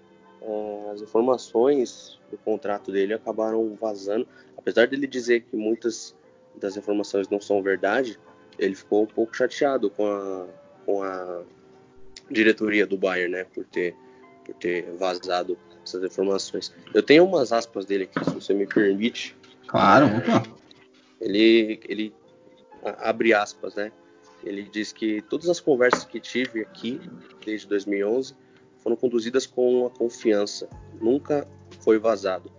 é, 0.43 0.91
as 0.91 1.03
informações 1.03 2.19
do 2.31 2.39
contrato 2.39 2.91
dele 2.91 3.15
acabaram 3.15 3.77
vazando, 3.81 4.27
apesar 4.57 4.87
dele 4.87 5.07
dizer 5.07 5.43
que 5.43 5.57
muitas 5.57 6.15
das 6.57 6.77
informações 6.77 7.29
não 7.29 7.41
são 7.41 7.63
verdade, 7.63 8.19
ele 8.59 8.75
ficou 8.75 9.05
um 9.05 9.07
pouco 9.07 9.37
chateado 9.37 9.91
com 9.91 10.07
a, 10.07 10.47
com 10.85 11.03
a 11.03 11.43
diretoria 12.31 12.87
do 12.87 12.97
Bayern, 12.97 13.33
né, 13.33 13.45
por 13.45 13.65
ter, 13.65 13.95
por 14.45 14.55
ter 14.55 14.91
vazado 14.97 15.59
essas 15.85 16.03
informações. 16.05 16.73
Eu 16.93 17.03
tenho 17.03 17.25
umas 17.25 17.53
aspas 17.53 17.85
dele 17.85 18.05
aqui, 18.05 18.25
se 18.25 18.35
você 18.35 18.55
me 18.55 18.67
permite. 18.67 19.37
Claro, 19.67 20.07
é, 20.07 21.25
ele, 21.25 21.81
ele 21.89 22.15
abre 22.83 23.33
aspas, 23.33 23.75
né? 23.75 23.93
Ele 24.43 24.63
diz 24.63 24.93
que 24.93 25.21
todas 25.23 25.49
as 25.49 25.61
conversas 25.61 26.05
que 26.05 26.19
tive 26.19 26.61
aqui 26.63 27.01
desde 27.45 27.67
2011 27.69 28.35
foram 28.81 28.97
conduzidas 28.97 29.47
com 29.47 29.87
a 29.87 29.91
confiança, 29.91 30.69
nunca 31.01 31.47
foi 31.81 31.99
vazado. 31.99 32.51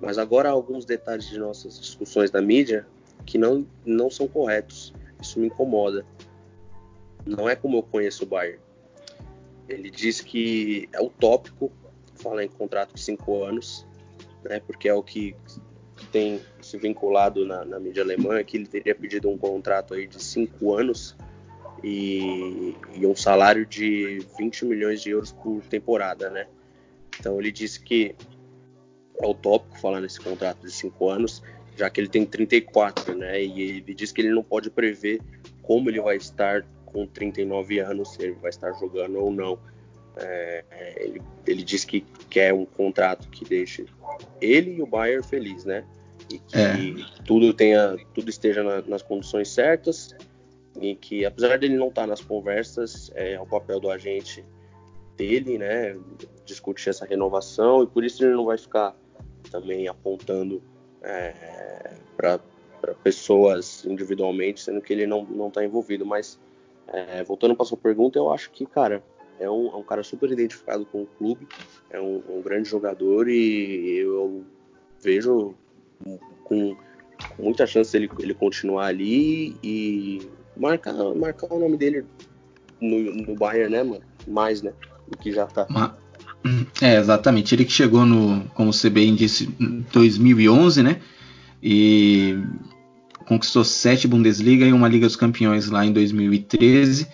Mas 0.00 0.18
agora 0.18 0.48
há 0.48 0.52
alguns 0.52 0.84
detalhes 0.84 1.26
de 1.28 1.38
nossas 1.38 1.78
discussões 1.78 2.30
da 2.30 2.40
mídia 2.40 2.86
que 3.26 3.36
não, 3.36 3.66
não 3.84 4.10
são 4.10 4.28
corretos. 4.28 4.92
Isso 5.20 5.38
me 5.40 5.46
incomoda. 5.46 6.06
Não 7.26 7.48
é 7.48 7.56
como 7.56 7.78
eu 7.78 7.82
conheço 7.82 8.24
o 8.24 8.26
Bayern. 8.26 8.60
Ele 9.68 9.90
diz 9.90 10.20
que 10.20 10.88
é 10.92 11.00
utópico 11.00 11.70
falar 12.14 12.44
em 12.44 12.48
contrato 12.48 12.94
de 12.94 13.00
cinco 13.00 13.42
anos, 13.42 13.86
né, 14.42 14.60
porque 14.60 14.88
é 14.88 14.94
o 14.94 15.02
que 15.02 15.36
tem 16.10 16.40
se 16.62 16.78
vinculado 16.78 17.44
na, 17.44 17.64
na 17.64 17.78
mídia 17.78 18.02
alemã, 18.02 18.42
que 18.42 18.56
ele 18.56 18.66
teria 18.66 18.94
pedido 18.94 19.28
um 19.28 19.36
contrato 19.36 19.94
aí 19.94 20.06
de 20.06 20.22
cinco 20.22 20.74
anos 20.74 21.14
e, 21.82 22.74
e, 22.94 23.06
um 23.06 23.14
salário 23.14 23.64
de 23.64 24.24
20 24.38 24.64
milhões 24.64 25.00
de 25.00 25.10
euros 25.10 25.32
por 25.32 25.62
temporada, 25.64 26.28
né? 26.30 26.46
Então 27.18 27.38
ele 27.40 27.52
disse 27.52 27.80
que 27.80 28.14
é 29.20 29.26
utópico 29.26 29.78
falar 29.78 30.00
nesse 30.00 30.20
contrato 30.20 30.60
de 30.64 30.72
cinco 30.72 31.08
anos, 31.08 31.42
já 31.76 31.88
que 31.88 32.00
ele 32.00 32.08
tem 32.08 32.24
34, 32.24 33.16
né? 33.16 33.42
E 33.42 33.62
ele 33.62 33.94
diz 33.94 34.12
que 34.12 34.20
ele 34.20 34.30
não 34.30 34.42
pode 34.42 34.70
prever 34.70 35.20
como 35.62 35.88
ele 35.88 36.00
vai 36.00 36.16
estar 36.16 36.64
com 36.86 37.06
39 37.06 37.78
anos, 37.78 38.14
se 38.14 38.22
ele 38.22 38.32
vai 38.32 38.50
estar 38.50 38.72
jogando 38.72 39.18
ou 39.18 39.30
não. 39.30 39.58
É, 40.16 40.64
ele, 40.96 41.22
ele 41.46 41.62
diz 41.62 41.84
que 41.84 42.00
quer 42.28 42.52
um 42.52 42.64
contrato 42.64 43.28
que 43.28 43.44
deixe 43.44 43.86
ele 44.40 44.76
e 44.76 44.82
o 44.82 44.86
Bayern 44.86 45.24
feliz, 45.24 45.64
né? 45.64 45.84
E 46.32 46.38
que 46.38 46.58
é. 46.58 46.76
tudo 47.24 47.54
tenha, 47.54 47.96
tudo 48.14 48.28
esteja 48.28 48.62
na, 48.64 48.82
nas 48.82 49.02
condições 49.02 49.48
certas 49.48 50.14
e 50.80 50.94
que 50.94 51.24
apesar 51.24 51.58
dele 51.58 51.76
não 51.76 51.88
estar 51.88 52.06
nas 52.06 52.20
conversas, 52.20 53.10
é 53.14 53.40
o 53.40 53.46
papel 53.46 53.80
do 53.80 53.90
agente 53.90 54.44
dele, 55.16 55.58
né? 55.58 55.98
Discutir 56.44 56.90
essa 56.90 57.04
renovação 57.04 57.82
e 57.82 57.86
por 57.86 58.04
isso 58.04 58.24
ele 58.24 58.34
não 58.34 58.44
vai 58.44 58.56
ficar 58.56 58.96
também 59.50 59.88
apontando 59.88 60.62
é, 61.02 61.94
para 62.16 62.40
pessoas 63.02 63.84
individualmente, 63.84 64.60
sendo 64.60 64.80
que 64.80 64.92
ele 64.92 65.06
não 65.06 65.24
não 65.24 65.48
está 65.48 65.64
envolvido. 65.64 66.06
Mas 66.06 66.38
é, 66.86 67.22
voltando 67.24 67.54
para 67.54 67.66
sua 67.66 67.78
pergunta, 67.78 68.18
eu 68.18 68.30
acho 68.32 68.50
que 68.50 68.64
cara 68.64 69.02
é 69.38 69.48
um, 69.48 69.68
é 69.68 69.76
um 69.76 69.82
cara 69.82 70.02
super 70.02 70.30
identificado 70.30 70.84
com 70.86 71.02
o 71.02 71.06
clube, 71.06 71.46
é 71.90 72.00
um, 72.00 72.22
um 72.28 72.42
grande 72.42 72.68
jogador 72.68 73.28
e 73.28 73.98
eu 73.98 74.44
vejo 75.00 75.54
com, 76.44 76.76
com 77.36 77.42
muita 77.42 77.66
chance 77.66 77.96
ele, 77.96 78.10
ele 78.18 78.34
continuar 78.34 78.86
ali 78.86 79.56
e 79.62 80.28
marcar, 80.58 80.92
marcar 81.14 81.52
o 81.52 81.58
nome 81.58 81.76
dele 81.76 82.04
no, 82.80 82.98
no 83.26 83.34
Bayern, 83.34 83.72
né, 83.72 83.82
mano? 83.82 84.02
Mais, 84.26 84.62
né? 84.62 84.72
Do 85.08 85.16
que 85.16 85.32
já 85.32 85.46
tá. 85.46 85.66
É, 86.80 86.96
exatamente. 86.96 87.54
Ele 87.54 87.64
que 87.64 87.72
chegou 87.72 88.04
no, 88.04 88.44
como 88.54 88.72
você 88.72 88.88
bem 88.88 89.14
disse, 89.14 89.46
2011, 89.92 90.82
né? 90.82 91.00
E 91.62 92.38
conquistou 93.26 93.64
sete 93.64 94.08
Bundesliga 94.08 94.64
e 94.64 94.72
uma 94.72 94.88
Liga 94.88 95.06
dos 95.06 95.16
Campeões 95.16 95.68
lá 95.68 95.84
em 95.84 95.92
2013 95.92 97.06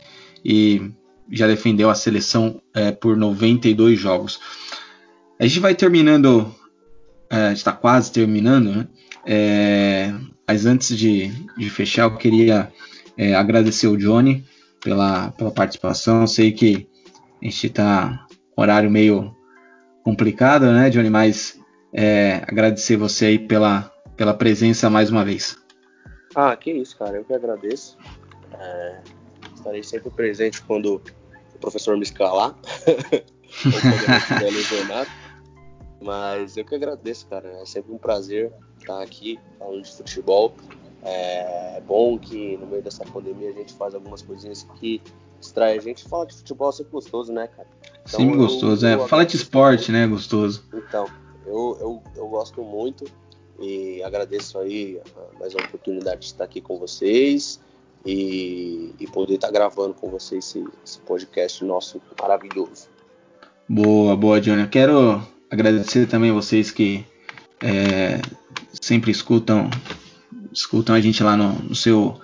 e 0.45 0.93
já 1.31 1.47
defendeu 1.47 1.91
a 1.91 1.95
seleção 1.95 2.61
é, 2.75 2.93
por 2.93 3.17
92 3.17 3.99
jogos. 3.99 4.39
A 5.41 5.47
gente 5.47 5.59
vai 5.59 5.75
terminando, 5.75 6.55
é, 7.31 7.53
está 7.53 7.73
quase 7.73 8.13
terminando, 8.13 8.71
né? 8.71 8.87
É, 9.27 10.15
mas 10.47 10.67
antes 10.67 10.97
de, 10.97 11.29
de, 11.57 11.71
fechar, 11.71 12.03
eu 12.03 12.17
queria 12.17 12.71
é, 13.17 13.35
agradecer 13.35 13.87
o 13.87 13.97
Johnny 13.97 14.45
pela, 14.83 15.31
pela 15.33 15.51
participação. 15.51 16.27
sei 16.27 16.53
que 16.53 16.89
a 17.41 17.45
gente 17.45 17.67
está 17.67 18.27
horário 18.57 18.91
meio 18.91 19.35
complicado, 20.03 20.67
né, 20.73 20.91
Johnny? 20.91 21.11
Mas 21.11 21.59
é, 21.93 22.43
agradecer 22.47 22.97
você 22.97 23.27
aí 23.27 23.39
pela, 23.39 23.93
pela 24.17 24.35
presença 24.35 24.91
mais 24.91 25.11
uma 25.11 25.25
vez. 25.25 25.57
Ah, 26.35 26.57
que 26.57 26.73
isso, 26.73 26.99
cara. 26.99 27.17
Eu 27.17 27.25
que 27.25 27.33
agradeço. 27.33 27.97
É, 28.59 29.01
estarei 29.55 29.83
sempre 29.83 30.11
presente 30.11 30.63
quando 30.63 31.03
o 31.55 31.59
professor 31.59 31.97
me 31.97 32.03
escalar. 32.03 32.55
Mas 36.03 36.57
eu 36.57 36.65
que 36.65 36.75
agradeço, 36.75 37.27
cara. 37.29 37.49
É 37.63 37.65
sempre 37.65 37.93
um 37.93 37.99
prazer 37.99 38.53
estar 38.79 39.01
aqui 39.03 39.39
falando 39.59 39.83
de 39.83 39.97
futebol. 39.97 40.55
É 41.05 41.83
bom 41.87 42.19
que 42.19 42.57
no 42.57 42.67
meio 42.67 42.83
dessa 42.83 43.05
pandemia 43.05 43.51
a 43.51 43.53
gente 43.53 43.75
faz 43.75 43.95
algumas 43.95 44.23
coisinhas 44.23 44.67
que 44.81 45.03
distrai 45.39 45.77
a 45.77 45.81
gente. 45.81 46.05
Fala 46.09 46.27
de 46.27 46.35
futebol 46.35 46.71
é 46.71 46.73
sempre 46.73 46.93
gostoso, 46.93 47.33
né, 47.33 47.47
cara? 47.47 47.69
Então, 48.07 48.21
Sim, 48.21 48.37
gostoso. 48.37 48.87
Eu, 48.87 49.05
é. 49.05 49.09
Fala 49.09 49.25
de 49.25 49.37
esporte, 49.37 49.93
né? 49.93 50.07
Gostoso. 50.07 50.65
Então, 50.73 51.07
eu, 51.47 51.77
eu, 51.81 52.03
eu 52.17 52.29
gosto 52.29 52.63
muito 52.63 53.05
e 53.61 54.03
agradeço 54.03 54.59
aí 54.59 55.01
mais 55.39 55.55
uma 55.55 55.65
oportunidade 55.65 56.21
de 56.21 56.27
estar 56.27 56.45
aqui 56.45 56.61
com 56.61 56.79
vocês 56.79 57.61
e, 58.05 58.95
e 58.99 59.07
poder 59.07 59.35
estar 59.35 59.51
gravando 59.51 59.95
com 59.95 60.09
vocês 60.11 60.45
esse, 60.45 60.65
esse 60.85 60.99
podcast 61.01 61.65
nosso 61.65 62.01
maravilhoso. 62.21 62.89
Boa, 63.69 64.17
boa, 64.17 64.41
Johnny. 64.41 64.63
Eu 64.63 64.69
quero 64.69 65.23
agradecer 65.51 66.07
também 66.07 66.31
a 66.31 66.35
vocês 66.35 66.71
que 66.71 67.07
é, 67.63 68.21
sempre 68.81 69.11
escutam 69.11 69.71
escutam 70.55 70.95
a 70.95 71.01
gente 71.01 71.23
lá 71.23 71.37
no, 71.37 71.53
no, 71.55 71.75
seu 71.75 72.19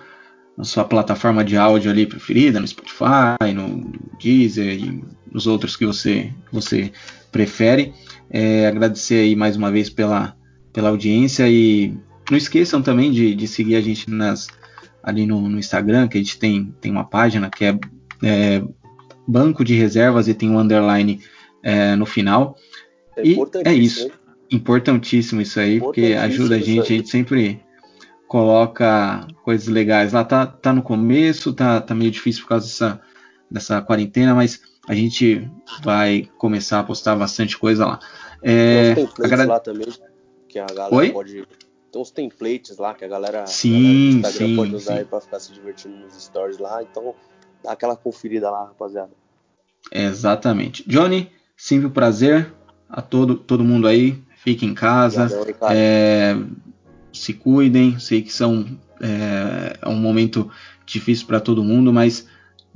na 0.57 0.63
sua 0.63 0.85
plataforma 0.85 1.43
de 1.43 1.57
áudio 1.57 1.91
ali 1.91 2.05
preferida, 2.05 2.59
no 2.59 2.67
Spotify, 2.67 3.53
no 3.53 3.91
Deezer 4.19 4.73
e 4.73 5.03
nos 5.31 5.45
outros 5.45 5.75
que 5.75 5.85
você 5.85 6.31
você 6.51 6.91
prefere. 7.31 7.93
É, 8.29 8.67
agradecer 8.67 9.15
aí 9.15 9.35
mais 9.35 9.57
uma 9.57 9.69
vez 9.69 9.89
pela, 9.89 10.35
pela 10.71 10.89
audiência 10.89 11.47
e 11.49 11.97
não 12.29 12.37
esqueçam 12.37 12.81
também 12.81 13.11
de, 13.11 13.35
de 13.35 13.47
seguir 13.47 13.75
a 13.75 13.81
gente 13.81 14.09
nas, 14.09 14.47
ali 15.03 15.25
no, 15.25 15.49
no, 15.49 15.59
Instagram, 15.59 16.07
que 16.07 16.17
a 16.17 16.21
gente 16.21 16.39
tem, 16.39 16.73
tem 16.79 16.91
uma 16.91 17.03
página 17.03 17.49
que 17.49 17.65
é, 17.65 17.77
é 18.23 18.63
Banco 19.27 19.65
de 19.65 19.73
Reservas 19.75 20.27
e 20.27 20.33
tem 20.33 20.49
um 20.49 20.59
underline 20.59 21.19
é, 21.61 21.95
no 21.95 22.05
final. 22.05 22.55
É 23.17 23.27
e 23.27 23.37
é 23.65 23.73
isso. 23.73 24.09
Importantíssimo 24.49 25.41
isso 25.41 25.59
aí, 25.59 25.79
porque 25.79 26.13
ajuda 26.13 26.55
a 26.55 26.59
gente, 26.59 26.81
a 26.81 26.95
gente 26.95 27.09
sempre 27.09 27.61
coloca 28.31 29.27
coisas 29.43 29.67
legais. 29.67 30.13
Lá 30.13 30.23
tá, 30.23 30.47
tá 30.47 30.71
no 30.71 30.81
começo, 30.81 31.51
tá, 31.51 31.81
tá 31.81 31.93
meio 31.93 32.09
difícil 32.09 32.43
por 32.43 32.47
causa 32.47 32.65
dessa, 32.65 33.01
dessa 33.51 33.81
quarentena, 33.81 34.33
mas 34.33 34.61
a 34.87 34.95
gente 34.95 35.51
vai 35.83 36.29
começar 36.37 36.79
a 36.79 36.83
postar 36.85 37.17
bastante 37.17 37.57
coisa 37.57 37.85
lá. 37.85 37.99
É, 38.41 38.95
tem 38.95 39.03
uns 39.03 39.13
templates 39.13 39.47
lá 39.47 39.59
também, 39.59 39.87
que 40.47 40.57
a 40.57 40.65
galera 40.65 40.95
Oi? 40.95 41.11
pode. 41.11 41.45
Tem 41.91 42.01
uns 42.01 42.09
templates 42.09 42.77
lá 42.77 42.93
que 42.93 43.03
a 43.03 43.07
galera, 43.09 43.45
sim, 43.47 44.19
a 44.19 44.21
galera 44.21 44.45
sim, 44.45 44.55
pode 44.55 44.75
usar 44.75 44.99
sim. 44.99 45.05
para 45.05 45.19
ficar 45.19 45.39
se 45.41 45.51
divertindo 45.51 45.97
nos 45.97 46.13
stories 46.23 46.57
lá. 46.57 46.81
Então, 46.81 47.13
dá 47.61 47.73
aquela 47.73 47.97
conferida 47.97 48.49
lá, 48.49 48.67
rapaziada. 48.67 49.11
Exatamente. 49.91 50.87
Johnny, 50.87 51.29
sempre 51.57 51.87
um 51.87 51.91
prazer 51.91 52.49
a 52.89 53.01
todo, 53.01 53.35
todo 53.35 53.61
mundo 53.61 53.89
aí. 53.89 54.23
Fique 54.37 54.65
em 54.65 54.73
casa. 54.73 55.27
É, 55.69 56.35
se 57.13 57.33
cuidem. 57.33 57.99
Sei 57.99 58.21
que 58.21 58.31
são, 58.31 58.65
é, 59.01 59.77
é 59.81 59.89
um 59.89 59.95
momento 59.95 60.49
difícil 60.85 61.27
para 61.27 61.39
todo 61.39 61.63
mundo, 61.63 61.91
mas 61.91 62.27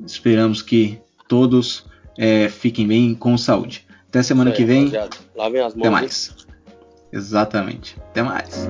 esperamos 0.05 0.61
que 0.61 0.99
todos 1.27 1.85
é, 2.17 2.49
fiquem 2.49 2.87
bem 2.87 3.13
com 3.13 3.37
saúde. 3.37 3.85
Até 4.09 4.23
semana 4.23 4.51
aí, 4.51 4.55
que 4.55 4.63
vem. 4.63 4.91
Lavem 5.35 5.61
as 5.61 5.73
mãos. 5.75 5.81
Até 5.81 5.89
mais. 5.89 6.35
Exatamente. 7.11 7.97
Até 8.11 8.23
mais. 8.23 8.67